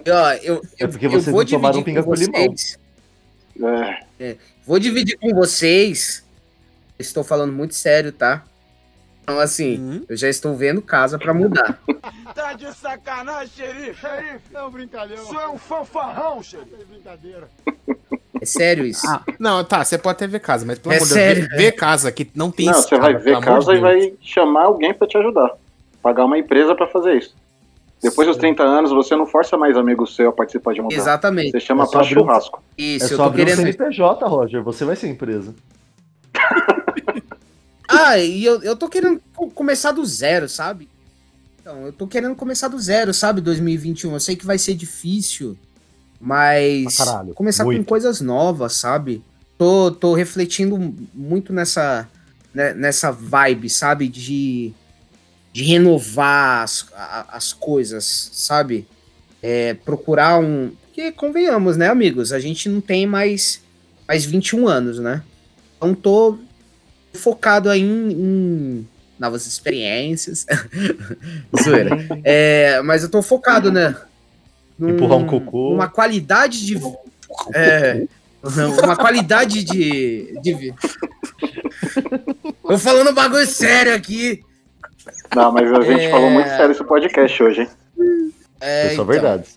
Ó, 0.08 0.32
eu, 0.42 0.62
É 0.78 0.84
eu, 0.84 0.88
porque 0.88 1.06
eu 1.06 1.10
vocês 1.10 1.26
vou 1.26 1.42
não 1.42 1.46
tomaram 1.46 1.78
dividir 1.78 1.84
pinga 1.84 2.02
com 2.02 2.10
com 2.10 2.14
limão. 2.16 2.54
vocês. 2.54 2.78
É, 4.18 4.36
Vou 4.66 4.78
dividir 4.78 5.18
com 5.18 5.32
vocês. 5.34 6.24
Estou 6.98 7.22
falando 7.24 7.52
muito 7.52 7.74
sério, 7.74 8.12
tá? 8.12 8.44
Então, 9.22 9.38
assim, 9.38 9.78
Uhum. 9.78 10.04
eu 10.08 10.16
já 10.16 10.28
estou 10.28 10.56
vendo 10.56 10.82
casa 10.82 11.18
pra 11.18 11.32
mudar. 11.34 11.78
Tá 12.34 12.54
de 12.54 12.72
sacanagem, 12.74 13.48
xerife. 13.54 14.00
Xerife, 14.00 14.40
não, 14.52 14.70
brincadeira. 14.70 15.20
Isso 15.22 15.38
é 15.38 15.48
um 15.50 15.58
fanfarrão, 15.58 16.42
xerife. 16.42 16.74
É 16.80 16.84
brincadeira. 16.84 17.48
É 18.42 18.44
sério 18.44 18.84
isso? 18.84 19.06
Ah, 19.06 19.22
não, 19.38 19.62
tá, 19.64 19.84
você 19.84 19.96
pode 19.96 20.16
até 20.16 20.26
ver 20.26 20.40
casa, 20.40 20.66
mas 20.66 20.76
pelo 20.78 20.92
É 20.92 20.96
amor 20.96 21.06
de 21.06 21.14
Deus, 21.14 21.24
sério, 21.24 21.48
vê, 21.50 21.56
vê 21.56 21.72
casa 21.72 22.10
que 22.10 22.28
não 22.34 22.50
tem 22.50 22.66
não, 22.66 22.74
você 22.74 22.98
vai 22.98 23.14
ver 23.16 23.38
casa 23.40 23.72
e 23.72 23.78
vai 23.78 24.12
chamar 24.20 24.64
alguém 24.64 24.92
pra 24.92 25.06
te 25.06 25.16
ajudar. 25.16 25.50
Pagar 26.02 26.24
uma 26.24 26.36
empresa 26.36 26.74
pra 26.74 26.88
fazer 26.88 27.14
isso. 27.18 27.36
Depois 28.02 28.26
dos 28.26 28.36
30 28.36 28.64
anos, 28.64 28.90
você 28.90 29.14
não 29.14 29.24
força 29.26 29.56
mais 29.56 29.76
amigo 29.76 30.04
seu 30.08 30.30
a 30.30 30.32
participar 30.32 30.74
de 30.74 30.80
uma. 30.80 30.92
Exatamente. 30.92 31.52
Você 31.52 31.60
chama 31.60 31.84
É 31.84 31.86
só 31.86 31.92
pra 31.92 32.00
abrir 32.00 32.16
um- 32.16 32.20
churrasco. 32.22 32.62
Isso, 32.76 33.04
É 33.04 33.06
eu 33.06 33.16
só 33.16 33.16
tô 33.16 33.22
abrir 33.28 33.42
um 33.42 33.44
querendo. 33.44 33.58
CNPJ, 33.60 34.26
Roger. 34.26 34.62
Você 34.64 34.84
vai 34.84 34.96
ser 34.96 35.08
empresa. 35.08 35.54
Ah, 37.88 38.16
e 38.18 38.42
eu, 38.44 38.62
eu 38.62 38.74
tô 38.74 38.88
querendo 38.88 39.20
co- 39.34 39.50
começar 39.50 39.92
do 39.92 40.04
zero, 40.06 40.48
sabe? 40.48 40.88
Então, 41.60 41.84
eu 41.86 41.92
tô 41.92 42.06
querendo 42.06 42.34
começar 42.34 42.68
do 42.68 42.78
zero, 42.78 43.12
sabe? 43.12 43.40
2021. 43.42 44.14
Eu 44.14 44.20
sei 44.20 44.34
que 44.34 44.46
vai 44.46 44.56
ser 44.56 44.74
difícil, 44.74 45.56
mas 46.24 46.96
caralho, 46.96 47.34
começar 47.34 47.64
muito. 47.64 47.78
com 47.80 47.84
coisas 47.84 48.20
novas, 48.20 48.74
sabe? 48.74 49.22
Tô, 49.58 49.90
tô 49.90 50.14
refletindo 50.14 50.78
muito 51.12 51.52
nessa, 51.52 52.08
né, 52.54 52.72
nessa 52.74 53.10
vibe, 53.10 53.68
sabe? 53.68 54.06
De, 54.08 54.72
de 55.52 55.64
renovar 55.64 56.62
as, 56.62 56.86
a- 56.94 57.26
as 57.32 57.52
coisas, 57.52 58.30
sabe? 58.32 58.86
É, 59.42 59.74
procurar 59.74 60.38
um. 60.38 60.70
Porque, 60.86 61.10
convenhamos, 61.10 61.76
né, 61.76 61.88
amigos? 61.88 62.32
A 62.32 62.38
gente 62.38 62.68
não 62.68 62.80
tem 62.80 63.04
mais, 63.06 63.60
mais 64.06 64.24
21 64.24 64.68
anos, 64.68 64.98
né? 65.00 65.22
Então 65.76 65.92
tô 65.94 66.38
focado 67.14 67.68
aí 67.68 67.80
em, 67.82 68.12
em 68.12 68.88
novas 69.18 69.46
experiências. 69.46 70.46
Zoeira. 71.62 71.90
É, 72.24 72.80
mas 72.82 73.02
eu 73.02 73.08
tô 73.10 73.22
focado, 73.22 73.70
né? 73.72 73.96
Num- 74.82 74.94
Empurrar 74.94 75.18
um 75.18 75.26
cocô. 75.26 75.70
Numa 75.70 75.88
qualidade 75.88 76.64
de. 76.66 76.80
É, 77.54 78.06
uma 78.82 78.96
qualidade 78.96 79.62
de. 79.64 80.38
de 80.42 80.74
Tô 82.62 82.78
falando 82.78 83.12
bagulho 83.14 83.46
sério 83.46 83.94
aqui. 83.94 84.40
Não, 85.34 85.50
mas 85.52 85.70
a 85.72 85.80
gente 85.82 86.02
É. 86.04 86.10
falou 86.10 86.30
muito 86.30 86.48
sério 86.48 86.70
esse 86.72 86.84
podcast 86.84 87.42
hoje, 87.42 87.60
hein? 87.62 87.68
É, 88.60 88.86
É 88.86 88.88
só 88.88 88.92
então, 88.94 89.04
verdade. 89.06 89.48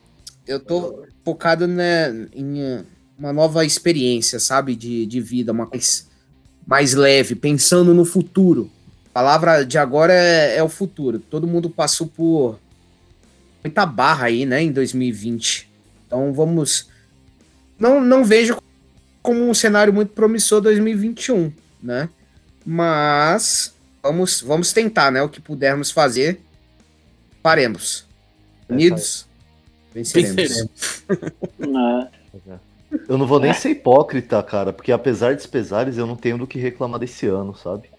eu 0.47 0.59
tô 0.59 1.03
focado 1.23 1.67
né, 1.67 2.27
em 2.33 2.83
uma 3.17 3.31
nova 3.31 3.65
experiência, 3.65 4.39
sabe? 4.39 4.75
De, 4.75 5.05
de 5.05 5.21
vida, 5.21 5.51
uma 5.51 5.67
coisa 5.67 6.03
mais 6.65 6.93
leve, 6.93 7.35
pensando 7.35 7.93
no 7.93 8.05
futuro. 8.05 8.69
A 9.09 9.13
palavra 9.13 9.63
de 9.63 9.77
agora 9.77 10.13
é, 10.13 10.57
é 10.57 10.63
o 10.63 10.69
futuro. 10.69 11.19
Todo 11.19 11.47
mundo 11.47 11.69
passou 11.69 12.07
por 12.07 12.59
muita 13.65 13.85
barra 13.85 14.27
aí, 14.27 14.45
né, 14.45 14.61
em 14.61 14.71
2020. 14.71 15.69
Então 16.05 16.31
vamos 16.31 16.87
não, 17.79 17.99
não 17.99 18.23
vejo 18.23 18.57
como 19.21 19.49
um 19.49 19.53
cenário 19.53 19.91
muito 19.91 20.13
promissor 20.13 20.61
2021, 20.61 21.51
né? 21.81 22.09
Mas 22.65 23.73
vamos, 24.01 24.41
vamos 24.41 24.71
tentar, 24.71 25.11
né? 25.11 25.21
O 25.21 25.29
que 25.29 25.41
pudermos 25.41 25.91
fazer, 25.91 26.39
faremos. 27.43 28.05
Unidos, 28.69 29.27
venceremos. 29.93 30.35
Venceremos. 30.35 31.03
Né? 31.59 32.09
Eu 33.09 33.17
não 33.17 33.27
vou 33.27 33.39
nem 33.39 33.53
ser 33.53 33.71
hipócrita, 33.71 34.41
cara, 34.41 34.71
porque 34.71 34.91
apesar 34.91 35.35
dos 35.35 35.45
pesares, 35.45 35.97
eu 35.97 36.07
não 36.07 36.15
tenho 36.15 36.37
do 36.37 36.47
que 36.47 36.57
reclamar 36.57 36.97
desse 36.97 37.25
ano, 37.25 37.53
sabe? 37.53 37.89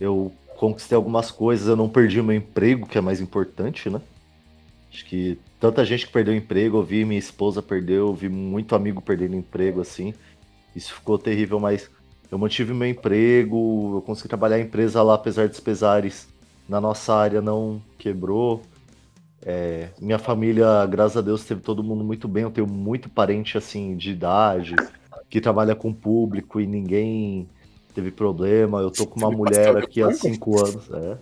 Eu 0.00 0.32
conquistei 0.56 0.96
algumas 0.96 1.30
coisas, 1.30 1.68
eu 1.68 1.76
não 1.76 1.90
perdi 1.90 2.20
o 2.20 2.24
meu 2.24 2.34
emprego, 2.34 2.86
que 2.86 2.96
é 2.96 3.02
mais 3.02 3.20
importante, 3.20 3.90
né? 3.90 4.00
Acho 4.92 5.04
que 5.04 5.38
tanta 5.58 5.84
gente 5.84 6.06
que 6.06 6.12
perdeu 6.12 6.34
emprego, 6.34 6.78
eu 6.78 6.82
vi 6.82 7.04
minha 7.04 7.18
esposa 7.18 7.62
perdeu, 7.62 8.08
eu 8.08 8.14
vi 8.14 8.28
muito 8.28 8.74
amigo 8.74 9.00
perdendo 9.00 9.36
emprego, 9.36 9.80
assim. 9.80 10.12
Isso 10.74 10.94
ficou 10.94 11.18
terrível, 11.18 11.60
mas 11.60 11.90
eu 12.30 12.38
mantive 12.38 12.74
meu 12.74 12.88
emprego, 12.88 13.96
eu 13.96 14.02
consegui 14.02 14.28
trabalhar 14.28 14.56
a 14.56 14.60
empresa 14.60 15.02
lá, 15.02 15.14
apesar 15.14 15.48
dos 15.48 15.60
pesares. 15.60 16.28
Na 16.68 16.80
nossa 16.80 17.14
área 17.14 17.40
não 17.40 17.82
quebrou. 17.98 18.62
É, 19.42 19.88
minha 20.00 20.18
família, 20.18 20.84
graças 20.86 21.16
a 21.16 21.20
Deus, 21.20 21.44
teve 21.44 21.60
todo 21.60 21.82
mundo 21.82 22.04
muito 22.04 22.28
bem. 22.28 22.44
Eu 22.44 22.50
tenho 22.50 22.66
muito 22.66 23.08
parente 23.08 23.56
assim 23.56 23.96
de 23.96 24.10
idade 24.10 24.74
que 25.28 25.40
trabalha 25.40 25.74
com 25.74 25.92
público 25.92 26.60
e 26.60 26.66
ninguém 26.66 27.48
teve 27.94 28.10
problema. 28.10 28.80
Eu 28.80 28.90
tô 28.90 29.06
com 29.06 29.18
uma 29.18 29.30
mulher 29.30 29.76
aqui 29.76 30.02
há 30.02 30.12
cinco 30.12 30.58
anos. 30.64 30.88
É, 30.90 31.18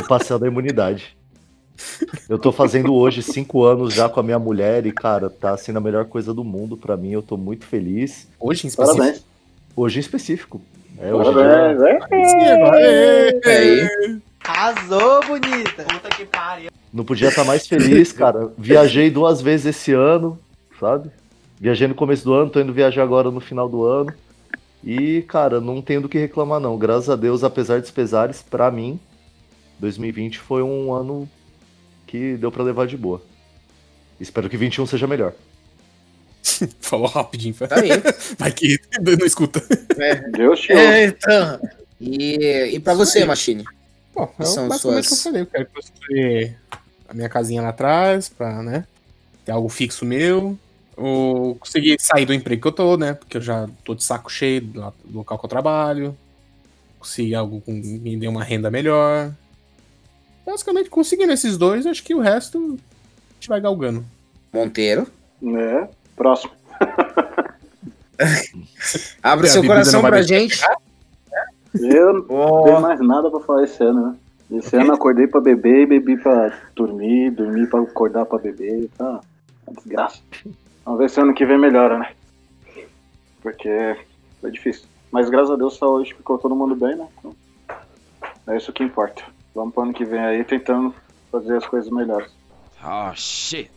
o 0.00 0.06
passeio 0.06 0.38
da 0.38 0.46
imunidade. 0.46 1.16
Eu 2.28 2.38
tô 2.38 2.52
fazendo 2.52 2.94
hoje 2.94 3.22
cinco 3.22 3.64
anos 3.64 3.92
já 3.94 4.08
com 4.08 4.20
a 4.20 4.22
minha 4.22 4.38
mulher 4.38 4.86
e, 4.86 4.92
cara, 4.92 5.28
tá 5.28 5.56
sendo 5.56 5.76
a 5.78 5.80
melhor 5.80 6.04
coisa 6.06 6.32
do 6.32 6.44
mundo 6.44 6.76
pra 6.76 6.96
mim. 6.96 7.10
Eu 7.12 7.22
tô 7.22 7.36
muito 7.36 7.64
feliz. 7.66 8.28
Hoje 8.38 8.64
em 8.66 8.68
específico. 8.68 8.98
Parabéns. 8.98 9.24
Hoje 9.76 9.96
em 9.96 10.00
específico. 10.00 10.60
É, 10.98 11.12
hoje 11.12 11.30
em 11.30 11.34
Parabéns, 11.34 11.78
dia- 11.78 13.40
é. 13.46 14.16
Arrasou, 14.44 15.20
bonita. 15.26 15.82
Puta 15.84 16.08
que 16.10 16.24
pariu. 16.26 16.70
Não 16.92 17.04
podia 17.04 17.28
estar 17.28 17.44
mais 17.44 17.66
feliz, 17.66 18.12
cara. 18.12 18.52
Viajei 18.56 19.10
duas 19.10 19.40
vezes 19.40 19.66
esse 19.74 19.92
ano, 19.92 20.38
sabe? 20.78 21.10
Viajei 21.58 21.88
no 21.88 21.94
começo 21.94 22.24
do 22.24 22.34
ano, 22.34 22.50
tô 22.50 22.60
indo 22.60 22.72
viajar 22.72 23.02
agora 23.02 23.30
no 23.30 23.40
final 23.40 23.68
do 23.68 23.84
ano. 23.84 24.12
E, 24.82 25.22
cara, 25.22 25.60
não 25.60 25.80
tenho 25.80 26.02
do 26.02 26.08
que 26.08 26.18
reclamar, 26.18 26.60
não. 26.60 26.76
Graças 26.76 27.08
a 27.08 27.16
Deus, 27.16 27.42
apesar 27.42 27.80
dos 27.80 27.90
pesares, 27.90 28.42
pra 28.42 28.70
mim, 28.70 29.00
2020 29.80 30.38
foi 30.38 30.62
um 30.62 30.92
ano 30.92 31.28
que 32.06 32.36
deu 32.36 32.50
pra 32.52 32.62
levar 32.62 32.86
de 32.86 32.96
boa. 32.96 33.22
Espero 34.20 34.48
que 34.48 34.56
21 34.56 34.86
seja 34.86 35.06
melhor. 35.06 35.32
Falou 36.80 37.08
rapidinho. 37.08 37.54
Tá 37.54 37.80
aí. 37.80 37.90
Vai 38.38 38.52
que 38.52 38.78
não 39.00 39.26
escuta. 39.26 39.62
Deus 40.32 40.60
te 40.60 40.72
É, 40.72 41.04
então. 41.06 41.60
E, 42.00 42.70
e 42.74 42.80
pra 42.80 42.94
você, 42.94 43.24
Machine? 43.24 43.64
Bom, 44.14 44.26
Que 44.38 44.46
são 44.46 44.64
eu, 44.64 44.68
basicamente 44.68 45.08
suas- 45.08 45.18
eu 45.18 45.24
falei, 45.24 45.42
eu 45.42 45.46
quero 45.46 45.66
construir 45.74 46.56
a 47.08 47.14
minha 47.14 47.28
casinha 47.28 47.62
lá 47.62 47.70
atrás, 47.70 48.28
pra, 48.28 48.62
né, 48.62 48.86
ter 49.44 49.52
algo 49.52 49.68
fixo 49.68 50.04
meu, 50.04 50.56
ou 50.96 51.56
conseguir 51.56 51.96
sair 52.00 52.24
do 52.24 52.32
emprego 52.32 52.62
que 52.62 52.68
eu 52.68 52.72
tô, 52.72 52.96
né, 52.96 53.14
porque 53.14 53.36
eu 53.36 53.40
já 53.40 53.68
tô 53.84 53.94
de 53.94 54.04
saco 54.04 54.30
cheio 54.30 54.60
do, 54.60 54.92
local 55.12 55.38
que 55.38 55.44
eu 55.44 55.48
trabalho, 55.50 56.16
conseguir 56.98 57.34
algo 57.34 57.60
com 57.60 57.72
me 57.72 58.16
dê 58.16 58.28
uma 58.28 58.44
renda 58.44 58.70
melhor. 58.70 59.32
Basicamente, 60.44 60.90
conseguindo 60.90 61.32
esses 61.32 61.56
dois, 61.56 61.86
acho 61.86 62.02
que 62.02 62.14
o 62.14 62.20
resto 62.20 62.78
a 63.30 63.34
gente 63.34 63.48
vai 63.48 63.60
galgando. 63.60 64.04
Monteiro. 64.52 65.06
É. 65.42 65.88
Próximo. 66.16 66.52
Abre 69.22 69.46
a 69.46 69.50
seu 69.50 69.64
coração 69.64 70.02
não 70.02 70.08
pra 70.08 70.22
gente. 70.22 70.60
Eu 71.74 72.12
não 72.12 72.26
Ó. 72.28 72.62
tenho 72.64 72.80
mais 72.80 73.00
nada 73.00 73.30
pra 73.30 73.40
falar 73.40 73.64
esse 73.64 73.82
ano, 73.82 74.10
né? 74.10 74.16
Esse 74.58 74.76
ano 74.76 74.88
eu 74.88 74.94
acordei 74.94 75.26
pra 75.26 75.40
beber 75.40 75.82
e 75.82 75.86
bebi 75.86 76.16
pra 76.16 76.56
dormir, 76.76 77.30
dormi 77.32 77.66
pra 77.66 77.80
acordar 77.80 78.24
pra 78.26 78.38
beber. 78.38 78.88
Tá 78.96 79.20
uma 79.66 79.74
desgraça. 79.76 80.20
Vamos 80.84 81.00
ver 81.00 81.10
se 81.10 81.20
ano 81.20 81.34
que 81.34 81.44
vem 81.44 81.58
melhora, 81.58 81.98
né? 81.98 82.12
Porque 83.42 83.96
foi 84.40 84.50
difícil. 84.52 84.86
Mas 85.10 85.28
graças 85.28 85.50
a 85.50 85.56
Deus 85.56 85.80
hoje 85.82 86.14
ficou 86.14 86.38
todo 86.38 86.54
mundo 86.54 86.76
bem, 86.76 86.94
né? 86.94 87.08
Então, 87.18 87.34
é 88.46 88.56
isso 88.56 88.72
que 88.72 88.84
importa. 88.84 89.22
Vamos 89.54 89.72
pro 89.74 89.82
ano 89.84 89.92
que 89.94 90.04
vem 90.04 90.20
aí 90.20 90.44
tentando 90.44 90.94
fazer 91.30 91.56
as 91.56 91.66
coisas 91.66 91.90
melhores. 91.90 92.30
Oh 92.84 93.12
shit. 93.14 93.70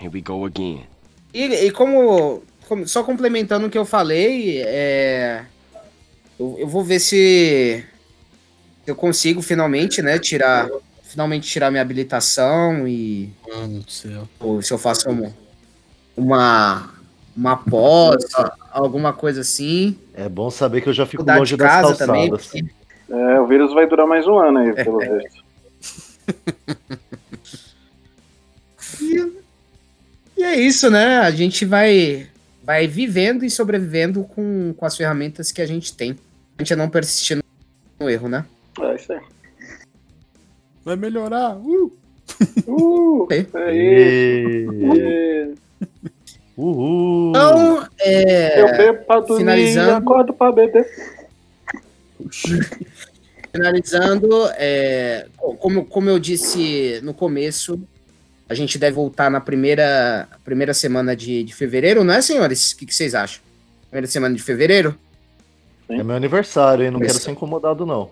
Here 0.00 0.10
we 0.12 0.20
go 0.20 0.44
again. 0.44 0.84
E, 1.32 1.44
e 1.66 1.70
como, 1.70 2.42
como- 2.68 2.86
Só 2.86 3.02
complementando 3.02 3.66
o 3.66 3.70
que 3.70 3.78
eu 3.78 3.84
falei, 3.84 4.62
é. 4.62 5.44
Eu, 6.38 6.56
eu 6.60 6.66
vou 6.68 6.84
ver 6.84 6.98
se 7.00 7.84
eu 8.86 8.94
consigo 8.96 9.40
finalmente, 9.42 10.02
né, 10.02 10.18
tirar. 10.18 10.68
Finalmente 11.02 11.46
tirar 11.48 11.70
minha 11.70 11.82
habilitação 11.82 12.86
e. 12.88 13.32
Mano 13.46 13.80
do 13.80 13.90
céu. 13.90 14.28
Ou 14.40 14.62
se 14.62 14.72
eu 14.72 14.78
faço 14.78 15.08
uma. 15.10 15.32
Uma, 16.14 16.90
uma 17.34 17.56
pós, 17.56 18.24
alguma 18.70 19.12
coisa 19.14 19.40
assim. 19.40 19.98
É 20.14 20.28
bom 20.28 20.50
saber 20.50 20.82
que 20.82 20.88
eu 20.90 20.92
já 20.92 21.06
fico 21.06 21.22
longe 21.22 21.52
de 21.52 21.56
das 21.56 21.68
casa 21.68 21.88
calçadas. 21.88 22.06
também. 22.06 22.28
porque- 22.30 22.81
É, 23.12 23.40
o 23.40 23.46
vírus 23.46 23.72
vai 23.74 23.86
durar 23.86 24.06
mais 24.06 24.26
um 24.26 24.38
ano 24.38 24.58
aí, 24.58 24.72
pelo 24.74 24.98
visto. 24.98 25.44
E 30.36 30.42
é 30.44 30.56
isso, 30.56 30.90
né? 30.90 31.18
A 31.18 31.30
gente 31.30 31.64
vai, 31.64 32.26
vai 32.64 32.86
vivendo 32.88 33.44
e 33.44 33.50
sobrevivendo 33.50 34.24
com, 34.24 34.74
com 34.76 34.84
as 34.84 34.96
ferramentas 34.96 35.52
que 35.52 35.62
a 35.62 35.66
gente 35.66 35.94
tem. 35.96 36.18
A 36.58 36.62
gente 36.62 36.74
não 36.74 36.88
persistir 36.88 37.38
no 38.00 38.10
erro, 38.10 38.28
né? 38.28 38.44
É 38.80 38.94
isso 38.94 39.12
aí. 39.12 39.20
Vai 40.84 40.96
melhorar. 40.96 41.56
Uh! 41.56 41.92
Uh, 42.66 43.28
É. 43.30 43.46
é 43.54 43.74
isso. 43.74 44.72
E... 44.72 45.00
É. 45.00 45.48
Uhul! 46.56 47.30
Então, 47.30 47.86
é, 48.00 48.60
Eu 48.60 48.76
bebo 48.76 49.04
pra 49.04 49.20
dormir 49.20 49.34
e 49.34 49.38
finalizando. 49.38 49.92
acordo 49.92 50.32
pra 50.32 50.50
beber. 50.52 50.86
finalizando, 53.52 54.30
é, 54.56 55.26
co- 55.36 55.54
como, 55.56 55.84
como 55.84 56.08
eu 56.08 56.18
disse 56.18 57.00
no 57.02 57.12
começo, 57.12 57.80
a 58.48 58.54
gente 58.54 58.78
deve 58.78 58.94
voltar 58.96 59.30
na 59.30 59.40
primeira, 59.40 60.28
primeira 60.44 60.74
semana 60.74 61.14
de, 61.16 61.42
de 61.44 61.54
fevereiro, 61.54 62.04
não 62.04 62.14
é, 62.14 62.20
senhores? 62.22 62.72
O 62.72 62.76
que, 62.76 62.86
que 62.86 62.94
vocês 62.94 63.14
acham? 63.14 63.40
Primeira 63.90 64.06
semana 64.06 64.34
de 64.34 64.42
fevereiro? 64.42 64.96
É 65.88 66.02
meu 66.02 66.16
aniversário, 66.16 66.84
hein? 66.84 66.90
Não 66.90 67.00
quero 67.00 67.14
ser 67.14 67.30
incomodado, 67.32 67.84
não. 67.84 68.10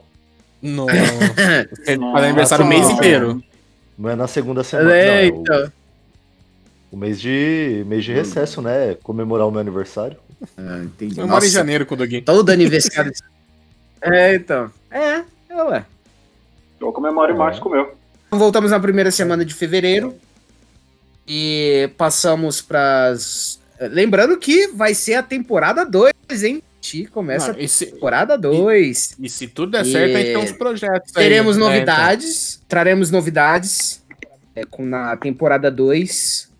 Não. 0.61 0.87
Faz 2.13 2.25
aniversário 2.25 2.65
o 2.65 2.69
mês 2.69 2.89
inteiro. 2.91 3.43
Não 3.99 4.11
é 4.11 4.17
na 4.17 4.27
segunda 4.27 4.63
semana. 4.63 4.89
não, 4.91 4.95
é 4.95 5.23
o, 5.23 5.25
Eita! 5.25 5.73
o 6.93 6.97
mês 6.97 7.19
de 7.21 7.83
mês 7.87 8.05
de 8.05 8.13
recesso, 8.13 8.61
né? 8.61 8.95
Comemorar 9.03 9.47
o 9.47 9.51
meu 9.51 9.61
aniversário. 9.61 10.19
Ah, 10.57 10.81
entendi. 10.85 11.19
Eu 11.19 11.27
moro 11.29 11.45
em 11.45 11.49
janeiro 11.51 11.87
com 11.87 11.95
o 11.95 11.99
Doguinho. 11.99 12.23
Todo 12.23 12.51
aniversário. 12.51 13.13
é, 14.03 14.35
então. 14.35 14.71
É, 14.91 15.23
é, 15.49 15.63
ué. 15.65 15.85
Eu 16.81 16.93
comemoro 16.93 17.35
com 17.61 17.69
o 17.69 17.73
meu. 17.73 17.95
Voltamos 18.31 18.71
na 18.71 18.81
primeira 18.81 19.11
semana 19.11 19.45
de 19.45 19.53
fevereiro. 19.55 20.15
E 21.27 21.91
passamos 21.97 22.61
pras. 22.61 23.61
Lembrando 23.81 24.37
que 24.37 24.69
vai 24.69 24.95
ser 24.95 25.15
a 25.15 25.23
temporada 25.23 25.85
2, 25.85 26.13
hein? 26.43 26.63
A 26.83 26.87
gente 26.87 27.11
começa 27.11 27.53
Não, 27.53 27.61
e, 27.61 27.69
se, 27.69 27.85
a 27.85 27.91
temporada 27.93 28.39
2. 28.39 29.17
e 29.21 29.29
se 29.29 29.47
tudo 29.47 29.73
der 29.73 29.85
certo, 29.85 30.17
a 30.17 30.19
gente 30.19 30.33
tem 30.33 30.37
uns 30.39 30.53
projetos 30.53 31.17
aí. 31.17 31.23
Teremos 31.23 31.57
né, 31.57 31.65
novidades. 31.65 32.63
Traremos 32.67 33.11
novidades 33.11 34.03
é, 34.55 34.65
com, 34.65 34.85
na 34.85 35.17
temporada 35.17 35.71
2. 35.71 36.51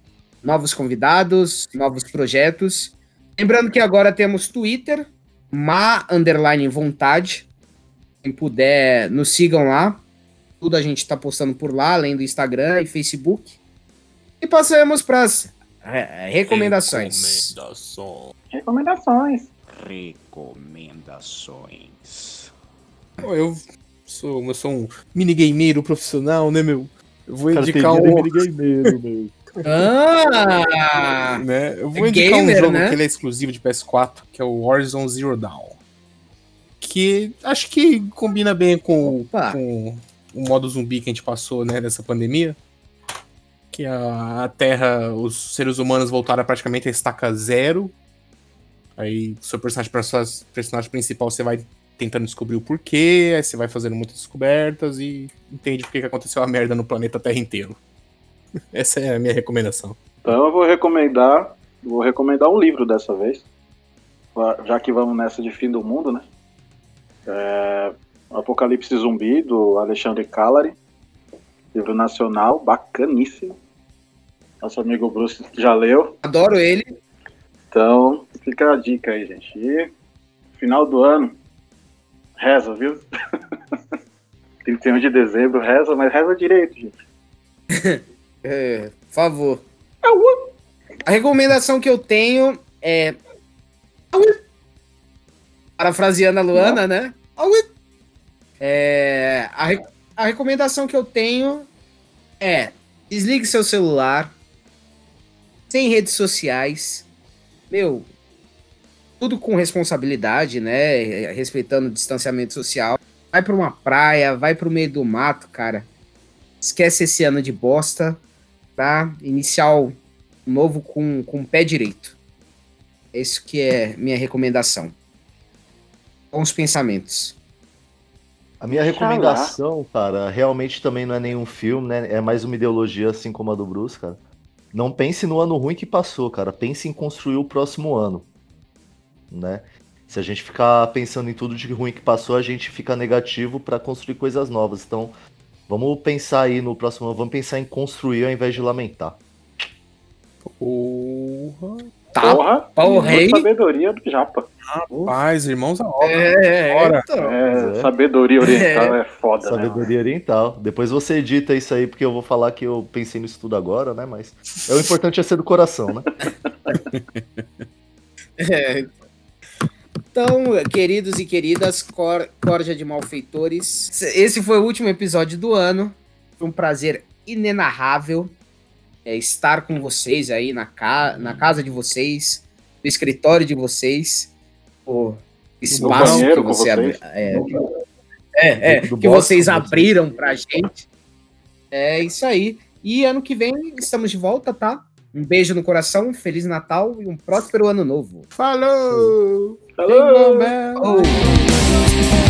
Novos 0.43 0.73
convidados, 0.75 1.69
novos 1.75 2.05
projetos. 2.05 2.95
Lembrando 3.39 3.71
que 3.71 3.81
agora 3.81 4.13
temos 4.13 4.49
Twitter, 4.49 5.07
ma 5.51 6.07
underline 6.11 6.67
vontade. 6.69 7.47
Quem 8.23 8.33
puder, 8.33 9.11
nos 9.11 9.31
sigam 9.31 9.65
lá. 9.65 9.99
Tudo 10.59 10.77
a 10.77 10.83
gente 10.83 11.07
tá 11.07 11.17
postando 11.17 11.55
por 11.55 11.75
lá, 11.75 11.95
além 11.95 12.17
do 12.17 12.23
Instagram 12.23 12.83
e 12.83 12.87
Facebook. 12.87 13.59
E 14.41 14.47
passamos 14.47 15.03
para 15.03 15.23
as 15.23 15.53
recomendações. 16.31 17.55
Recomendação. 17.55 18.35
Recomendações. 18.51 19.49
Recomendações. 19.87 22.51
Pô, 23.17 23.35
Eu 23.35 23.57
sou, 24.05 24.45
eu 24.45 24.55
sou 24.55 24.73
um 24.73 24.89
minigameiro 25.15 25.83
profissional, 25.83 26.51
né, 26.51 26.63
meu? 26.63 26.87
Eu 27.27 27.37
vou 27.37 27.51
indicar 27.51 27.95
um. 27.95 28.23
minigameiro, 28.23 29.01
meu. 29.01 29.31
Ah! 29.65 31.39
Né? 31.45 31.75
Eu 31.81 31.91
vou 31.91 32.07
É 32.07 32.09
indicar 32.09 32.39
gamer, 32.39 32.57
um 32.57 32.61
jogo 32.61 32.73
né? 32.73 32.89
que 32.89 32.95
ele 32.95 33.03
é 33.03 33.07
exclusivo 33.07 33.53
de 33.53 33.61
PS4, 33.61 34.23
que 34.33 34.41
é 34.41 34.45
o 34.45 34.61
Warzone 34.61 35.09
Zero 35.09 35.37
Dawn. 35.37 35.71
Que 36.79 37.33
acho 37.43 37.69
que 37.69 38.01
combina 38.11 38.55
bem 38.55 38.79
com, 38.79 39.27
com 39.53 39.97
o 40.35 40.49
modo 40.49 40.69
zumbi 40.69 41.01
que 41.01 41.11
a 41.11 41.13
gente 41.13 41.23
passou, 41.23 41.65
né, 41.65 41.81
nessa 41.81 42.03
pandemia. 42.03 42.57
Que 43.71 43.85
a, 43.87 44.45
a 44.45 44.49
Terra, 44.49 45.13
os 45.13 45.55
seres 45.55 45.79
humanos 45.79 46.11
voltaram 46.11 46.45
praticamente 46.45 46.89
a 46.89 46.91
estaca 46.91 47.33
zero. 47.35 47.91
Aí, 48.97 49.37
seu 49.41 49.59
personagem, 49.59 49.91
personagem 50.53 50.91
principal, 50.91 51.31
você 51.31 51.43
vai 51.43 51.65
tentando 51.97 52.25
descobrir 52.25 52.57
o 52.57 52.61
porquê, 52.61 53.35
aí 53.37 53.43
você 53.43 53.57
vai 53.57 53.69
fazendo 53.69 53.95
muitas 53.95 54.17
descobertas 54.17 54.99
e 54.99 55.29
entende 55.53 55.83
por 55.83 55.93
que 55.93 55.99
aconteceu 55.99 56.43
a 56.43 56.47
merda 56.47 56.75
no 56.75 56.83
planeta 56.83 57.21
Terra 57.21 57.39
inteiro. 57.39 57.77
Essa 58.73 59.01
é 59.01 59.15
a 59.15 59.19
minha 59.19 59.33
recomendação. 59.33 59.97
Então 60.21 60.47
eu 60.47 60.53
vou 60.53 60.65
recomendar, 60.65 61.55
vou 61.83 62.01
recomendar 62.01 62.49
um 62.49 62.59
livro 62.59 62.85
dessa 62.85 63.15
vez, 63.15 63.45
já 64.65 64.79
que 64.79 64.93
vamos 64.93 65.17
nessa 65.17 65.43
de 65.43 65.51
fim 65.51 65.71
do 65.71 65.83
mundo, 65.83 66.13
né? 66.13 66.21
É, 67.27 67.93
Apocalipse 68.31 68.97
Zumbi 68.97 69.43
do 69.43 69.79
Alexandre 69.79 70.25
Calari, 70.25 70.73
livro 71.75 71.95
nacional, 71.95 72.59
bacaníssimo. 72.59 73.59
Nosso 74.61 74.81
amigo 74.81 75.11
Bruce 75.11 75.45
já 75.57 75.75
leu. 75.75 76.19
Adoro 76.23 76.59
ele. 76.59 76.99
Então, 77.69 78.27
fica 78.43 78.73
a 78.73 78.77
dica 78.77 79.13
aí, 79.13 79.27
gente. 79.27 79.59
E 79.59 79.91
final 80.59 80.85
do 80.85 81.03
ano, 81.03 81.33
reza, 82.37 82.75
viu? 82.75 83.01
31 84.65 84.99
de 85.01 85.11
dezembro, 85.11 85.61
reza, 85.61 85.97
mas 85.97 86.13
reza 86.13 86.37
direito, 86.37 86.75
gente. 86.75 87.09
É, 88.43 88.91
por 89.09 89.13
favor. 89.15 89.65
A 91.05 91.11
recomendação 91.11 91.81
que 91.81 91.89
eu 91.89 91.99
tenho 91.99 92.59
é. 92.83 93.15
Parafraseando 95.77 96.41
a 96.41 96.43
Luana, 96.43 96.87
né? 96.87 97.15
É, 98.59 99.49
a, 99.55 99.67
re- 99.67 99.83
a 100.17 100.27
recomendação 100.27 100.87
que 100.87 100.95
eu 100.97 101.05
tenho 101.05 101.67
é: 102.39 102.71
desligue 103.09 103.47
seu 103.47 103.65
celular, 103.65 104.33
sem 105.69 105.89
redes 105.89 106.13
sociais, 106.13 107.07
meu, 107.71 108.05
tudo 109.19 109.39
com 109.39 109.57
responsabilidade, 109.57 110.61
né? 110.61 111.33
Respeitando 111.33 111.89
o 111.89 111.91
distanciamento 111.91 112.53
social. 112.53 112.99
Vai 113.33 113.43
pra 113.43 113.55
uma 113.55 113.71
praia, 113.71 114.37
vai 114.37 114.55
pro 114.55 114.71
meio 114.71 114.91
do 114.91 115.05
mato, 115.05 115.49
cara. 115.49 115.87
Esquece 116.61 117.05
esse 117.05 117.25
ano 117.25 117.41
de 117.41 117.53
bosta, 117.53 118.19
tá? 118.81 119.13
Iniciar 119.21 119.79
o 119.79 119.93
novo 120.47 120.81
com, 120.81 121.23
com 121.23 121.43
o 121.43 121.47
pé 121.47 121.63
direito. 121.63 122.17
Isso 123.13 123.45
que 123.45 123.61
é 123.61 123.95
minha 123.99 124.17
recomendação. 124.17 124.91
Bons 126.33 126.51
pensamentos. 126.51 127.37
A 128.59 128.67
minha 128.67 128.83
recomendação, 128.83 129.85
cara, 129.93 130.31
realmente 130.31 130.81
também 130.81 131.05
não 131.05 131.15
é 131.15 131.21
nenhum 131.21 131.45
filme, 131.45 131.89
né? 131.89 132.11
É 132.11 132.23
mais 132.23 132.43
uma 132.43 132.55
ideologia, 132.55 133.11
assim 133.11 133.31
como 133.31 133.53
a 133.53 133.55
do 133.55 133.67
Bruce, 133.67 133.99
cara. 133.99 134.19
Não 134.73 134.91
pense 134.91 135.27
no 135.27 135.41
ano 135.41 135.59
ruim 135.59 135.75
que 135.75 135.85
passou, 135.85 136.31
cara. 136.31 136.51
Pense 136.51 136.89
em 136.89 136.93
construir 136.95 137.37
o 137.37 137.45
próximo 137.45 137.95
ano, 137.95 138.25
né? 139.31 139.61
Se 140.09 140.19
a 140.19 140.23
gente 140.23 140.43
ficar 140.43 140.87
pensando 140.87 141.29
em 141.29 141.35
tudo 141.35 141.55
de 141.55 141.71
ruim 141.71 141.93
que 141.93 142.01
passou, 142.01 142.35
a 142.35 142.41
gente 142.43 142.71
fica 142.71 142.97
negativo 142.97 143.61
pra 143.61 143.79
construir 143.79 144.15
coisas 144.15 144.49
novas. 144.49 144.87
Então, 144.87 145.11
vamos 145.79 146.01
pensar 146.01 146.43
aí 146.43 146.61
no 146.61 146.75
próximo 146.75 147.07
ano, 147.07 147.17
vamos 147.17 147.33
pensar 147.33 147.59
em 147.59 147.65
construir 147.65 148.25
ao 148.25 148.31
invés 148.31 148.55
de 148.55 148.61
lamentar. 148.61 149.17
Porra. 150.59 151.85
Tá, 152.13 152.35
Porra, 152.75 153.09
rei. 153.09 153.29
sabedoria 153.29 153.93
do 153.93 154.11
Japa. 154.11 154.45
Rapaz, 154.59 155.47
irmãos 155.47 155.81
a 155.81 155.87
obra. 155.87 156.11
É, 156.11 156.75
Bora. 156.75 157.03
então. 157.05 157.31
É, 157.31 157.71
É. 157.79 157.81
sabedoria 157.81 158.41
oriental 158.41 158.95
é, 158.97 159.05
foda, 159.05 159.45
né? 159.51 159.63
Sabedoria 159.63 159.99
oriental. 160.01 160.59
Depois 160.61 160.91
você 160.91 161.19
edita 161.19 161.55
isso 161.55 161.73
aí, 161.73 161.87
porque 161.87 162.05
eu 162.05 162.13
vou 162.13 162.23
falar 162.23 162.51
que 162.51 162.65
eu 162.65 162.87
pensei 162.93 163.21
nisso 163.21 163.39
tudo 163.41 163.55
agora, 163.55 163.95
né? 163.95 164.07
Mas 164.07 164.35
é 164.69 164.75
o 164.75 164.81
importante 164.81 165.21
é 165.21 165.23
ser 165.23 165.37
do 165.37 165.45
coração, 165.45 165.87
né? 165.95 166.03
É. 168.39 168.87
Então, 169.99 170.45
queridos 170.71 171.19
e 171.19 171.25
queridas, 171.25 171.83
cor, 171.83 172.29
corja 172.43 172.75
de 172.75 172.85
malfeitores, 172.85 174.03
esse 174.03 174.43
foi 174.43 174.59
o 174.59 174.65
último 174.65 174.89
episódio 174.89 175.39
do 175.39 175.55
ano. 175.55 175.95
Foi 176.39 176.49
um 176.49 176.53
prazer 176.53 177.05
inenarrável 177.27 178.29
é, 179.05 179.17
estar 179.17 179.63
com 179.63 179.81
vocês 179.81 180.31
aí 180.31 180.53
na, 180.53 180.67
ca 180.67 181.17
na 181.19 181.35
casa 181.35 181.63
de 181.63 181.71
vocês, 181.71 182.45
no 182.83 182.89
escritório 182.89 183.47
de 183.47 183.55
vocês, 183.55 184.33
o 184.87 185.15
espaço 185.61 186.19
banheiro 186.19 186.43
que 186.43 186.49
você 186.49 186.77
vocês. 186.77 186.99
é, 187.03 187.35
é, 188.37 188.77
é, 188.77 188.81
Do 188.83 188.97
que 188.97 189.09
box 189.09 189.27
vocês 189.27 189.49
abriram 189.49 190.11
pra 190.11 190.35
gente. 190.35 190.89
É 191.71 192.01
isso 192.01 192.25
aí. 192.25 192.59
E 192.83 193.05
ano 193.05 193.23
que 193.23 193.35
vem 193.35 193.75
estamos 193.79 194.11
de 194.11 194.17
volta, 194.17 194.53
tá? 194.55 194.85
Um 195.15 195.25
beijo 195.25 195.55
no 195.55 195.63
coração, 195.63 196.15
Feliz 196.15 196.45
Natal 196.47 196.97
e 197.01 197.07
um 197.07 197.17
próspero 197.17 197.67
ano 197.67 197.85
novo. 197.85 198.23
Falou! 198.29 199.59
Falou! 199.81 200.13
Jingle 200.15 200.39
bell. 200.39 200.75
Oh. 200.77 202.30